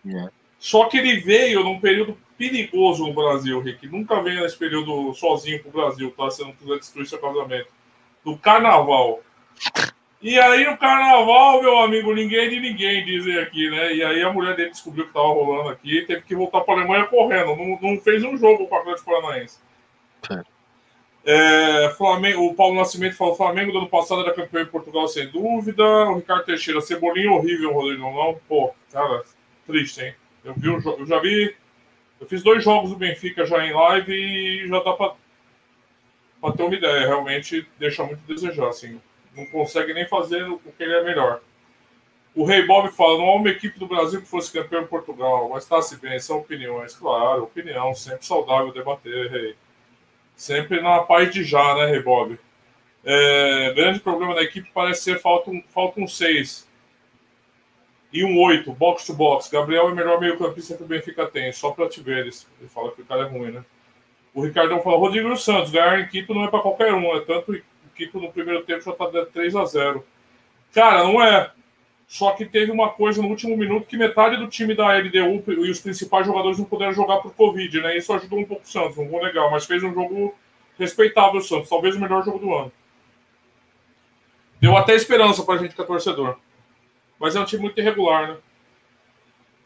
É. 0.06 0.30
Só 0.60 0.84
que 0.84 0.96
ele 0.96 1.16
veio 1.16 1.64
num 1.64 1.80
período 1.80 2.16
perigoso 2.38 3.04
no 3.04 3.12
Brasil, 3.12 3.60
Rick. 3.60 3.88
Nunca 3.88 4.22
veio 4.22 4.42
nesse 4.42 4.56
período 4.56 5.12
sozinho 5.14 5.60
pro 5.60 5.72
Brasil, 5.72 6.14
tá? 6.16 6.26
Você 6.26 6.44
não 6.44 6.52
quiser 6.52 6.78
destruir 6.78 7.06
seu 7.08 7.18
casamento 7.18 7.75
do 8.26 8.36
carnaval. 8.36 9.20
E 10.20 10.36
aí 10.36 10.68
no 10.68 10.76
carnaval, 10.76 11.62
meu 11.62 11.78
amigo, 11.78 12.12
ninguém 12.12 12.50
de 12.50 12.58
ninguém, 12.58 13.04
dizem 13.04 13.38
aqui, 13.38 13.70
né? 13.70 13.94
E 13.94 14.02
aí 14.02 14.20
a 14.24 14.32
mulher 14.32 14.56
dele 14.56 14.70
descobriu 14.70 15.06
que 15.06 15.12
tava 15.12 15.28
rolando 15.28 15.68
aqui 15.68 16.02
teve 16.02 16.22
que 16.22 16.34
voltar 16.34 16.62
para 16.62 16.74
a 16.74 16.78
Alemanha 16.78 17.06
correndo. 17.06 17.54
Não, 17.54 17.78
não 17.80 18.00
fez 18.00 18.24
um 18.24 18.36
jogo 18.36 18.66
com 18.66 18.74
o 18.74 18.78
Atlético 18.78 19.12
Paranaense. 19.12 19.60
É, 21.24 21.90
Flamengo, 21.96 22.46
o 22.46 22.54
Paulo 22.54 22.74
Nascimento 22.74 23.16
falou: 23.16 23.36
Flamengo 23.36 23.70
do 23.70 23.78
ano 23.78 23.88
passado 23.88 24.22
era 24.22 24.34
campeão 24.34 24.62
em 24.62 24.66
Portugal, 24.66 25.06
sem 25.06 25.28
dúvida. 25.28 25.84
O 25.84 26.16
Ricardo 26.16 26.44
Teixeira, 26.44 26.80
Cebolinha 26.80 27.30
horrível, 27.30 27.72
Rodrigo. 27.72 28.02
Não, 28.02 28.40
pô, 28.48 28.74
cara, 28.92 29.22
triste, 29.64 30.02
hein? 30.02 30.14
Eu, 30.44 30.54
vi 30.54 30.68
o, 30.68 30.80
eu 30.98 31.06
já 31.06 31.20
vi. 31.20 31.54
Eu 32.20 32.26
fiz 32.26 32.42
dois 32.42 32.64
jogos 32.64 32.90
do 32.90 32.96
Benfica 32.96 33.46
já 33.46 33.64
em 33.64 33.72
live 33.72 34.12
e 34.12 34.66
já 34.66 34.80
dá 34.82 34.92
para 34.92 35.14
ter 36.52 36.62
uma 36.62 36.74
ideia. 36.74 37.06
Realmente 37.06 37.66
deixa 37.78 38.04
muito 38.04 38.20
a 38.24 38.32
desejar, 38.32 38.68
assim 38.68 39.00
não 39.36 39.46
consegue 39.46 39.92
nem 39.92 40.08
fazer 40.08 40.42
o 40.48 40.58
que 40.58 40.82
ele 40.82 40.94
é 40.94 41.04
melhor. 41.04 41.40
O 42.34 42.44
Rei 42.44 42.66
Bob 42.66 42.90
fala: 42.90 43.18
não 43.18 43.28
há 43.28 43.34
uma 43.36 43.50
equipe 43.50 43.78
do 43.78 43.86
Brasil 43.86 44.20
que 44.20 44.28
fosse 44.28 44.52
campeão 44.52 44.82
em 44.82 44.86
Portugal, 44.86 45.48
mas 45.50 45.64
está-se 45.64 45.96
bem, 45.98 46.18
são 46.18 46.38
opiniões. 46.38 46.94
Claro, 46.94 47.44
opinião, 47.44 47.94
sempre 47.94 48.24
saudável 48.24 48.72
debater, 48.72 49.30
Rei. 49.30 49.54
Sempre 50.34 50.80
na 50.80 51.00
paz 51.00 51.32
de 51.32 51.44
já, 51.44 51.74
né, 51.76 51.86
Rei 51.86 52.02
Bob? 52.02 52.38
É, 53.04 53.72
grande 53.74 54.00
problema 54.00 54.34
da 54.34 54.42
equipe 54.42 54.70
parece 54.74 55.02
ser 55.02 55.20
falta 55.20 55.50
um, 55.50 55.62
falta 55.68 56.00
um 56.00 56.08
seis 56.08 56.68
e 58.12 58.24
um 58.24 58.38
oito, 58.40 58.72
box 58.72 59.06
to 59.06 59.14
box. 59.14 59.48
Gabriel 59.48 59.88
é 59.88 59.92
o 59.92 59.94
melhor 59.94 60.20
meio-campista 60.20 60.76
que 60.76 60.82
o 60.82 60.86
Benfica 60.86 61.26
tem, 61.26 61.52
só 61.52 61.70
para 61.70 61.88
te 61.88 62.02
ver. 62.02 62.18
Ele 62.18 62.32
fala 62.68 62.90
que 62.92 63.02
o 63.02 63.04
cara 63.04 63.22
é 63.22 63.28
ruim, 63.28 63.52
né? 63.52 63.64
O 64.36 64.42
Ricardão 64.42 64.82
fala: 64.82 64.98
Rodrigo 64.98 65.34
Santos, 65.34 65.70
ganhar 65.70 65.98
em 65.98 66.06
Quito 66.06 66.34
não 66.34 66.44
é 66.44 66.48
para 66.48 66.60
qualquer 66.60 66.92
um, 66.92 67.16
é 67.16 67.20
tanto 67.20 67.58
Kiko 67.94 68.20
no 68.20 68.30
primeiro 68.30 68.62
tempo 68.64 68.82
já 68.82 68.92
tá 68.92 69.08
dando 69.08 69.30
3 69.30 69.56
a 69.56 69.64
0 69.64 70.04
Cara, 70.74 71.02
não 71.04 71.22
é. 71.22 71.50
Só 72.06 72.32
que 72.32 72.44
teve 72.44 72.70
uma 72.70 72.90
coisa 72.90 73.22
no 73.22 73.28
último 73.28 73.56
minuto 73.56 73.86
que 73.86 73.96
metade 73.96 74.36
do 74.36 74.46
time 74.46 74.74
da 74.74 74.92
LDU 74.92 75.42
e 75.48 75.70
os 75.70 75.80
principais 75.80 76.26
jogadores 76.26 76.58
não 76.58 76.66
puderam 76.66 76.92
jogar 76.92 77.16
por 77.16 77.34
Covid, 77.34 77.80
né? 77.80 77.96
Isso 77.96 78.12
ajudou 78.12 78.38
um 78.38 78.44
pouco 78.44 78.62
o 78.62 78.68
Santos, 78.68 78.98
não 78.98 79.08
vou 79.08 79.24
negar, 79.24 79.50
mas 79.50 79.64
fez 79.64 79.82
um 79.82 79.94
jogo 79.94 80.34
respeitável 80.78 81.40
o 81.40 81.42
Santos, 81.42 81.70
talvez 81.70 81.96
o 81.96 82.00
melhor 82.00 82.22
jogo 82.22 82.38
do 82.38 82.54
ano. 82.54 82.70
Deu 84.60 84.76
até 84.76 84.94
esperança 84.94 85.42
pra 85.44 85.56
gente 85.56 85.74
que 85.74 85.80
é 85.80 85.84
torcedor. 85.84 86.38
Mas 87.18 87.34
é 87.34 87.40
um 87.40 87.44
time 87.46 87.62
muito 87.62 87.80
irregular, 87.80 88.28
né? 88.28 88.36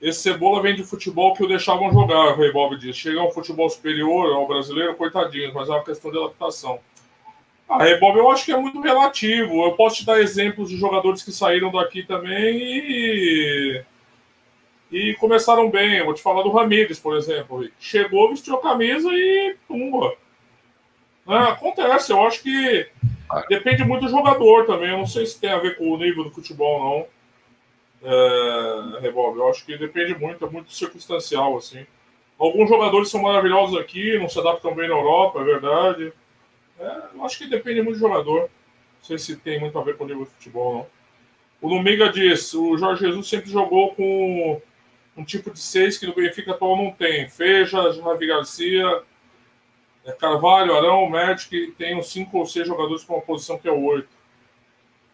Esse 0.01 0.21
Cebola 0.21 0.63
vem 0.63 0.75
de 0.75 0.83
futebol 0.83 1.35
que 1.35 1.45
o 1.45 1.49
deixavam 1.49 1.93
jogar, 1.93 2.33
o 2.33 2.37
Rei 2.37 2.51
Bob 2.51 2.77
diz. 2.79 2.97
Chega 2.97 3.21
a 3.21 3.27
um 3.27 3.31
futebol 3.31 3.69
superior 3.69 4.33
ao 4.33 4.49
brasileiro, 4.49 4.95
coitadinho, 4.95 5.53
mas 5.53 5.69
é 5.69 5.73
uma 5.73 5.85
questão 5.85 6.11
de 6.11 6.19
adaptação. 6.19 6.81
A 7.69 7.85
Rebob 7.85 8.19
eu 8.19 8.31
acho 8.31 8.45
que 8.45 8.53
é 8.53 8.57
muito 8.57 8.81
relativo. 8.81 9.63
Eu 9.63 9.73
posso 9.73 9.97
te 9.97 10.07
dar 10.07 10.21
exemplos 10.21 10.71
de 10.71 10.77
jogadores 10.77 11.23
que 11.23 11.31
saíram 11.31 11.71
daqui 11.71 12.03
também 12.03 12.59
e, 12.59 13.85
e 14.91 15.15
começaram 15.15 15.71
bem. 15.71 15.99
Eu 15.99 16.07
vou 16.07 16.15
te 16.15 16.23
falar 16.23 16.43
do 16.43 16.51
Ramires, 16.51 16.99
por 16.99 17.17
exemplo. 17.17 17.69
Chegou, 17.79 18.31
vestiu 18.31 18.57
a 18.57 18.63
camisa 18.63 19.09
e 19.13 19.55
pumba. 19.69 20.15
É, 21.29 21.37
acontece, 21.37 22.11
eu 22.11 22.27
acho 22.27 22.43
que 22.43 22.89
depende 23.49 23.85
muito 23.85 24.07
do 24.07 24.11
jogador 24.11 24.67
também. 24.67 24.91
Eu 24.91 24.99
não 24.99 25.07
sei 25.07 25.27
se 25.27 25.39
tem 25.39 25.51
a 25.51 25.59
ver 25.59 25.77
com 25.77 25.93
o 25.93 25.99
nível 25.99 26.25
do 26.25 26.31
futebol, 26.31 26.81
não. 26.81 27.20
É, 28.03 29.07
eu 29.07 29.51
acho 29.51 29.65
que 29.65 29.77
depende 29.77 30.15
muito, 30.15 30.45
é 30.45 30.49
muito 30.49 30.73
circunstancial, 30.73 31.57
assim. 31.57 31.87
Alguns 32.39 32.69
jogadores 32.69 33.11
são 33.11 33.23
maravilhosos 33.23 33.79
aqui, 33.79 34.19
não 34.19 34.29
se 34.29 34.39
adaptam 34.39 34.75
bem 34.75 34.89
na 34.89 34.95
Europa, 34.95 35.41
é 35.41 35.45
verdade. 35.45 36.13
É, 36.79 37.03
eu 37.15 37.25
acho 37.25 37.39
que 37.39 37.47
depende 37.47 37.83
muito 37.83 37.97
do 37.97 38.01
jogador. 38.01 38.43
Não 38.43 39.03
sei 39.03 39.19
se 39.19 39.37
tem 39.37 39.61
muito 39.61 39.79
a 39.79 39.83
ver 39.83 39.97
com 39.97 40.05
o 40.05 40.07
nível 40.07 40.25
de 40.25 40.31
futebol, 40.31 40.75
não. 40.75 40.87
O 41.61 41.69
Numiga 41.69 42.11
diz: 42.11 42.55
o 42.55 42.79
Jorge 42.79 43.05
Jesus 43.07 43.29
sempre 43.29 43.51
jogou 43.51 43.95
com 43.95 44.61
um 45.17 45.25
tipo 45.25 45.51
de 45.51 45.59
seis 45.59 45.99
que 45.99 46.07
no 46.07 46.15
Benfica 46.15 46.53
atual 46.53 46.77
não 46.77 46.91
tem. 46.91 47.29
Feja, 47.29 47.93
Javi 47.93 48.27
Garcia, 48.27 49.03
é, 50.07 50.13
Carvalho, 50.13 50.75
Arão, 50.75 51.09
Magic, 51.09 51.73
tem 51.73 51.97
uns 51.97 52.11
cinco 52.11 52.39
ou 52.39 52.47
seis 52.47 52.67
jogadores 52.67 53.05
com 53.05 53.15
uma 53.15 53.23
posição 53.23 53.59
que 53.59 53.69
é 53.69 53.73
oito. 53.73 54.09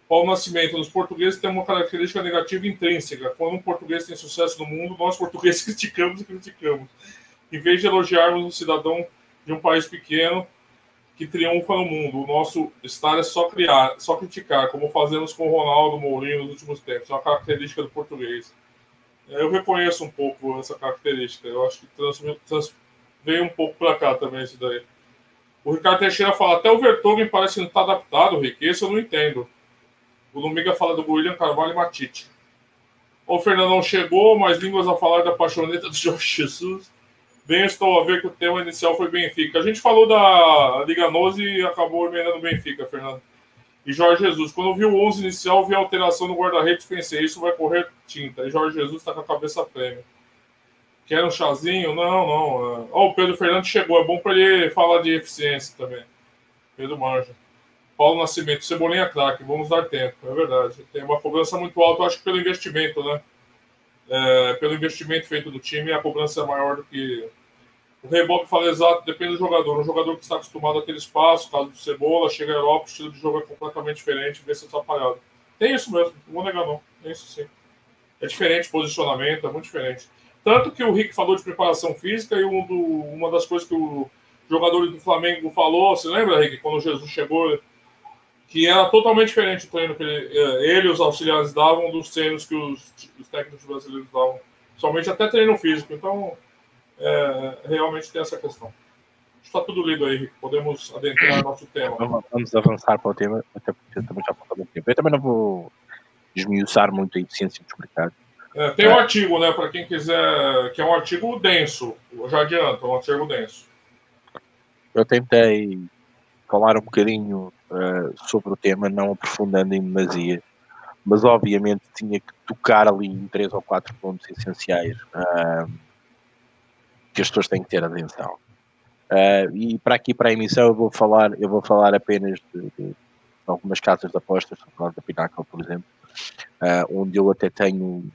Paulo 0.09 0.31
Nascimento, 0.31 0.77
nos 0.77 0.89
portugueses 0.89 1.41
tem 1.41 1.51
uma 1.51 1.65
característica 1.65 2.23
negativa 2.23 2.67
intrínseca. 2.67 3.31
Quando 3.31 3.55
um 3.55 3.63
português 3.63 4.07
tem 4.07 4.15
sucesso 4.15 4.59
no 4.59 4.67
mundo, 4.67 4.97
nós 4.99 5.17
portugueses 5.17 5.63
criticamos 5.67 6.21
e 6.21 6.25
criticamos. 6.25 6.89
Em 7.51 7.59
vez 7.59 7.81
de 7.81 7.87
elogiarmos 7.87 8.45
um 8.45 8.51
cidadão 8.51 9.07
de 9.45 9.53
um 9.53 9.59
país 9.59 9.87
pequeno, 9.87 10.47
que 11.17 11.27
triunfa 11.27 11.75
no 11.75 11.85
mundo. 11.85 12.23
O 12.23 12.27
nosso 12.27 12.71
estar 12.83 13.19
é 13.19 13.23
só 13.23 13.49
criar, 13.49 13.95
só 13.99 14.17
criticar, 14.17 14.69
como 14.69 14.91
fazemos 14.91 15.33
com 15.33 15.49
o 15.49 15.51
Ronaldo 15.51 15.99
Mourinho 15.99 16.45
nos 16.45 16.53
últimos 16.53 16.81
tempos. 16.81 17.09
É 17.09 17.13
uma 17.15 17.23
característica 17.23 17.83
do 17.83 17.89
português. 17.89 18.55
Eu 19.29 19.51
reconheço 19.51 20.05
um 20.05 20.11
pouco 20.11 20.59
essa 20.61 20.79
característica. 20.79 21.49
Eu 21.49 21.67
acho 21.67 21.81
que 21.81 21.87
trans, 21.87 22.23
trans, 22.47 22.75
veio 23.25 23.45
um 23.45 23.49
pouco 23.49 23.75
para 23.77 23.97
cá 23.97 24.15
também 24.15 24.45
isso 24.45 24.59
daí. 24.59 24.83
O 25.65 25.73
Ricardo 25.73 25.99
Teixeira 25.99 26.33
fala, 26.33 26.59
até 26.59 26.71
o 26.71 26.79
Vertogen 26.79 27.27
parece 27.27 27.55
que 27.55 27.61
não 27.61 27.67
está 27.67 27.81
adaptado, 27.81 28.39
Rick. 28.39 28.65
Esse 28.65 28.85
eu 28.85 28.91
não 28.91 29.01
entendo. 29.01 29.49
O 30.37 30.41
Lumiga 30.41 30.75
fala 30.75 30.95
do 30.95 31.11
William 31.11 31.35
Carvalho 31.35 31.73
e 31.73 31.75
Matite. 31.75 32.27
O 33.27 33.39
Fernandão 33.39 33.83
chegou, 33.83 34.39
mais 34.39 34.59
línguas 34.59 34.87
a 34.87 34.95
falar 34.95 35.23
da 35.23 35.33
paixoneta 35.33 35.89
do 35.89 35.95
Jorge 35.97 36.43
Jesus. 36.43 36.93
Bem, 37.47 37.65
estou 37.65 37.99
a 37.99 38.05
ver 38.05 38.21
que 38.21 38.27
o 38.27 38.31
tema 38.31 38.61
inicial 38.61 38.95
foi 38.99 39.11
Benfica. 39.11 39.59
A 39.59 39.63
gente 39.63 39.81
falou 39.81 40.07
da 40.07 40.85
Liga 40.87 41.11
12 41.11 41.43
e 41.43 41.63
acabou 41.65 42.09
emendando 42.09 42.39
Benfica, 42.39 42.85
Fernando. 42.85 43.23
E 43.87 43.95
Jorge 43.95 44.25
Jesus. 44.25 44.53
Quando 44.53 44.75
vi 44.75 44.85
o 44.85 45.01
11 45.07 45.23
inicial, 45.23 45.65
vi 45.65 45.75
a 45.75 45.79
alteração 45.79 46.29
no 46.29 46.37
guarda-redes, 46.37 46.85
pensei, 46.85 47.25
isso 47.25 47.41
vai 47.41 47.53
correr 47.53 47.89
tinta. 48.07 48.43
E 48.47 48.51
Jorge 48.51 48.79
Jesus 48.79 48.97
está 48.99 49.15
com 49.15 49.21
a 49.21 49.25
cabeça 49.25 49.65
prêmio. 49.65 50.05
Quer 51.07 51.25
um 51.25 51.31
chazinho? 51.31 51.95
Não, 51.95 52.05
não. 52.05 52.89
Ó, 52.93 53.07
oh, 53.07 53.07
o 53.07 53.15
Pedro 53.15 53.39
Fernandes 53.39 53.71
chegou. 53.71 53.99
É 53.99 54.05
bom 54.05 54.19
para 54.19 54.35
ele 54.35 54.69
falar 54.69 55.01
de 55.01 55.15
eficiência 55.15 55.75
também. 55.79 56.05
Pedro 56.77 56.99
Manja. 56.99 57.35
Paulo 57.97 58.21
Nascimento. 58.21 58.65
Cebolinha 58.65 59.09
craque. 59.09 59.45
Vamos 59.45 59.69
dar 59.69 59.85
tempo. 59.85 60.17
É 60.25 60.35
verdade. 60.35 60.85
Tem 60.93 61.03
uma 61.03 61.21
cobrança 61.21 61.57
muito 61.57 61.81
alta, 61.83 62.05
acho 62.05 62.19
que 62.19 62.25
pelo 62.25 62.39
investimento, 62.39 63.03
né? 63.03 63.21
é, 64.09 64.55
pelo 64.55 64.75
investimento 64.75 65.27
feito 65.27 65.51
do 65.51 65.59
time, 65.59 65.93
a 65.93 66.01
cobrança 66.01 66.41
é 66.41 66.47
maior 66.47 66.77
do 66.77 66.85
que. 66.85 67.29
O 68.03 68.09
Rebob 68.09 68.47
fala 68.47 68.67
exato, 68.67 69.05
depende 69.05 69.33
do 69.33 69.39
jogador. 69.39 69.81
Um 69.81 69.85
jogador 69.85 70.17
que 70.17 70.23
está 70.23 70.37
acostumado 70.37 70.81
ter 70.83 70.95
espaço, 70.95 71.51
caso 71.51 71.71
do 71.71 71.77
Cebola, 71.77 72.31
chega 72.31 72.53
à 72.53 72.57
Europa, 72.57 72.85
o 72.85 72.89
estilo 72.89 73.11
de 73.11 73.19
jogo 73.19 73.39
é 73.39 73.43
completamente 73.43 73.97
diferente, 73.97 74.43
vê 74.47 74.55
se 74.55 74.67
atrapalhado. 74.67 75.19
Tem 75.59 75.75
isso 75.75 75.91
mesmo, 75.93 76.15
não 76.27 76.35
vou 76.35 76.45
negar 76.45 76.65
não. 76.65 76.81
Tem 77.03 77.11
isso 77.11 77.27
sim. 77.27 77.47
É 78.21 78.27
diferente, 78.27 78.69
posicionamento, 78.69 79.47
é 79.47 79.51
muito 79.51 79.65
diferente. 79.65 80.09
Tanto 80.45 80.71
que 80.71 80.85
o 80.85 80.93
Rick 80.93 81.15
falou 81.15 81.35
de 81.35 81.43
preparação 81.43 81.95
física 81.95 82.37
e 82.37 82.45
um 82.45 82.65
do, 82.65 82.77
uma 82.77 83.31
das 83.31 83.45
coisas 83.45 83.67
que 83.67 83.75
o 83.75 84.09
jogador 84.49 84.87
do 84.87 85.01
Flamengo 85.01 85.51
falou, 85.51 85.97
você 85.97 86.09
lembra, 86.09 86.39
Rick, 86.39 86.59
quando 86.59 86.77
o 86.77 86.81
Jesus 86.81 87.11
chegou, 87.11 87.59
que 88.49 88.67
era 88.67 88.89
totalmente 88.89 89.29
diferente 89.29 89.67
o 89.67 89.71
treino 89.71 89.95
que 89.95 90.03
ele, 90.03 90.39
é, 90.39 90.77
ele 90.77 90.89
e 90.89 90.91
os 90.91 91.01
auxiliares 91.01 91.53
davam 91.53 91.91
dos 91.91 92.11
treinos 92.11 92.45
que 92.47 92.55
os, 92.55 92.93
os 93.19 93.29
técnicos 93.29 93.65
brasileiros 93.65 94.09
davam, 94.13 94.39
somente 94.77 95.11
até 95.11 95.27
treino 95.29 95.57
físico. 95.59 95.93
Então, 95.93 96.37
é, 96.99 97.59
realmente 97.65 98.11
tem 98.11 98.23
essa 98.23 98.39
questão. 98.39 98.73
Está 99.43 99.61
tudo 99.61 99.87
lido 99.87 100.05
aí, 100.05 100.17
Rico. 100.17 100.35
Podemos 100.41 100.93
adentrar 100.95 101.43
nosso 101.43 101.67
tema. 101.67 101.97
Vamos, 101.97 102.55
avançar 102.55 102.99
para 102.99 103.11
o 103.11 103.15
tema, 103.15 103.45
até 103.55 103.73
porque 103.73 104.07
também 104.07 104.25
já 104.27 104.35
falta 104.35 104.55
muito 104.57 104.71
tempo. 104.73 104.91
Eu 104.91 104.95
também 104.95 105.13
não 105.13 105.21
vou 105.21 105.73
desmiuçar 106.35 106.93
muito 106.93 107.17
a 107.17 107.21
eficiência 107.21 107.63
de 107.63 107.71
explicar. 107.71 108.13
É, 108.55 108.71
tem 108.71 108.87
é. 108.87 108.89
um 108.89 108.99
artigo, 108.99 109.39
né, 109.39 109.53
para 109.53 109.69
quem 109.69 109.87
quiser, 109.87 110.73
que 110.73 110.81
é 110.81 110.85
um 110.85 110.95
artigo 110.95 111.39
denso. 111.39 111.97
Eu 112.13 112.29
já 112.29 112.41
adianto, 112.41 112.85
é 112.85 112.89
um 112.89 112.97
artigo 112.97 113.27
denso. 113.27 113.67
Eu 114.95 115.05
tentei 115.05 115.79
falar 116.49 116.77
um 116.77 116.83
bocadinho 116.83 117.53
uh, 117.71 118.15
sobre 118.29 118.53
o 118.53 118.57
tema, 118.57 118.89
não 118.89 119.13
aprofundando 119.13 119.75
em 119.75 119.81
demasia, 119.81 120.43
mas 121.05 121.25
obviamente 121.25 121.83
tinha 121.95 122.19
que 122.21 122.33
tocar 122.47 122.89
ali 122.89 123.07
em 123.07 123.29
três 123.29 123.53
ou 123.53 123.63
quatro 123.63 123.95
pontos 123.95 124.29
essenciais 124.31 124.97
uh, 125.15 125.71
que 127.13 127.23
as 127.23 127.29
pessoas 127.29 127.49
têm 127.49 127.63
que 127.63 127.69
ter 127.69 127.83
atenção. 127.85 128.37
Uh, 129.11 129.57
e 129.57 129.79
para 129.79 129.95
aqui, 129.95 130.13
para 130.13 130.31
a 130.31 130.33
emissão, 130.33 130.67
eu 130.67 130.75
vou 130.75 130.91
falar, 130.91 131.33
eu 131.41 131.49
vou 131.49 131.63
falar 131.63 131.95
apenas 131.95 132.41
de, 132.53 132.73
de 132.77 132.95
algumas 133.47 133.79
casas 133.79 134.11
de 134.11 134.17
apostas, 134.17 134.59
vou 134.59 134.75
falar 134.77 134.93
da 134.93 135.03
Pinnacle, 135.03 135.45
por 135.45 135.61
exemplo, 135.61 135.85
onde 136.91 137.17
eu 137.17 137.31
até 137.31 137.49
tenho 137.49 138.11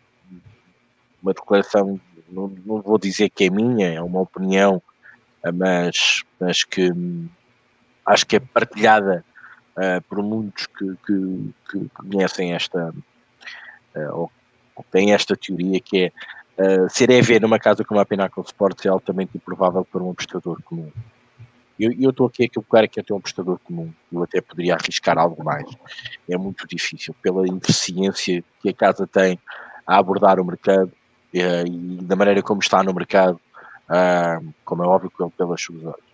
uma 1.21 1.33
declaração, 1.33 1.99
não, 2.27 2.47
não, 2.65 2.81
vou 2.81 2.97
dizer 2.97 3.29
que 3.29 3.45
é 3.45 3.49
minha, 3.49 3.93
é 3.93 4.01
uma 4.01 4.19
opinião, 4.19 4.81
mas, 5.53 6.23
mas 6.39 6.63
que 6.65 6.91
acho 8.05 8.25
que 8.25 8.35
é 8.35 8.39
partilhada 8.39 9.23
uh, 9.77 10.01
por 10.07 10.21
muitos 10.21 10.67
que, 10.67 10.95
que, 11.05 11.53
que, 11.69 11.89
conhecem 11.89 12.53
esta, 12.53 12.93
uh, 13.95 14.13
ou, 14.13 14.31
ou 14.75 14.85
têm 14.91 15.13
esta 15.13 15.35
teoria, 15.35 15.79
que 15.79 16.11
é 16.57 16.83
uh, 16.83 16.89
ser 16.89 17.09
EV 17.09 17.39
numa 17.39 17.59
casa 17.59 17.83
como 17.83 17.99
a 17.99 18.05
Pinnacle 18.05 18.43
Sports 18.43 18.85
é 18.85 18.89
altamente 18.89 19.35
improvável 19.35 19.85
para 19.85 20.03
um 20.03 20.11
apostador 20.11 20.61
comum. 20.63 20.91
eu 21.79 22.09
estou 22.09 22.27
aqui 22.27 22.45
a 22.45 22.49
calcular 22.49 22.87
que 22.87 22.99
até 22.99 23.13
um 23.13 23.17
apostador 23.17 23.59
comum, 23.59 23.91
eu 24.11 24.23
até 24.23 24.41
poderia 24.41 24.75
arriscar 24.75 25.17
algo 25.17 25.43
mais. 25.43 25.67
É 26.29 26.37
muito 26.37 26.67
difícil, 26.67 27.15
pela 27.21 27.47
ineficiência 27.47 28.43
que 28.61 28.69
a 28.69 28.73
casa 28.73 29.07
tem 29.07 29.39
a 29.85 29.97
abordar 29.97 30.39
o 30.39 30.45
mercado 30.45 30.91
uh, 31.33 31.67
e 31.67 32.03
da 32.03 32.15
maneira 32.15 32.41
como 32.41 32.61
está 32.61 32.83
no 32.83 32.93
mercado, 32.93 33.39
uh, 33.89 34.53
como 34.63 34.83
é 34.83 34.87
óbvio, 34.87 35.11
pelas 35.37 35.61
suas. 35.61 36.10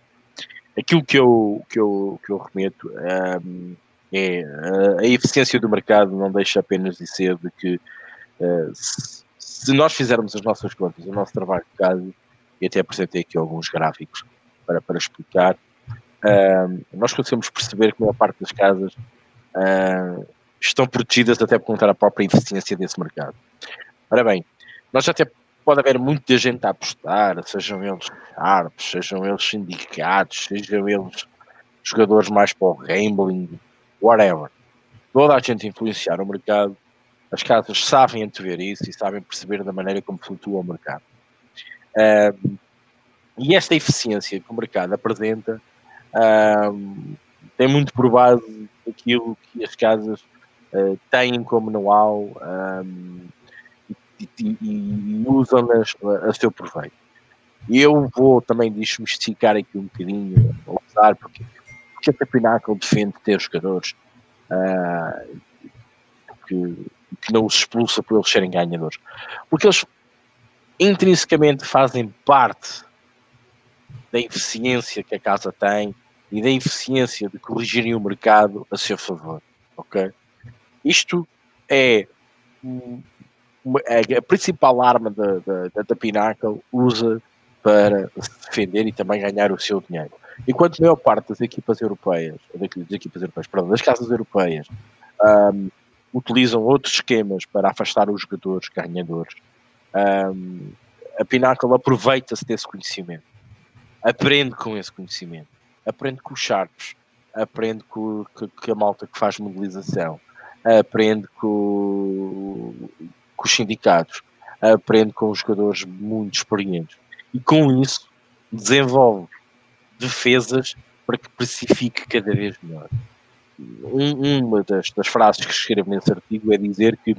Aquilo 0.78 1.04
que 1.04 1.18
eu, 1.18 1.62
que 1.68 1.78
eu, 1.78 2.20
que 2.24 2.32
eu 2.32 2.38
remeto 2.38 2.88
um, 3.42 3.74
é 4.12 4.42
a 5.00 5.04
eficiência 5.04 5.58
do 5.60 5.68
mercado 5.68 6.16
não 6.16 6.30
deixa 6.30 6.60
apenas 6.60 6.96
de 6.96 7.06
ser 7.06 7.36
de 7.36 7.50
que 7.50 7.80
se, 8.72 9.24
se 9.38 9.72
nós 9.72 9.92
fizermos 9.92 10.34
as 10.36 10.42
nossas 10.42 10.72
contas, 10.72 11.04
o 11.04 11.12
nosso 11.12 11.32
trabalho 11.32 11.64
de 11.72 11.78
casa, 11.78 12.08
e 12.60 12.66
até 12.66 12.80
apresentei 12.80 13.22
aqui 13.22 13.36
alguns 13.36 13.68
gráficos 13.68 14.24
para, 14.66 14.80
para 14.80 14.98
explicar, 14.98 15.54
uh, 15.54 16.84
nós 16.92 17.12
conseguimos 17.12 17.50
perceber 17.50 17.92
que 17.92 18.02
a 18.02 18.06
maior 18.06 18.14
parte 18.14 18.36
das 18.40 18.52
casas 18.52 18.94
uh, 18.94 20.26
estão 20.60 20.86
protegidas 20.86 21.40
até 21.40 21.58
por 21.58 21.66
contar 21.66 21.88
a 21.88 21.94
própria 21.94 22.26
eficiência 22.26 22.76
desse 22.76 22.98
mercado. 22.98 23.34
Ora 24.10 24.24
bem, 24.24 24.44
nós 24.92 25.08
até 25.08 25.24
pode 25.68 25.80
haver 25.80 25.98
muita 25.98 26.38
gente 26.38 26.64
a 26.64 26.70
apostar, 26.70 27.44
sejam 27.44 27.84
eles 27.84 28.06
sharps, 28.34 28.90
sejam 28.90 29.22
eles 29.22 29.44
sindicatos, 29.44 30.46
sejam 30.46 30.88
eles 30.88 31.26
jogadores 31.82 32.30
mais 32.30 32.54
para 32.54 32.68
o 32.68 32.74
gambling, 32.74 33.60
whatever. 34.00 34.50
Toda 35.12 35.34
a 35.34 35.40
gente 35.40 35.68
influenciar 35.68 36.22
o 36.22 36.26
mercado, 36.26 36.74
as 37.30 37.42
casas 37.42 37.84
sabem 37.84 38.22
antever 38.22 38.58
isso 38.58 38.88
e 38.88 38.94
sabem 38.94 39.20
perceber 39.20 39.62
da 39.62 39.70
maneira 39.70 40.00
como 40.00 40.18
flutua 40.18 40.60
o 40.60 40.64
mercado. 40.64 41.02
E 43.36 43.54
esta 43.54 43.74
eficiência 43.74 44.40
que 44.40 44.50
o 44.50 44.54
mercado 44.54 44.94
apresenta 44.94 45.60
tem 47.58 47.68
muito 47.68 47.92
base 48.08 48.70
aquilo 48.88 49.36
que 49.52 49.62
as 49.62 49.76
casas 49.76 50.22
uh, 50.72 50.98
têm 51.10 51.44
como 51.44 51.70
know-how 51.70 52.34
um, 52.40 53.28
e, 54.20 54.56
e, 54.60 55.24
usam-nas 55.26 55.94
a, 56.02 56.28
a, 56.28 56.34
seu 56.34 56.50
proveito. 56.50 56.96
Eu 57.68 58.08
vou 58.14 58.40
também 58.40 58.72
desmistificar 58.72 59.56
aqui 59.56 59.76
um 59.76 59.82
bocadinho, 59.82 60.56
usar, 60.88 61.16
porque, 61.16 61.44
porque 61.94 62.10
a 62.10 62.26
Pinacle 62.26 62.76
defende 62.76 63.14
ter 63.22 63.40
jogadores 63.40 63.94
uh, 64.50 65.38
que, 66.46 66.86
que 67.20 67.32
não 67.32 67.44
os 67.44 67.56
expulsa 67.56 68.02
por 68.02 68.16
eles 68.16 68.30
serem 68.30 68.50
ganhadores. 68.50 68.98
Porque 69.50 69.66
eles 69.66 69.84
intrinsecamente 70.78 71.64
fazem 71.64 72.08
parte 72.24 72.84
da 74.12 74.18
eficiência 74.18 75.02
que 75.02 75.14
a 75.14 75.20
casa 75.20 75.52
tem 75.52 75.94
e 76.30 76.40
da 76.40 76.50
eficiência 76.50 77.28
de 77.28 77.38
corrigirem 77.38 77.94
o 77.94 78.00
mercado 78.00 78.66
a 78.70 78.76
seu 78.76 78.96
favor. 78.96 79.42
Ok? 79.76 80.10
Isto 80.84 81.26
é 81.68 82.06
a 83.76 84.22
principal 84.22 84.82
arma 84.82 85.10
da, 85.10 85.38
da, 85.38 85.82
da 85.86 85.96
Pinnacle 85.96 86.60
usa 86.72 87.22
para 87.62 88.10
se 88.20 88.30
defender 88.46 88.86
e 88.86 88.92
também 88.92 89.20
ganhar 89.20 89.52
o 89.52 89.58
seu 89.58 89.82
dinheiro. 89.86 90.12
Enquanto 90.46 90.78
a 90.78 90.82
maior 90.82 90.96
parte 90.96 91.28
das 91.28 91.40
equipas 91.40 91.80
europeias, 91.80 92.36
das 92.54 92.90
equipas 92.90 93.22
europeias, 93.22 93.46
perdão, 93.46 93.68
das 93.68 93.82
casas 93.82 94.10
europeias, 94.10 94.68
um, 95.52 95.68
utilizam 96.14 96.62
outros 96.62 96.94
esquemas 96.94 97.44
para 97.44 97.70
afastar 97.70 98.08
os 98.08 98.22
jogadores 98.22 98.68
ganhadores, 98.68 99.34
um, 100.32 100.70
a 101.18 101.24
Pinnacle 101.24 101.74
aproveita-se 101.74 102.44
desse 102.44 102.66
conhecimento. 102.66 103.24
Aprende 104.02 104.54
com 104.54 104.76
esse 104.76 104.92
conhecimento, 104.92 105.48
aprende 105.84 106.20
com 106.22 106.34
os 106.34 106.40
Sharps, 106.40 106.94
aprende 107.34 107.82
com, 107.84 108.24
com, 108.32 108.48
com 108.48 108.72
a 108.72 108.74
malta 108.74 109.06
que 109.06 109.18
faz 109.18 109.38
modelização, 109.38 110.20
aprende 110.64 111.26
com, 111.40 112.74
com 113.38 113.46
os 113.46 113.54
sindicatos, 113.54 114.20
aprende 114.60 115.12
com 115.12 115.30
os 115.30 115.38
jogadores 115.38 115.84
muito 115.84 116.34
experientes 116.34 116.98
e 117.32 117.38
com 117.38 117.80
isso 117.80 118.08
desenvolve 118.52 119.28
defesas 119.98 120.74
para 121.06 121.16
que 121.16 121.28
precifique 121.30 122.06
cada 122.06 122.34
vez 122.34 122.56
melhor. 122.62 122.88
Um, 123.58 124.44
uma 124.44 124.62
das, 124.62 124.90
das, 124.90 125.06
frases 125.06 125.44
que 125.44 125.52
escrevo 125.52 125.90
nesse 125.90 126.12
artigo 126.12 126.52
é 126.52 126.58
dizer 126.58 126.96
que 126.98 127.16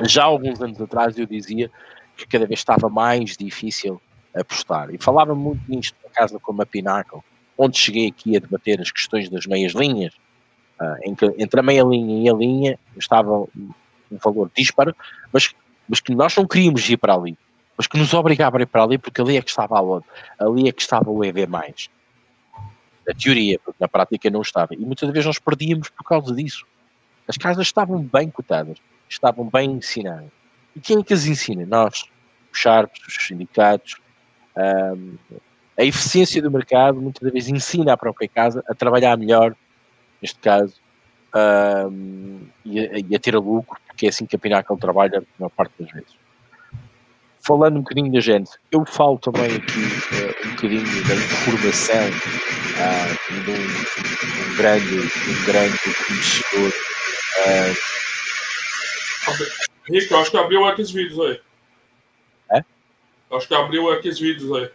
já 0.00 0.22
há 0.22 0.26
alguns 0.26 0.60
anos 0.60 0.80
atrás 0.80 1.18
eu 1.18 1.26
dizia 1.26 1.70
que 2.16 2.26
cada 2.26 2.46
vez 2.46 2.60
estava 2.60 2.88
mais 2.88 3.36
difícil 3.36 4.00
apostar. 4.34 4.92
E 4.92 4.98
falava 4.98 5.34
muito 5.34 5.62
nisto 5.68 5.96
na 6.02 6.10
casa 6.10 6.38
como 6.40 6.62
a 6.62 6.66
Pinnacle, 6.66 7.20
onde 7.56 7.78
cheguei 7.78 8.08
aqui 8.08 8.36
a 8.36 8.40
debater 8.40 8.80
as 8.80 8.90
questões 8.90 9.28
das 9.28 9.46
meias 9.46 9.72
linhas, 9.72 10.14
uh, 10.80 10.96
em 11.04 11.14
que 11.14 11.26
entre 11.38 11.60
a 11.60 11.62
meia 11.62 11.84
linha 11.84 12.24
e 12.24 12.28
a 12.28 12.34
linha 12.34 12.78
estava 12.96 13.46
um 14.12 14.18
valor 14.18 14.50
disparo, 14.54 14.94
mas, 15.32 15.54
mas 15.88 16.00
que 16.00 16.14
nós 16.14 16.36
não 16.36 16.46
queríamos 16.46 16.88
ir 16.88 16.96
para 16.96 17.14
ali, 17.14 17.36
mas 17.76 17.86
que 17.86 17.98
nos 17.98 18.12
obrigava 18.14 18.58
a 18.58 18.62
ir 18.62 18.66
para 18.66 18.82
ali 18.82 18.98
porque 18.98 19.20
ali 19.20 19.36
é 19.36 19.42
que 19.42 19.50
estava 19.50 19.76
a 19.76 20.44
ali 20.44 20.68
é 20.68 20.72
que 20.72 20.82
estava 20.82 21.10
o 21.10 21.24
EV+. 21.24 21.46
Na 21.46 23.14
teoria, 23.20 23.58
porque 23.58 23.78
na 23.80 23.88
prática 23.88 24.30
não 24.30 24.42
estava. 24.42 24.74
E 24.74 24.78
muitas 24.78 25.10
vezes 25.10 25.26
nós 25.26 25.38
perdíamos 25.38 25.88
por 25.88 26.04
causa 26.04 26.32
disso. 26.32 26.64
As 27.26 27.36
casas 27.36 27.66
estavam 27.66 28.00
bem 28.00 28.30
cotadas, 28.30 28.78
estavam 29.08 29.48
bem 29.48 29.72
ensinadas. 29.72 30.30
E 30.76 30.80
quem 30.80 31.00
é 31.00 31.02
que 31.02 31.12
as 31.12 31.26
ensina? 31.26 31.66
Nós, 31.66 32.04
os 32.52 32.58
Sharps, 32.58 33.00
os 33.06 33.26
sindicatos, 33.26 33.96
um, 34.56 35.16
a 35.78 35.84
eficiência 35.84 36.40
do 36.42 36.50
mercado 36.50 37.00
muitas 37.00 37.32
vezes 37.32 37.48
ensina 37.48 37.92
a 37.92 37.96
própria 37.96 38.28
casa 38.28 38.62
a 38.68 38.74
trabalhar 38.74 39.16
melhor, 39.16 39.54
neste 40.20 40.38
caso, 40.38 40.74
um, 41.34 42.40
e, 42.64 42.80
a, 42.80 42.98
e, 42.98 43.16
a, 43.16 43.18
ter 43.18 43.34
lucro, 43.36 43.78
porque 43.92 44.06
é 44.06 44.08
assim 44.08 44.24
que 44.26 44.34
a 44.36 44.38
Pinnacle 44.38 44.78
trabalha 44.78 45.20
na 45.20 45.26
maior 45.38 45.50
parte 45.50 45.74
das 45.78 45.92
vezes. 45.92 46.16
Falando 47.44 47.76
um 47.76 47.82
bocadinho 47.82 48.10
da 48.12 48.20
gente, 48.20 48.50
eu 48.70 48.84
falo 48.86 49.18
também 49.18 49.56
aqui 49.56 49.80
uh, 49.80 50.46
um 50.46 50.50
bocadinho 50.50 50.84
da 51.06 51.14
informação 51.14 52.08
uh, 52.78 53.16
de, 53.28 53.50
um, 53.50 53.54
de, 53.54 54.50
um, 54.50 54.56
grande, 54.56 54.88
de 54.88 55.30
um 55.30 55.44
grande 55.44 55.78
conhecedor. 55.78 56.72
Uh, 57.38 57.92
Rick, 59.88 60.10
eu 60.10 60.18
acho 60.18 60.30
que 60.30 60.36
abriu 60.36 60.64
aqueles 60.64 60.90
vídeos 60.90 61.20
aí. 61.20 61.40
Acho 63.32 63.48
que 63.48 63.54
abriu 63.54 63.84
o 63.86 64.02
Xvideos 64.02 64.52
aí. 64.52 64.70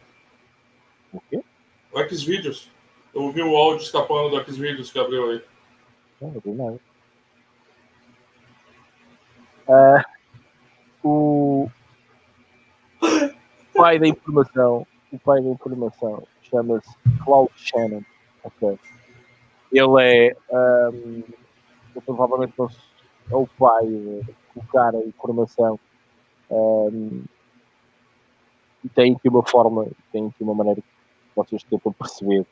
O 1.14 1.22
quê? 1.22 1.44
O 1.92 2.10
Xvideos. 2.10 2.72
Eu 3.14 3.22
ouvi 3.24 3.42
o 3.42 3.56
áudio 3.56 3.84
escapando 3.84 4.30
do 4.30 4.52
Xvideos 4.52 4.92
que 4.92 5.00
abriu 5.00 5.30
aí. 5.30 5.42
Não, 6.20 6.42
não 6.44 6.56
nada. 6.56 6.80
Uh, 9.68 10.02
o 11.04 11.70
pai 13.76 14.00
da 14.00 14.08
informação, 14.08 14.88
o 15.12 15.20
pai 15.20 15.42
da 15.42 15.50
informação 15.50 16.24
chama-se 16.42 16.90
Claude 17.24 17.52
Shannon. 17.56 18.02
Okay. 18.44 18.80
Ele 19.72 20.02
é 20.02 20.38
um, 20.50 21.24
provavelmente 22.06 22.54
é 22.60 23.36
o 23.36 23.46
pai 23.46 23.86
de 23.86 24.36
colocar 24.54 24.96
a 24.96 25.00
informação 25.00 25.80
um, 26.50 27.24
e 28.84 28.90
tem 28.90 29.14
aqui 29.14 29.28
uma 29.28 29.46
forma, 29.46 29.88
tem 30.12 30.28
aqui 30.28 30.44
uma 30.44 30.56
maneira 30.56 30.82
que 30.82 30.88
vocês 31.36 31.62
tentam 31.64 31.92
perceber 31.92 32.46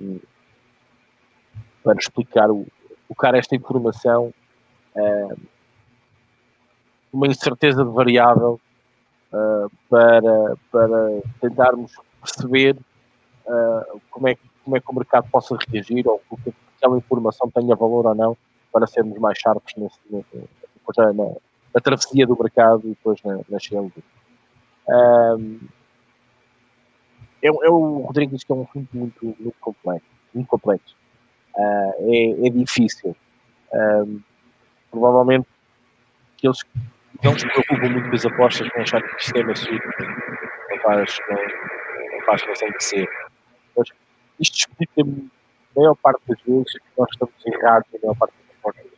um, 0.00 0.18
para 1.82 1.98
explicar 1.98 2.50
o, 2.50 2.66
colocar 3.06 3.34
esta 3.34 3.54
informação 3.54 4.32
um, 4.96 5.36
uma 7.12 7.26
incerteza 7.26 7.84
de 7.84 7.90
variável 7.90 8.60
uh, 9.32 9.70
para, 9.88 10.56
para 10.70 11.22
tentarmos 11.40 11.92
perceber 12.20 12.76
uh, 13.46 14.00
como, 14.10 14.28
é, 14.28 14.36
como 14.64 14.76
é 14.76 14.80
que 14.80 14.90
o 14.90 14.94
mercado 14.94 15.28
possa 15.30 15.56
reagir 15.68 16.06
ou 16.06 16.20
que 16.44 16.54
aquela 16.76 16.98
informação 16.98 17.50
tenha 17.50 17.74
valor 17.74 18.06
ou 18.06 18.14
não 18.14 18.36
para 18.72 18.86
sermos 18.86 19.18
mais 19.18 19.38
sharps 19.38 19.74
nesse, 19.76 19.98
nesse, 20.10 20.48
na, 20.96 21.12
na, 21.12 21.80
travessia 21.80 22.26
do 22.26 22.36
mercado 22.40 22.82
e 22.84 22.90
depois 22.90 23.20
na, 23.22 23.40
na 23.48 23.58
um, 24.88 25.58
é, 27.42 27.48
é, 27.48 27.70
o 27.70 28.00
Rodrigo 28.00 28.34
diz 28.34 28.44
que 28.44 28.52
é 28.52 28.54
um 28.54 28.62
assunto 28.62 28.88
muito, 28.96 29.24
muito 29.24 29.56
complexo. 29.60 30.08
Muito 30.34 30.48
complexo. 30.48 30.96
Uh, 31.54 32.12
é, 32.12 32.46
é, 32.46 32.50
difícil. 32.50 33.16
Um, 33.72 34.20
provavelmente 34.90 35.46
que 36.36 36.46
eles 36.46 36.64
não 37.22 37.38
se 37.38 37.46
preocupam 37.46 37.88
muito 37.90 38.08
com 38.08 38.14
as 38.14 38.26
apostas 38.26 38.68
vão 38.68 38.82
achar 38.82 39.02
que 39.02 39.14
o 39.14 39.20
sistema 39.20 39.56
sul 39.56 39.78
não 40.70 40.78
faz, 40.80 41.18
não, 41.28 41.36
não 42.12 42.24
faz 42.26 42.42
razão 42.42 42.68
de 42.70 42.84
ser. 42.84 43.08
Mas 43.76 43.88
isto 44.40 44.56
explica 44.56 45.02
a 45.02 45.80
maior 45.80 45.94
parte 45.96 46.20
das 46.28 46.40
vezes 46.42 46.72
que 46.72 46.80
nós 46.96 47.08
estamos 47.12 47.34
errados 47.46 47.88
na 47.92 47.98
maior 48.02 48.16
parte 48.16 48.34
das 48.34 48.56
apostas. 48.58 48.92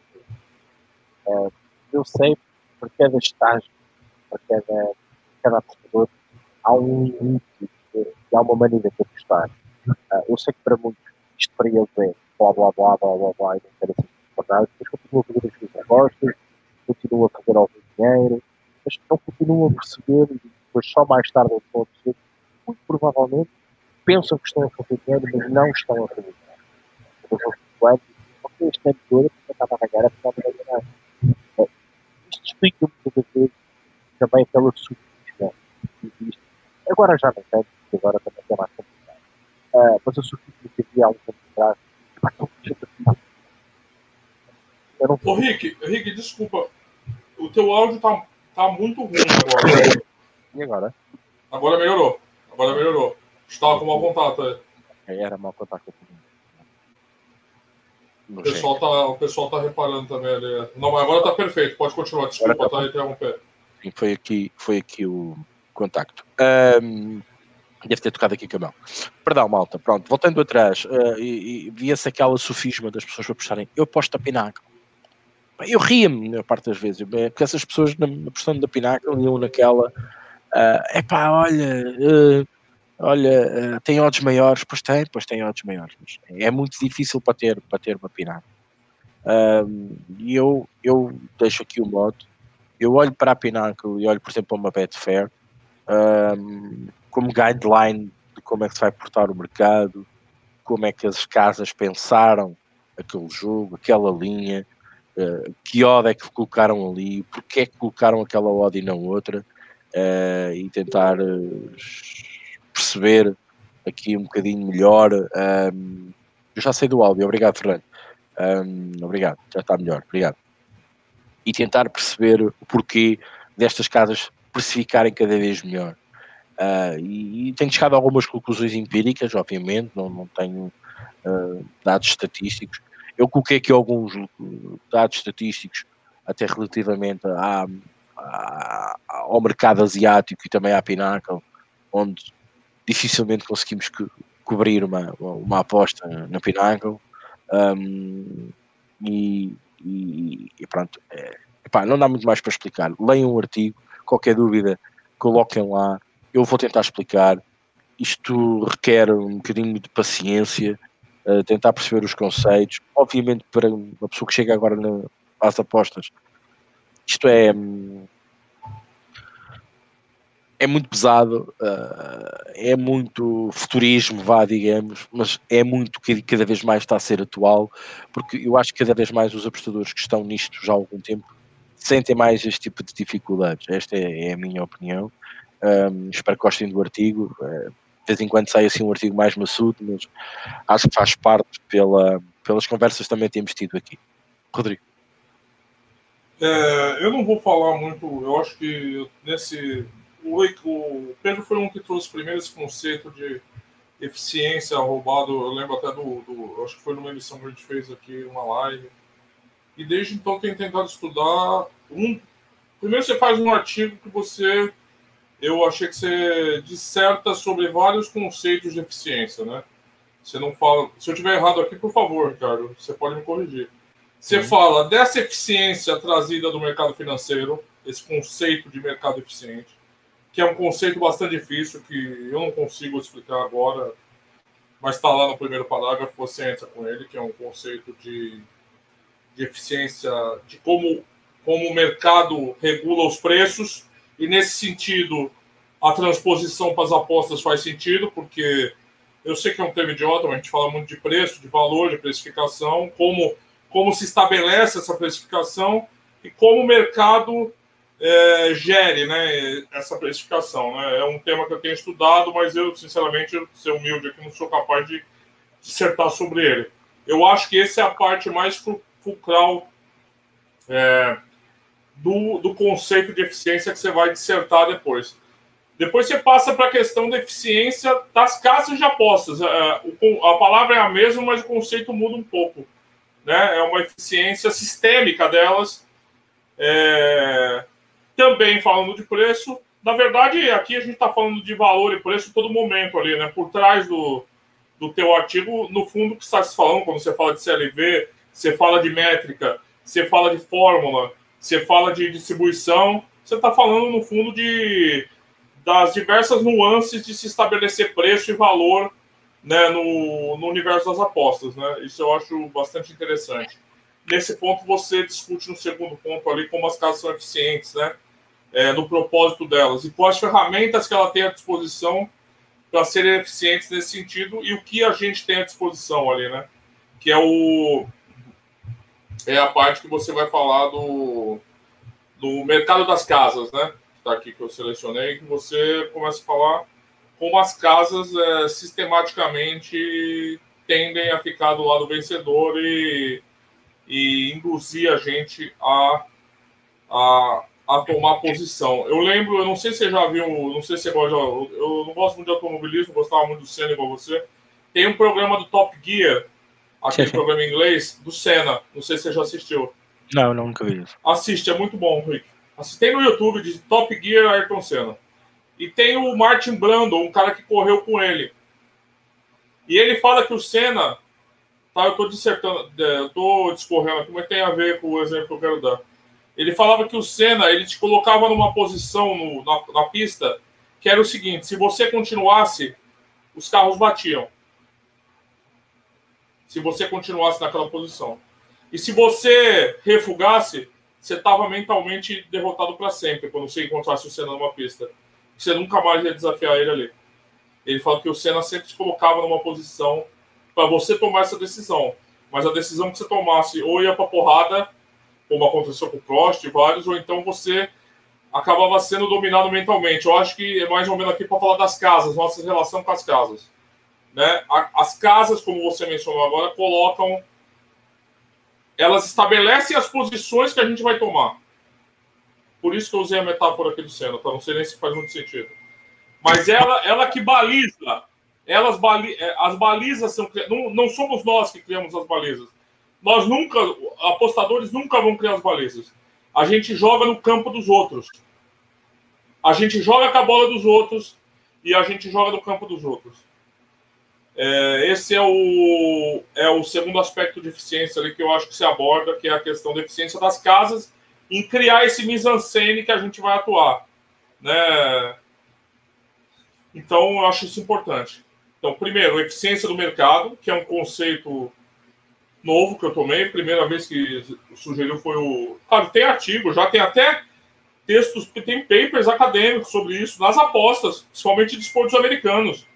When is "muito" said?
22.67-22.81, 48.69-49.03, 86.51-86.79, 152.09-152.27, 170.67-170.91, 172.77-173.49, 175.65-175.99, 197.79-198.07, 250.71-250.89, 352.17-352.29, 353.27-353.41, 361.57-361.77, 424.95-425.13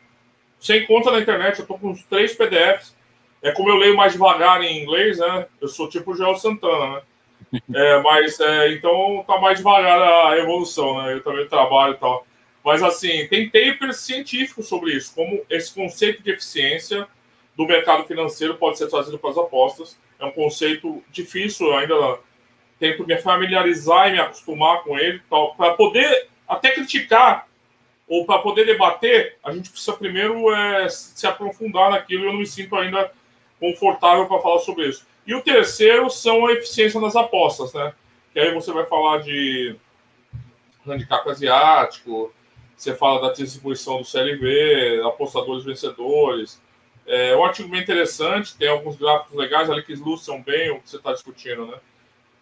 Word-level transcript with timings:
Você 0.65 0.79
encontra 0.79 1.13
na 1.13 1.21
internet, 1.21 1.59
eu 1.59 1.65
estou 1.65 1.79
com 1.79 1.91
uns 1.91 2.03
três 2.05 2.35
PDFs. 2.35 2.97
É 3.43 3.53
como 3.53 3.69
eu 3.69 3.77
leio 3.77 3.95
mais 3.95 4.15
devagar 4.15 4.63
em 4.63 4.83
inglês, 4.83 5.19
né? 5.19 5.47
Eu 5.61 5.69
sou 5.69 5.91
tipo 5.91 6.13
o 6.13 6.17
Joel 6.17 6.37
Santana, 6.37 6.95
né? 6.95 7.03
É, 7.73 8.01
mas 8.01 8.41
é, 8.41 8.73
então 8.73 9.23
tá 9.29 9.39
mais 9.39 9.59
devagar 9.59 10.01
a 10.01 10.39
evolução, 10.39 11.03
né? 11.03 11.13
Eu 11.13 11.23
também 11.23 11.47
trabalho 11.47 11.95
e 11.95 11.99
tal. 11.99 12.27
Mas 12.65 12.83
assim, 12.83 13.29
tem 13.29 13.51
papers 13.51 13.99
científicos 13.99 14.67
sobre 14.67 14.93
isso, 14.93 15.15
como 15.15 15.45
esse 15.51 15.73
conceito 15.73 16.23
de 16.23 16.31
eficiência 16.31 17.07
do 17.55 17.67
mercado 17.67 18.05
financeiro 18.05 18.55
pode 18.55 18.79
ser 18.79 18.89
trazido 18.89 19.19
para 19.19 19.31
as 19.31 19.39
apostas. 19.39 19.99
É 20.19 20.25
um 20.25 20.33
conceito 20.33 21.05
difícil, 21.13 21.77
ainda 21.77 22.19
tento 22.81 23.07
me 23.07 23.19
familiarizar 23.19 24.09
e 24.09 24.13
me 24.13 24.21
acostumar 24.21 24.83
com 24.83 24.99
ele, 24.99 25.21
para 25.29 25.75
poder 25.75 26.29
até 26.49 26.71
criticar 26.71 27.47
ou 28.09 28.27
para 28.27 28.39
poder 28.39 28.67
debater, 28.67 29.39
a 29.43 29.53
gente 29.53 29.71
precisa 29.71 29.97
primeiro 29.97 30.53
é, 30.55 30.89
se 30.89 31.27
aprofundar 31.27 31.91
naquilo 31.91 32.25
eu 32.25 32.33
não 32.33 32.39
me 32.39 32.47
sinto 32.47 32.77
ainda 32.77 33.11
confortável 33.59 34.27
para 34.27 34.41
falar 34.41 34.59
sobre 34.59 34.89
isso. 34.89 35.07
E 35.27 35.35
o 35.35 35.41
terceiro 35.41 36.11
são 36.11 36.47
a 36.47 36.53
eficiência 36.53 37.01
nas 37.01 37.17
apostas, 37.17 37.73
né? 37.73 37.95
Que 38.33 38.41
aí 38.41 38.53
você 38.53 38.73
vai 38.73 38.85
falar 38.85 39.23
de 39.23 39.75
handicap 40.87 41.29
asiático, 41.31 42.33
você 42.77 42.95
fala 42.95 43.29
da 43.29 43.33
distribuição 43.33 43.99
do 43.99 44.05
CLV, 44.05 45.03
apostadores 45.07 45.65
vencedores. 45.65 46.61
É 47.07 47.35
um 47.37 47.45
artigo 47.45 47.69
bem 47.69 47.81
interessante, 47.81 48.57
tem 48.57 48.69
alguns 48.69 48.97
gráficos 48.97 49.37
legais 49.37 49.71
ali 49.71 49.83
que 49.83 49.93
ilustram 49.93 50.43
bem 50.43 50.71
o 50.71 50.81
que 50.81 50.91
você 50.91 50.97
está 50.97 51.13
discutindo, 51.13 51.67
né? 51.67 51.79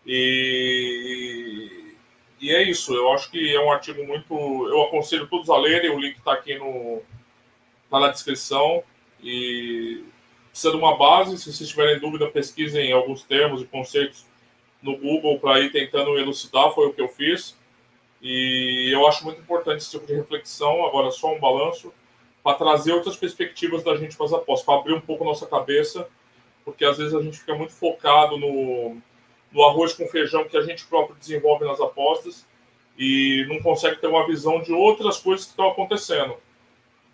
E, 0.04 1.81
e 2.42 2.50
é 2.50 2.60
isso, 2.60 2.92
eu 2.92 3.12
acho 3.12 3.30
que 3.30 3.54
é 3.54 3.60
um 3.60 3.70
artigo 3.70 4.04
muito. 4.04 4.34
Eu 4.68 4.82
aconselho 4.82 5.28
todos 5.28 5.48
a 5.48 5.56
lerem, 5.56 5.90
o 5.90 6.00
link 6.00 6.18
está 6.18 6.32
aqui 6.32 6.58
no, 6.58 7.00
tá 7.88 8.00
na 8.00 8.08
descrição. 8.08 8.82
E 9.22 10.02
precisa 10.50 10.72
de 10.72 10.76
uma 10.76 10.96
base. 10.96 11.38
Se 11.38 11.52
vocês 11.52 11.70
tiverem 11.70 12.00
dúvida, 12.00 12.28
pesquisem 12.28 12.90
alguns 12.90 13.22
termos 13.22 13.62
e 13.62 13.64
conceitos 13.64 14.26
no 14.82 14.96
Google 14.96 15.38
para 15.38 15.60
ir 15.60 15.70
tentando 15.70 16.18
elucidar. 16.18 16.72
Foi 16.72 16.88
o 16.88 16.92
que 16.92 17.00
eu 17.00 17.08
fiz. 17.08 17.56
E 18.20 18.90
eu 18.92 19.06
acho 19.06 19.24
muito 19.24 19.40
importante 19.40 19.78
esse 19.78 19.92
tipo 19.92 20.04
de 20.04 20.14
reflexão. 20.14 20.84
Agora, 20.84 21.12
só 21.12 21.32
um 21.32 21.38
balanço 21.38 21.94
para 22.42 22.56
trazer 22.56 22.92
outras 22.92 23.16
perspectivas 23.16 23.84
da 23.84 23.94
gente 23.94 24.16
para 24.16 24.26
as 24.26 24.32
apostas, 24.32 24.66
para 24.66 24.80
abrir 24.80 24.94
um 24.94 25.00
pouco 25.00 25.24
nossa 25.24 25.46
cabeça, 25.46 26.08
porque 26.64 26.84
às 26.84 26.98
vezes 26.98 27.14
a 27.14 27.22
gente 27.22 27.38
fica 27.38 27.54
muito 27.54 27.72
focado 27.72 28.36
no, 28.36 29.00
no 29.52 29.62
arroz 29.64 29.92
com 29.92 30.06
feijão 30.06 30.44
que 30.44 30.56
a 30.56 30.62
gente 30.62 30.86
próprio 30.86 31.16
desenvolve 31.16 31.64
nas 31.64 31.80
apostas 31.80 32.46
e 32.98 33.44
não 33.48 33.60
consegue 33.60 33.96
ter 33.96 34.06
uma 34.06 34.26
visão 34.26 34.60
de 34.60 34.72
outras 34.72 35.18
coisas 35.18 35.44
que 35.44 35.52
estão 35.52 35.68
acontecendo. 35.68 36.36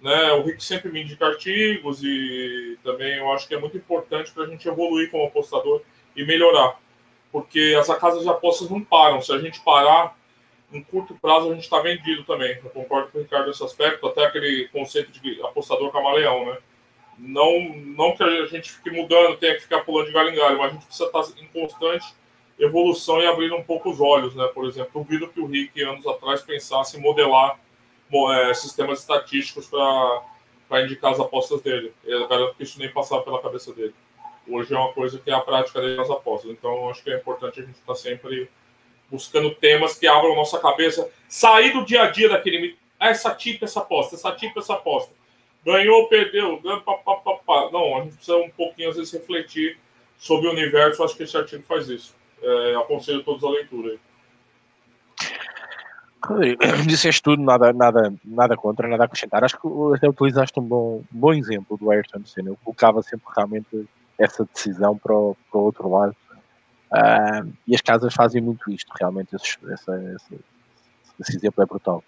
Né? 0.01 0.33
O 0.33 0.43
Rick 0.43 0.63
sempre 0.63 0.91
me 0.91 1.03
indica 1.03 1.27
artigos 1.27 2.03
e 2.03 2.79
também 2.85 3.17
eu 3.19 3.33
acho 3.33 3.49
que 3.49 3.55
é 3.55 3.59
muito 3.59 3.77
importante 3.77 4.31
para 4.33 4.45
a 4.45 4.47
gente 4.47 4.67
evoluir 4.69 5.11
como 5.11 5.25
apostador 5.25 5.83
e 6.15 6.25
melhorar. 6.25 6.81
Porque 7.33 7.77
as 7.79 7.87
casas 7.99 8.23
de 8.23 8.29
apostas 8.29 8.71
não 8.71 8.83
param. 8.83 9.21
Se 9.21 9.33
a 9.33 9.39
gente 9.39 9.61
parar, 9.61 10.17
em 10.73 10.83
curto 10.83 11.15
prazo 11.21 11.51
a 11.51 11.55
gente 11.55 11.65
está 11.65 11.81
vendido 11.81 12.25
também. 12.25 12.57
Eu 12.63 12.71
concordo 12.71 13.11
com 13.11 13.19
o 13.19 13.23
Ricardo 13.23 13.49
nesse 13.49 13.63
aspecto, 13.65 14.07
até 14.07 14.25
aquele 14.25 14.69
conceito 14.69 15.11
de 15.11 15.41
apostador 15.43 15.91
camaleão, 15.91 16.47
né? 16.47 16.59
Não, 17.19 17.75
não 17.75 18.17
que 18.17 18.23
a 18.23 18.47
gente 18.47 18.71
fique 18.71 18.91
mudando, 18.91 19.37
tenha 19.39 19.55
que 19.55 19.63
ficar 19.63 19.81
pulando 19.81 20.07
de 20.07 20.13
galho 20.13 20.31
em 20.31 20.37
galho, 20.37 20.59
mas 20.59 20.71
a 20.71 20.75
gente 20.75 20.87
precisa 20.87 21.07
estar 21.07 21.23
tá 21.23 21.29
em 21.41 21.47
constante 21.49 22.15
evolução 22.59 23.21
e 23.21 23.27
abrindo 23.27 23.57
um 23.57 23.63
pouco 23.63 23.91
os 23.91 24.01
olhos, 24.01 24.35
né? 24.35 24.47
Por 24.53 24.67
exemplo, 24.67 24.91
duvido 24.95 25.29
que 25.29 25.41
o 25.41 25.47
Rick, 25.47 25.81
anos 25.83 26.07
atrás, 26.07 26.43
pensasse 26.43 26.97
em 26.97 27.01
modelar 27.01 27.59
é, 28.33 28.55
sistemas 28.55 29.01
estatísticos 29.01 29.67
para 29.67 30.83
indicar 30.83 31.13
as 31.13 31.21
apostas 31.21 31.61
dele. 31.61 31.93
Eu 32.05 32.27
garanto 32.27 32.55
que 32.57 32.65
isso 32.65 32.79
nem 32.79 32.91
passava 32.91 33.23
pela 33.23 33.41
cabeça 33.41 33.73
dele. 33.73 33.95
Hoje 34.49 34.75
é 34.75 34.79
uma 34.79 34.93
coisa 34.93 35.19
que 35.19 35.31
é 35.31 35.35
a 35.35 35.41
prática 35.41 35.81
dele 35.81 35.97
nas 35.97 36.11
apostas. 36.11 36.51
Então, 36.51 36.89
acho 36.91 37.03
que 37.03 37.11
é 37.11 37.17
importante 37.17 37.61
a 37.61 37.63
gente 37.63 37.75
estar 37.75 37.93
tá 37.93 37.95
sempre 37.95 38.51
buscando 39.11 39.55
temas 39.55 39.99
que 39.99 40.07
abram 40.07 40.35
nossa 40.35 40.59
cabeça, 40.59 41.11
sair 41.29 41.73
do 41.73 41.85
dia 41.85 42.03
a 42.03 42.11
dia 42.11 42.29
daquele. 42.29 42.77
Ah, 42.99 43.09
essa 43.09 43.35
tipo, 43.35 43.65
essa 43.65 43.81
aposta, 43.81 44.17
essa 44.17 44.33
tipo, 44.33 44.59
essa 44.59 44.75
aposta. 44.75 45.13
ganhou, 45.65 46.09
perdeu, 46.09 46.59
ganhou, 46.61 46.81
pá, 46.81 46.95
pá, 46.95 47.15
pá, 47.17 47.35
pá. 47.47 47.71
Não, 47.71 47.97
a 47.97 48.03
gente 48.03 48.17
precisa 48.17 48.37
um 48.39 48.51
pouquinho, 48.51 48.91
às 48.91 48.97
vezes, 48.97 49.13
refletir 49.13 49.79
sobre 50.17 50.49
o 50.49 50.53
universo. 50.53 51.05
Acho 51.05 51.17
que 51.17 51.23
esse 51.23 51.37
artigo 51.37 51.63
faz 51.63 51.89
isso. 51.89 52.18
É, 52.43 52.77
aconselho 52.77 53.23
todos 53.23 53.43
a 53.45 53.51
leitura. 53.51 53.99
Disseste 56.87 57.23
tudo, 57.23 57.43
nada, 57.43 57.73
nada, 57.73 58.13
nada 58.25 58.57
contra, 58.57 58.89
nada 58.89 59.05
a 59.05 59.07
acrescentar. 59.07 59.45
Acho 59.45 59.61
que 59.61 59.69
até 59.97 60.09
utilizaste 60.09 60.59
um 60.59 60.63
bom, 60.63 61.03
bom 61.11 61.33
exemplo 61.33 61.77
do 61.77 61.91
Ayrton 61.91 62.25
Senna. 62.25 62.51
Eu 62.51 62.59
colocava 62.65 63.03
sempre 63.03 63.27
realmente 63.37 63.89
essa 64.19 64.45
decisão 64.45 64.97
para 64.99 65.15
o, 65.15 65.37
para 65.51 65.61
o 65.61 65.65
outro 65.65 65.89
lado. 65.89 66.17
Uh, 66.93 67.53
e 67.67 67.75
as 67.75 67.81
casas 67.81 68.15
fazem 68.15 68.41
muito 68.41 68.71
isto, 68.71 68.93
realmente. 68.99 69.35
Esse, 69.35 69.59
esse, 69.73 70.41
esse, 71.21 71.37
exemplo 71.37 71.63
é 71.63 71.67
brutal. 71.67 72.03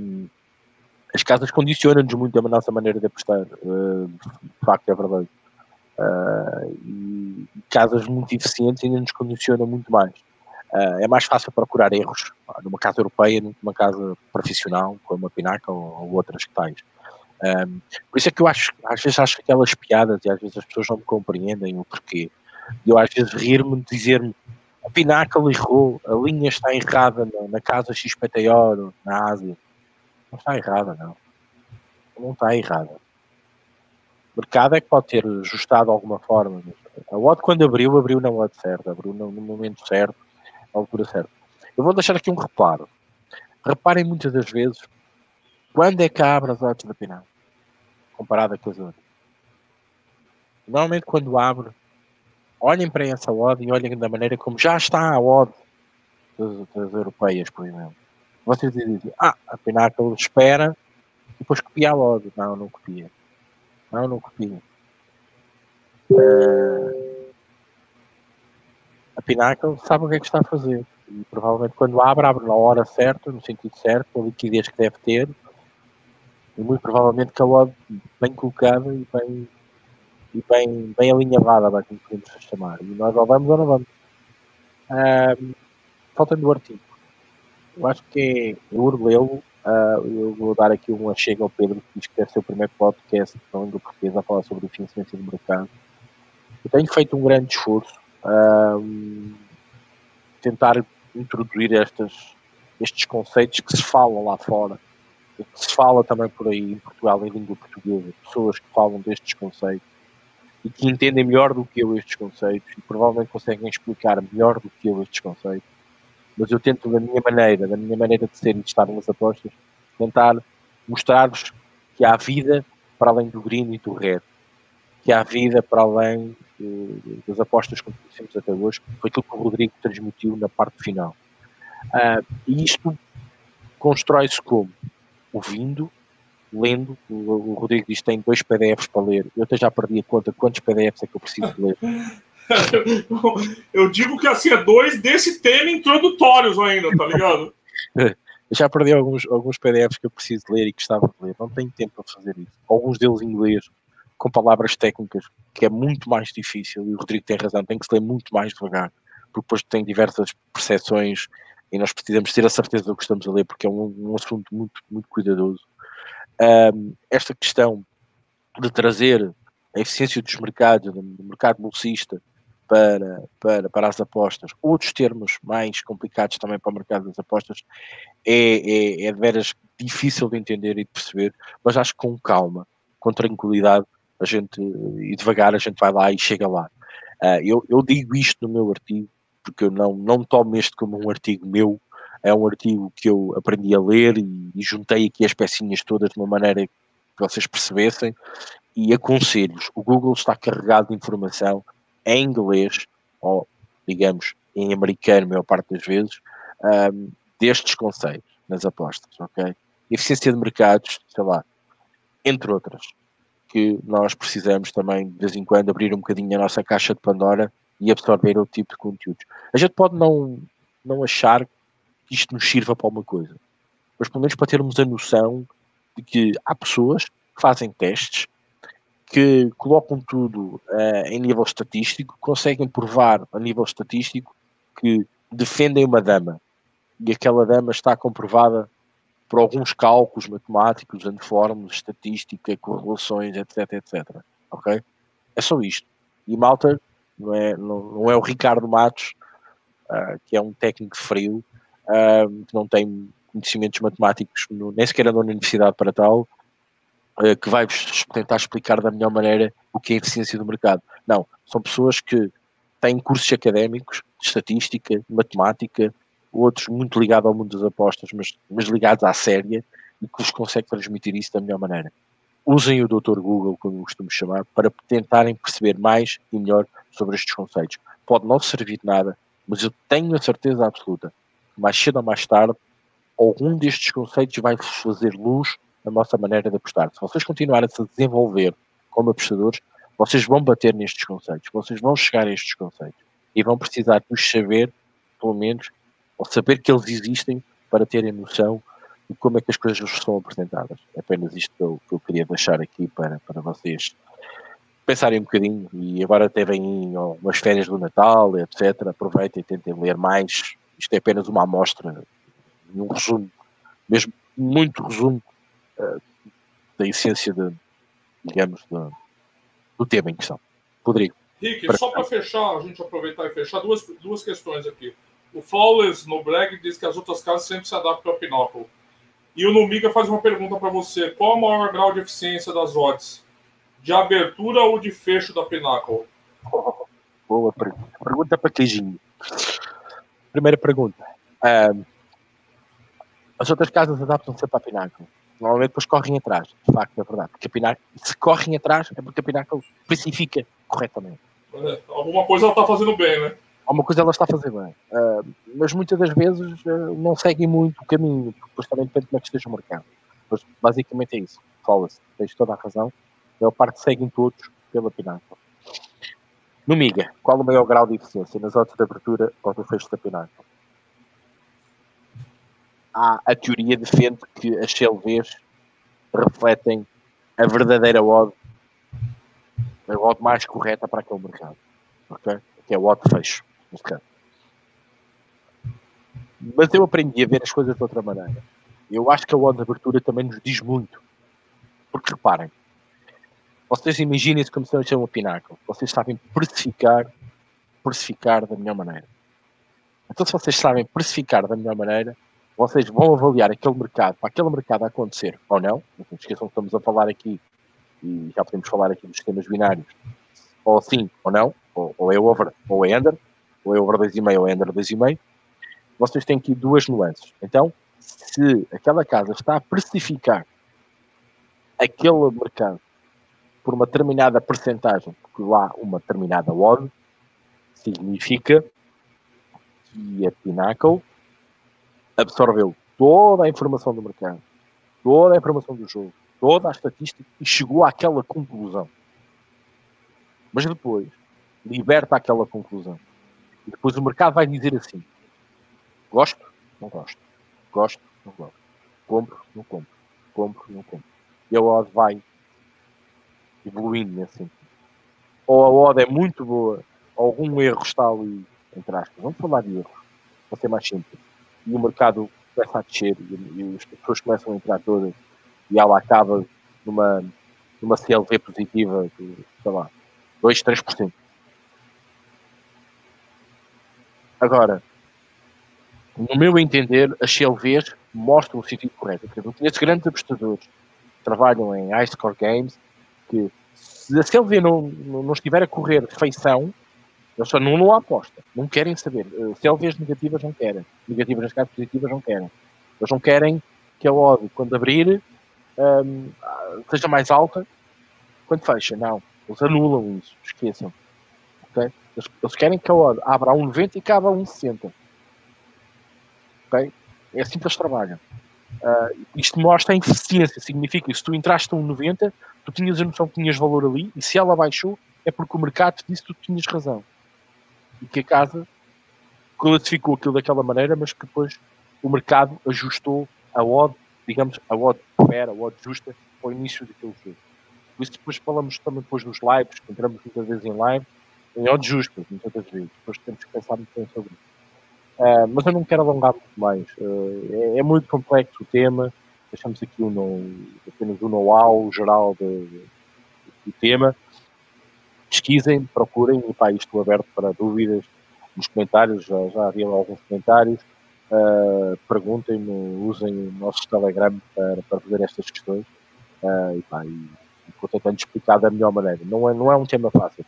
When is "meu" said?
188.52-188.70, 191.46-191.80, 476.38-476.58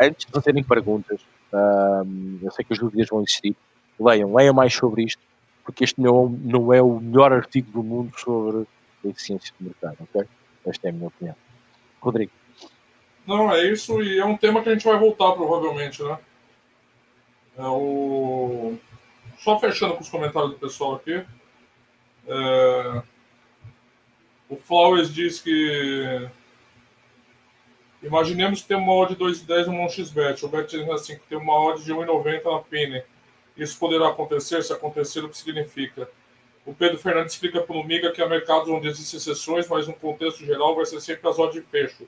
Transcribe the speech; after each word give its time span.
antes 0.00 0.26
de 0.26 0.32
fazerem 0.32 0.62
perguntas, 0.62 1.20
um, 1.52 2.38
eu 2.42 2.50
sei 2.50 2.64
que 2.64 2.72
as 2.72 2.78
dúvidas 2.78 3.08
vão 3.08 3.22
existir, 3.22 3.56
leiam, 3.98 4.34
leiam 4.34 4.54
mais 4.54 4.74
sobre 4.74 5.04
isto, 5.04 5.20
porque 5.64 5.84
este 5.84 6.00
não, 6.00 6.28
não 6.28 6.72
é 6.72 6.80
o 6.80 7.00
melhor 7.00 7.32
artigo 7.32 7.70
do 7.70 7.82
mundo 7.82 8.12
sobre 8.18 8.66
a 9.04 9.08
eficiência 9.08 9.52
do 9.58 9.66
mercado, 9.66 9.96
ok? 10.00 10.26
Esta 10.66 10.88
é 10.88 10.90
a 10.90 10.92
minha 10.92 11.08
opinião. 11.08 11.36
Rodrigo. 12.00 12.32
Não, 13.26 13.52
é 13.52 13.64
isso, 13.64 14.02
e 14.02 14.18
é 14.18 14.24
um 14.24 14.36
tema 14.36 14.62
que 14.62 14.68
a 14.68 14.72
gente 14.72 14.84
vai 14.84 14.98
voltar 14.98 15.32
provavelmente, 15.32 16.02
né? 16.02 16.18
É 17.58 17.66
o... 17.66 18.76
Só 19.38 19.58
fechando 19.58 19.94
com 19.94 20.02
os 20.02 20.08
comentários 20.08 20.52
do 20.52 20.58
pessoal 20.58 20.94
aqui. 20.94 21.24
É... 22.26 23.02
O 24.48 24.56
Flowers 24.56 25.12
diz 25.12 25.40
que. 25.40 26.28
Imaginemos 28.02 28.62
que 28.62 28.68
tem 28.68 28.76
uma 28.76 28.92
odd 28.92 29.14
de 29.14 29.20
2,10 29.20 29.66
no 29.66 29.72
MonXBet. 29.72 30.44
O 30.44 30.48
Bet 30.48 30.78
diz 30.78 30.88
assim 30.88 31.16
que 31.16 31.26
tem 31.26 31.38
uma 31.38 31.52
odd 31.52 31.82
de 31.82 31.92
1,90 31.92 32.44
na 32.44 32.60
Penny. 32.60 33.02
Isso 33.56 33.78
poderá 33.78 34.08
acontecer? 34.08 34.62
Se 34.62 34.72
acontecer, 34.72 35.24
o 35.24 35.28
que 35.28 35.36
significa? 35.36 36.08
O 36.64 36.74
Pedro 36.74 36.98
Fernandes 36.98 37.34
explica 37.34 37.60
para 37.60 37.76
o 37.76 37.82
Miga 37.82 38.12
que 38.12 38.22
há 38.22 38.28
mercados 38.28 38.68
onde 38.68 38.88
existem 38.88 39.18
exceções, 39.18 39.68
mas 39.68 39.88
no 39.88 39.94
contexto 39.94 40.44
geral 40.44 40.76
vai 40.76 40.84
ser 40.84 41.00
sempre 41.00 41.28
as 41.28 41.38
odds 41.38 41.54
de 41.54 41.62
fecho, 41.62 42.06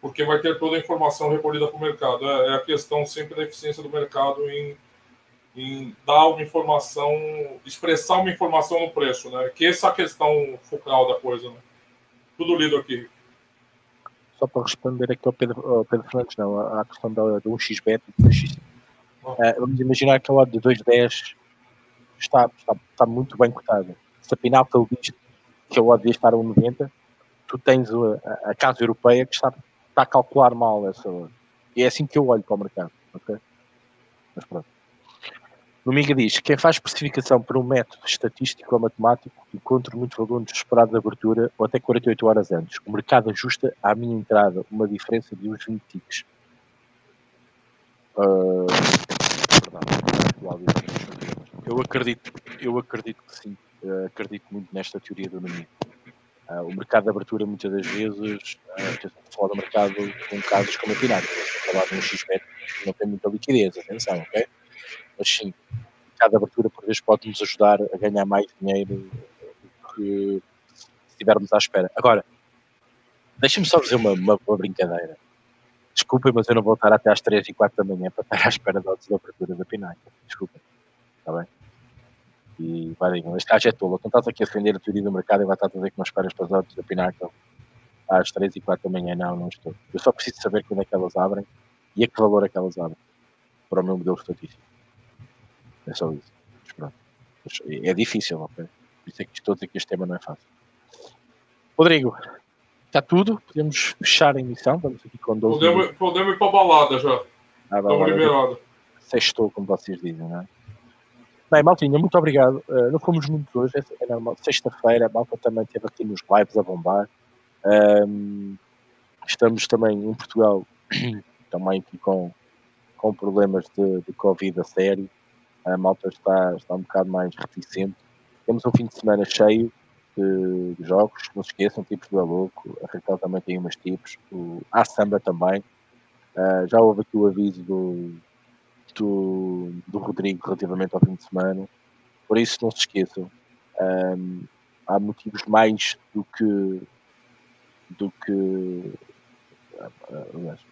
porque 0.00 0.24
vai 0.24 0.40
ter 0.40 0.58
toda 0.58 0.76
a 0.76 0.78
informação 0.78 1.30
recolhida 1.30 1.66
para 1.68 1.76
o 1.76 1.80
mercado. 1.80 2.28
É, 2.28 2.48
é 2.48 2.54
a 2.54 2.60
questão 2.60 3.04
sempre 3.06 3.34
da 3.34 3.42
eficiência 3.42 3.82
do 3.82 3.90
mercado 3.90 4.48
em 4.50 4.76
em 5.56 5.96
dar 6.06 6.26
uma 6.26 6.42
informação, 6.42 7.10
expressar 7.64 8.18
uma 8.18 8.30
informação 8.30 8.78
no 8.78 8.90
preço, 8.90 9.30
né? 9.30 9.48
Que 9.54 9.66
essa 9.66 9.86
é 9.86 9.90
a 9.90 9.94
questão 9.94 10.58
focal 10.62 11.08
da 11.08 11.18
coisa, 11.18 11.48
né? 11.48 11.56
Tudo 12.36 12.56
lido 12.56 12.76
aqui. 12.76 13.08
Só 14.38 14.46
para 14.46 14.62
responder 14.62 15.10
aqui 15.10 15.26
ao 15.26 15.32
Pedro, 15.32 15.66
ao 15.66 15.84
Pedro 15.86 16.06
Fernandes, 16.10 16.36
não, 16.36 16.60
à 16.78 16.84
questão 16.84 17.10
da, 17.10 17.38
do 17.38 17.50
1xbet 17.50 18.02
e 18.06 18.22
do 18.22 18.28
2x. 18.28 18.58
Uh, 19.24 19.60
vamos 19.60 19.80
imaginar 19.80 20.20
que 20.20 20.30
a 20.30 20.34
hora 20.34 20.50
de 20.50 20.60
2,10 20.60 21.34
está, 22.18 22.50
está, 22.58 22.76
está 22.90 23.06
muito 23.06 23.38
bem 23.38 23.50
cotada. 23.50 23.96
Se 24.20 24.34
a 24.34 24.36
Pinnacle 24.36 24.86
diz 24.90 25.14
que 25.70 25.78
a 25.78 25.82
odd 25.82 26.02
devia 26.02 26.12
estar 26.12 26.34
a 26.34 26.36
1,90, 26.36 26.90
tu 27.48 27.58
tens 27.58 27.88
a, 27.90 28.50
a, 28.50 28.54
Casa 28.54 28.82
Europeia 28.82 29.24
que 29.24 29.34
está, 29.34 29.52
está 29.96 30.02
a 30.02 30.06
calcular 30.06 30.54
mal 30.54 30.86
essa. 30.86 31.08
E 31.74 31.82
é 31.82 31.86
assim 31.86 32.06
que 32.06 32.18
eu 32.18 32.28
olho 32.28 32.42
para 32.42 32.54
o 32.54 32.58
mercado. 32.58 32.92
Mas 34.34 34.44
pronto. 34.44 34.66
No 35.86 35.92
Miga 35.92 36.14
diz: 36.14 36.38
quem 36.40 36.58
faz 36.58 36.76
especificação 36.76 37.40
por 37.40 37.56
um 37.56 37.62
método 37.62 38.04
estatístico 38.04 38.74
ou 38.74 38.80
matemático 38.80 39.46
encontra 39.54 39.96
muito 39.96 40.16
valor 40.16 40.40
no 40.40 40.46
esperado 40.46 40.90
de 40.90 40.98
abertura 40.98 41.50
ou 41.56 41.64
até 41.64 41.80
48 41.80 42.26
horas 42.26 42.52
antes. 42.52 42.78
O 42.84 42.92
mercado 42.92 43.30
ajusta 43.30 43.74
à 43.82 43.94
minha 43.94 44.14
entrada 44.14 44.66
uma 44.70 44.86
diferença 44.86 45.34
de 45.34 45.48
uns 45.48 45.64
20 45.64 45.82
ticks. 45.88 46.24
Uh, 48.16 48.66
eu 51.64 51.80
acredito, 51.80 52.32
eu 52.60 52.78
acredito 52.78 53.22
que 53.22 53.34
sim. 53.34 53.56
Uh, 53.82 54.06
acredito 54.06 54.44
muito 54.50 54.68
nesta 54.74 54.98
teoria 54.98 55.28
do 55.28 55.40
Namigo. 55.40 55.68
Uh, 56.48 56.62
o 56.62 56.74
mercado 56.74 57.04
de 57.04 57.10
abertura, 57.10 57.44
muitas 57.44 57.72
das 57.72 57.86
vezes, 57.86 58.58
uh, 58.78 59.10
falar 59.34 59.48
do 59.48 59.56
mercado 59.56 59.94
com 60.30 60.40
casos 60.42 60.76
como 60.76 60.92
a 60.92 60.96
Pinário, 60.96 61.26
falar 61.26 61.84
de 61.86 61.94
um 61.96 62.02
XBET 62.02 62.44
não 62.84 62.92
tem 62.92 63.08
muita 63.08 63.28
liquidez, 63.28 63.76
atenção, 63.76 64.18
ok? 64.18 64.46
mas 65.18 65.28
sim, 65.28 65.52
cada 66.18 66.36
abertura 66.36 66.70
por 66.70 66.84
vez 66.84 67.00
pode 67.00 67.28
nos 67.28 67.40
ajudar 67.42 67.80
a 67.82 67.96
ganhar 67.96 68.24
mais 68.24 68.46
dinheiro 68.60 68.96
do 68.96 69.94
que 69.94 70.42
estivermos 71.10 71.52
à 71.52 71.58
espera. 71.58 71.90
Agora, 71.96 72.24
deixem-me 73.38 73.66
só 73.66 73.80
fazer 73.80 73.96
uma, 73.96 74.12
uma, 74.12 74.38
uma, 74.46 74.56
brincadeira. 74.56 75.16
Desculpem, 75.94 76.32
mas 76.34 76.46
eu 76.48 76.54
não 76.54 76.62
vou 76.62 76.74
estar 76.74 76.92
até 76.92 77.10
às 77.10 77.20
3 77.20 77.48
e 77.48 77.54
4 77.54 77.76
da 77.76 77.84
manhã 77.84 78.10
para 78.10 78.22
estar 78.22 78.46
à 78.46 78.48
espera 78.48 78.80
da 78.80 78.92
abertura 78.92 79.54
da 79.54 79.64
Pinnacle. 79.64 80.12
Desculpem. 80.26 80.60
Está 81.18 81.32
bem? 81.32 81.46
E 82.58 82.96
vai 82.98 83.12
digam, 83.12 83.36
este 83.36 83.50
gajo 83.50 83.68
é 83.68 83.72
tolo. 83.72 83.96
Então 83.96 84.08
estás 84.08 84.26
aqui 84.28 84.42
a 84.42 84.46
defender 84.46 84.76
a 84.76 84.80
teoria 84.80 85.02
do 85.02 85.12
mercado 85.12 85.42
e 85.42 85.46
vai 85.46 85.54
estar 85.54 85.66
a 85.66 85.70
dizer 85.70 85.90
que 85.90 85.98
não 85.98 86.04
esperas 86.04 86.32
para 86.32 86.46
as 86.46 86.52
odds 86.52 86.74
da 86.74 86.82
Pinnacle 86.82 87.28
às 88.08 88.30
3 88.30 88.56
e 88.56 88.60
4 88.60 88.88
da 88.88 89.00
manhã. 89.00 89.14
Não, 89.14 89.36
não 89.36 89.48
estou. 89.48 89.74
Eu 89.92 90.00
só 90.00 90.10
preciso 90.12 90.40
saber 90.40 90.64
quando 90.64 90.82
é 90.82 90.84
que 90.84 90.94
elas 90.94 91.16
abrem 91.16 91.46
e 91.94 92.04
a 92.04 92.08
que 92.08 92.20
valor 92.20 92.44
é 92.44 92.48
que 92.48 92.56
elas 92.56 92.78
abrem 92.78 92.96
para 93.68 93.80
o 93.80 93.84
meu 93.84 93.98
modelo 93.98 94.16
estatístico. 94.16 94.62
É 95.86 95.94
só 95.94 96.10
isso. 96.12 96.32
Mas 96.64 96.72
pronto. 96.72 96.94
É 97.68 97.94
difícil, 97.94 98.40
ok? 98.40 98.64
Por 98.64 99.10
isso 99.10 99.22
é 99.22 99.24
que 99.24 99.32
estou 99.34 99.52
a 99.52 99.54
dizer 99.54 99.68
que 99.68 99.76
este 99.78 99.88
tema 99.88 100.06
não 100.06 100.16
é 100.16 100.18
fácil. 100.18 100.48
Rodrigo, 101.78 102.16
está 102.86 103.02
tudo? 103.02 103.40
Podemos 103.46 103.94
fechar 104.02 104.36
a 104.36 104.40
emissão? 104.40 104.78
Vamos 104.78 105.04
aqui 105.04 105.18
com 105.18 105.36
12 105.36 105.60
podemos, 105.60 105.96
podemos 105.96 106.34
ir 106.34 106.38
para 106.38 106.48
a 106.48 106.52
balada 106.52 106.98
já. 106.98 107.22
Ah, 107.70 107.78
Estamos 107.78 108.08
liberados. 108.08 108.58
Sextou, 109.00 109.50
como 109.50 109.66
vocês 109.66 110.00
dizem, 110.00 110.26
não 110.26 110.40
é? 110.40 110.48
Bem, 111.50 111.62
Maltinha, 111.62 111.98
muito 111.98 112.16
obrigado. 112.18 112.62
Uh, 112.68 112.90
não 112.90 112.98
fomos 112.98 113.28
muitos 113.28 113.54
hoje, 113.54 113.72
é 114.00 114.06
normal. 114.06 114.36
Sexta-feira, 114.42 115.06
a 115.06 115.08
Malta 115.08 115.36
também 115.36 115.64
esteve 115.64 115.86
aqui 115.86 116.04
nos 116.04 116.20
lives 116.30 116.56
a 116.56 116.62
bombar. 116.62 117.08
Um, 117.64 118.56
estamos 119.26 119.66
também 119.66 119.96
em 120.04 120.14
Portugal, 120.14 120.66
também 121.50 121.80
aqui 121.80 121.98
com, 121.98 122.32
com 122.96 123.14
problemas 123.14 123.64
de, 123.76 124.00
de 124.00 124.12
Covid 124.12 124.60
a 124.60 124.64
sério 124.64 125.08
a 125.66 125.76
malta 125.76 126.08
está, 126.08 126.54
está 126.56 126.74
um 126.74 126.80
bocado 126.80 127.10
mais 127.10 127.34
reticente. 127.34 127.96
Temos 128.46 128.64
um 128.64 128.70
fim 128.70 128.86
de 128.86 128.94
semana 128.94 129.24
cheio 129.24 129.72
de, 130.16 130.74
de 130.74 130.84
jogos, 130.86 131.28
não 131.34 131.42
se 131.42 131.50
esqueçam, 131.50 131.82
tipos 131.82 132.08
do 132.08 132.20
Alouco, 132.20 132.78
a 132.82 132.92
Raquel 132.92 133.18
também 133.18 133.40
tem 133.40 133.58
umas 133.58 133.74
tipos, 133.74 134.16
o, 134.30 134.62
a 134.70 134.84
Samba 134.84 135.18
também. 135.18 135.62
Uh, 136.36 136.68
já 136.68 136.80
houve 136.80 137.00
aqui 137.00 137.16
o 137.16 137.26
aviso 137.26 137.62
do, 137.62 138.14
do, 138.96 139.72
do, 139.86 139.98
Rodrigo 139.98 140.44
relativamente 140.44 140.94
ao 140.94 141.00
fim 141.00 141.14
de 141.14 141.24
semana, 141.24 141.68
por 142.26 142.38
isso 142.38 142.58
não 142.62 142.70
se 142.70 142.78
esqueçam. 142.78 143.30
Um, 143.80 144.44
há 144.86 144.98
motivos 144.98 145.42
mais 145.46 145.98
do 146.14 146.24
que 146.24 146.82
do 147.90 148.10
que 148.24 148.32
uh, 148.32 148.98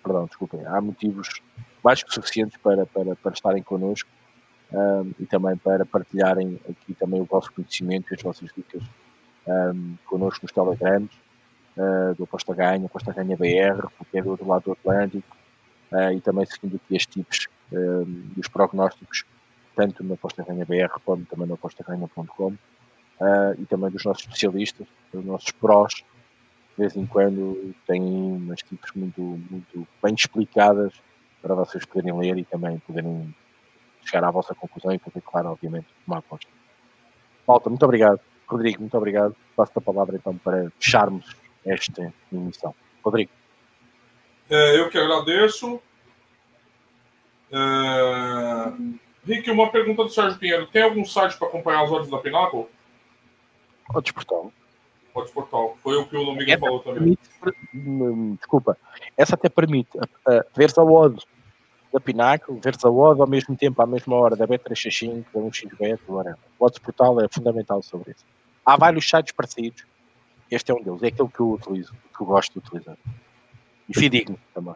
perdão, 0.02 0.26
desculpem, 0.26 0.64
há 0.66 0.80
motivos 0.80 1.40
mais 1.82 2.02
que 2.02 2.12
suficientes 2.12 2.56
para, 2.56 2.86
para, 2.86 3.14
para 3.14 3.32
estarem 3.32 3.62
connosco 3.62 4.10
um, 4.72 5.12
e 5.20 5.26
também 5.26 5.56
para 5.56 5.86
partilharem 5.86 6.58
aqui 6.68 6.94
também 6.94 7.20
o 7.20 7.24
vosso 7.24 7.52
conhecimento 7.52 8.10
e 8.10 8.16
as 8.16 8.22
vossas 8.22 8.50
dicas 8.56 8.82
um, 9.46 9.96
connosco 10.06 10.44
nos 10.44 10.52
telegrams 10.52 11.10
uh, 11.76 12.14
do 12.14 12.24
Aposta 12.24 12.54
Ganha, 12.54 12.86
Aposta 12.86 13.12
Ganha 13.12 13.36
BR, 13.36 13.88
porque 13.96 14.18
é 14.18 14.22
do 14.22 14.30
outro 14.30 14.46
lado 14.46 14.64
do 14.64 14.72
Atlântico, 14.72 15.36
uh, 15.92 16.12
e 16.12 16.20
também 16.20 16.46
seguindo 16.46 16.76
aqui 16.76 16.96
as 16.96 17.06
tips 17.06 17.46
um, 17.74 18.30
e 18.36 18.40
os 18.40 18.48
prognósticos, 18.48 19.24
tanto 19.74 20.02
na 20.04 20.14
Aposta 20.14 20.44
Ganha 20.44 20.64
BR 20.64 21.00
como 21.04 21.24
também 21.26 21.46
no 21.46 21.54
apostaganha.com, 21.54 22.48
uh, 22.48 22.56
e 23.58 23.66
também 23.66 23.90
dos 23.90 24.04
nossos 24.04 24.22
especialistas, 24.24 24.86
dos 25.12 25.24
nossos 25.24 25.50
prós, 25.50 25.94
de 25.94 26.04
vez 26.78 26.96
em 26.96 27.06
quando 27.06 27.74
têm 27.86 28.02
umas 28.02 28.60
tips 28.60 28.92
muito, 28.94 29.20
muito 29.20 29.86
bem 30.02 30.14
explicadas 30.14 30.92
para 31.40 31.54
vocês 31.54 31.84
poderem 31.84 32.18
ler 32.18 32.38
e 32.38 32.44
também 32.44 32.78
poderem 32.80 33.34
chegar 34.04 34.26
à 34.26 34.30
vossa 34.30 34.54
conclusão 34.54 34.92
e 34.92 34.98
fazer, 34.98 35.20
claro, 35.20 35.48
obviamente, 35.50 35.86
uma 36.06 36.18
aposta. 36.18 36.50
Malta, 37.46 37.68
muito 37.68 37.84
obrigado. 37.84 38.20
Rodrigo, 38.46 38.80
muito 38.80 38.96
obrigado. 38.96 39.34
Passo 39.56 39.72
a 39.76 39.80
palavra 39.80 40.16
então 40.16 40.36
para 40.36 40.70
fecharmos 40.78 41.36
esta 41.64 42.12
emissão. 42.32 42.74
Rodrigo. 43.02 43.30
É, 44.50 44.78
eu 44.78 44.90
que 44.90 44.98
agradeço. 44.98 45.80
É... 47.54 48.72
Rick, 49.26 49.50
uma 49.50 49.70
pergunta 49.70 50.02
do 50.02 50.10
Sérgio 50.10 50.38
Pinheiro. 50.38 50.66
Tem 50.66 50.82
algum 50.82 51.04
site 51.04 51.38
para 51.38 51.48
acompanhar 51.48 51.84
as 51.84 51.90
odds 51.90 52.10
da 52.10 52.18
Pinnacle? 52.18 52.66
Odds 53.94 54.12
Portal. 54.12 54.52
Odds 55.14 55.32
Portal. 55.32 55.78
Foi 55.82 55.96
o 55.96 56.06
que 56.06 56.16
o 56.16 56.34
Miguel 56.34 56.58
falou 56.58 56.80
também. 56.80 57.16
Permite, 57.40 58.36
desculpa. 58.36 58.76
Essa 59.16 59.36
até 59.36 59.48
permite 59.48 59.96
uh, 59.96 60.44
ver 60.54 60.70
se 60.70 60.78
a 60.78 60.82
odds 60.82 61.24
da 61.94 62.00
Pinaco, 62.00 62.58
veres 62.60 62.84
a 62.84 62.90
odd 62.90 63.20
ao 63.20 63.28
mesmo 63.28 63.56
tempo, 63.56 63.80
à 63.80 63.86
mesma 63.86 64.16
hora, 64.16 64.34
da 64.34 64.48
Bet365, 64.48 65.26
da 65.32 65.40
1xBet, 65.40 66.00
whatever. 66.08 66.38
O 66.58 66.66
Odds 66.66 66.80
Portal 66.80 67.20
é 67.20 67.28
fundamental 67.28 67.80
sobre 67.84 68.10
isso. 68.10 68.24
Há 68.66 68.76
vários 68.76 69.08
sites 69.08 69.32
parecidos, 69.32 69.86
este 70.50 70.72
é 70.72 70.74
um 70.74 70.82
deles, 70.82 71.04
é 71.04 71.06
aquele 71.06 71.28
que 71.28 71.38
eu 71.38 71.52
utilizo, 71.52 71.92
que 71.92 72.20
eu 72.20 72.26
gosto 72.26 72.52
de 72.52 72.58
utilizar. 72.58 72.96
E 73.88 73.96
fidigno 73.96 74.36
também. 74.52 74.74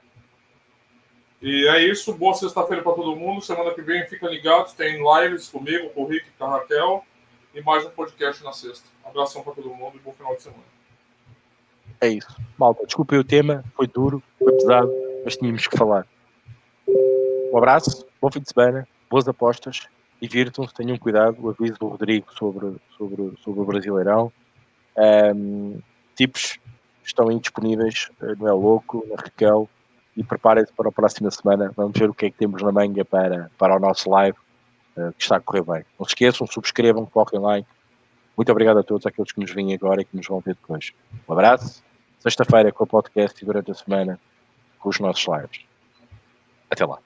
E 1.40 1.68
é 1.68 1.84
isso, 1.84 2.12
boa 2.12 2.34
sexta-feira 2.34 2.82
para 2.82 2.94
todo 2.94 3.14
mundo. 3.14 3.40
Semana 3.40 3.72
que 3.72 3.80
vem, 3.80 4.04
fica 4.06 4.26
ligados, 4.26 4.72
tem 4.72 4.98
lives 4.98 5.48
comigo, 5.48 5.88
com 5.90 6.02
o 6.02 6.06
Rick 6.06 6.26
com 6.36 6.44
a 6.44 6.58
Raquel, 6.58 7.04
e 7.54 7.62
mais 7.62 7.86
um 7.86 7.90
podcast 7.90 8.42
na 8.42 8.52
sexta. 8.52 8.88
Abração 9.04 9.42
para 9.44 9.52
todo 9.52 9.72
mundo 9.72 9.96
e 9.96 10.00
bom 10.00 10.12
final 10.12 10.34
de 10.34 10.42
semana. 10.42 10.64
É 12.00 12.08
isso. 12.08 12.36
Malta, 12.58 12.84
desculpem 12.84 13.20
o 13.20 13.24
tema, 13.24 13.64
foi 13.76 13.86
duro, 13.86 14.20
foi 14.36 14.52
pesado, 14.52 14.92
mas 15.24 15.36
tínhamos 15.36 15.64
que 15.68 15.78
falar. 15.78 16.08
Um 16.88 17.56
abraço, 17.56 18.04
bom 18.20 18.32
fim 18.32 18.40
de 18.40 18.48
semana, 18.48 18.88
boas 19.08 19.28
apostas, 19.28 19.86
divirtam-se, 20.20 20.74
tenham 20.74 20.98
cuidado. 20.98 21.36
O 21.40 21.50
aviso 21.50 21.78
do 21.78 21.86
Rodrigo 21.86 22.26
sobre, 22.36 22.74
sobre, 22.96 23.32
sobre 23.44 23.60
o 23.60 23.64
Brasileirão. 23.64 24.32
Um, 24.96 25.80
tipos 26.16 26.58
estão 27.04 27.30
indisponíveis, 27.30 28.10
eh, 28.20 28.34
não 28.36 28.48
é 28.48 28.52
louco, 28.52 29.06
na 29.08 29.14
Raquel. 29.14 29.68
E 30.18 30.24
preparem-se 30.24 30.72
para 30.72 30.88
a 30.88 30.92
próxima 30.92 31.30
semana. 31.30 31.72
Vamos 31.76 31.98
ver 31.98 32.10
o 32.10 32.14
que 32.14 32.26
é 32.26 32.30
que 32.30 32.36
temos 32.36 32.60
na 32.60 32.72
manga 32.72 33.04
para, 33.04 33.50
para 33.56 33.76
o 33.76 33.78
nosso 33.78 34.10
live, 34.10 34.36
uh, 34.96 35.12
que 35.12 35.22
está 35.22 35.36
a 35.36 35.40
correr 35.40 35.62
bem. 35.62 35.84
Não 35.98 36.04
se 36.04 36.10
esqueçam, 36.10 36.46
subscrevam, 36.46 37.06
coloquem 37.06 37.38
like. 37.38 37.68
Muito 38.36 38.50
obrigado 38.50 38.78
a 38.78 38.82
todos 38.82 39.06
aqueles 39.06 39.32
que 39.32 39.40
nos 39.40 39.52
vêm 39.52 39.72
agora 39.72 40.02
e 40.02 40.04
que 40.04 40.16
nos 40.16 40.26
vão 40.26 40.40
ver 40.40 40.54
depois. 40.54 40.92
Um 41.28 41.32
abraço 41.32 41.82
sexta-feira 42.18 42.72
com 42.72 42.84
o 42.84 42.86
podcast 42.86 43.40
e 43.40 43.46
durante 43.46 43.70
a 43.70 43.74
semana 43.74 44.18
com 44.78 44.88
os 44.88 44.98
nossos 44.98 45.24
lives. 45.26 45.64
Até 46.70 46.84
lá. 46.84 46.98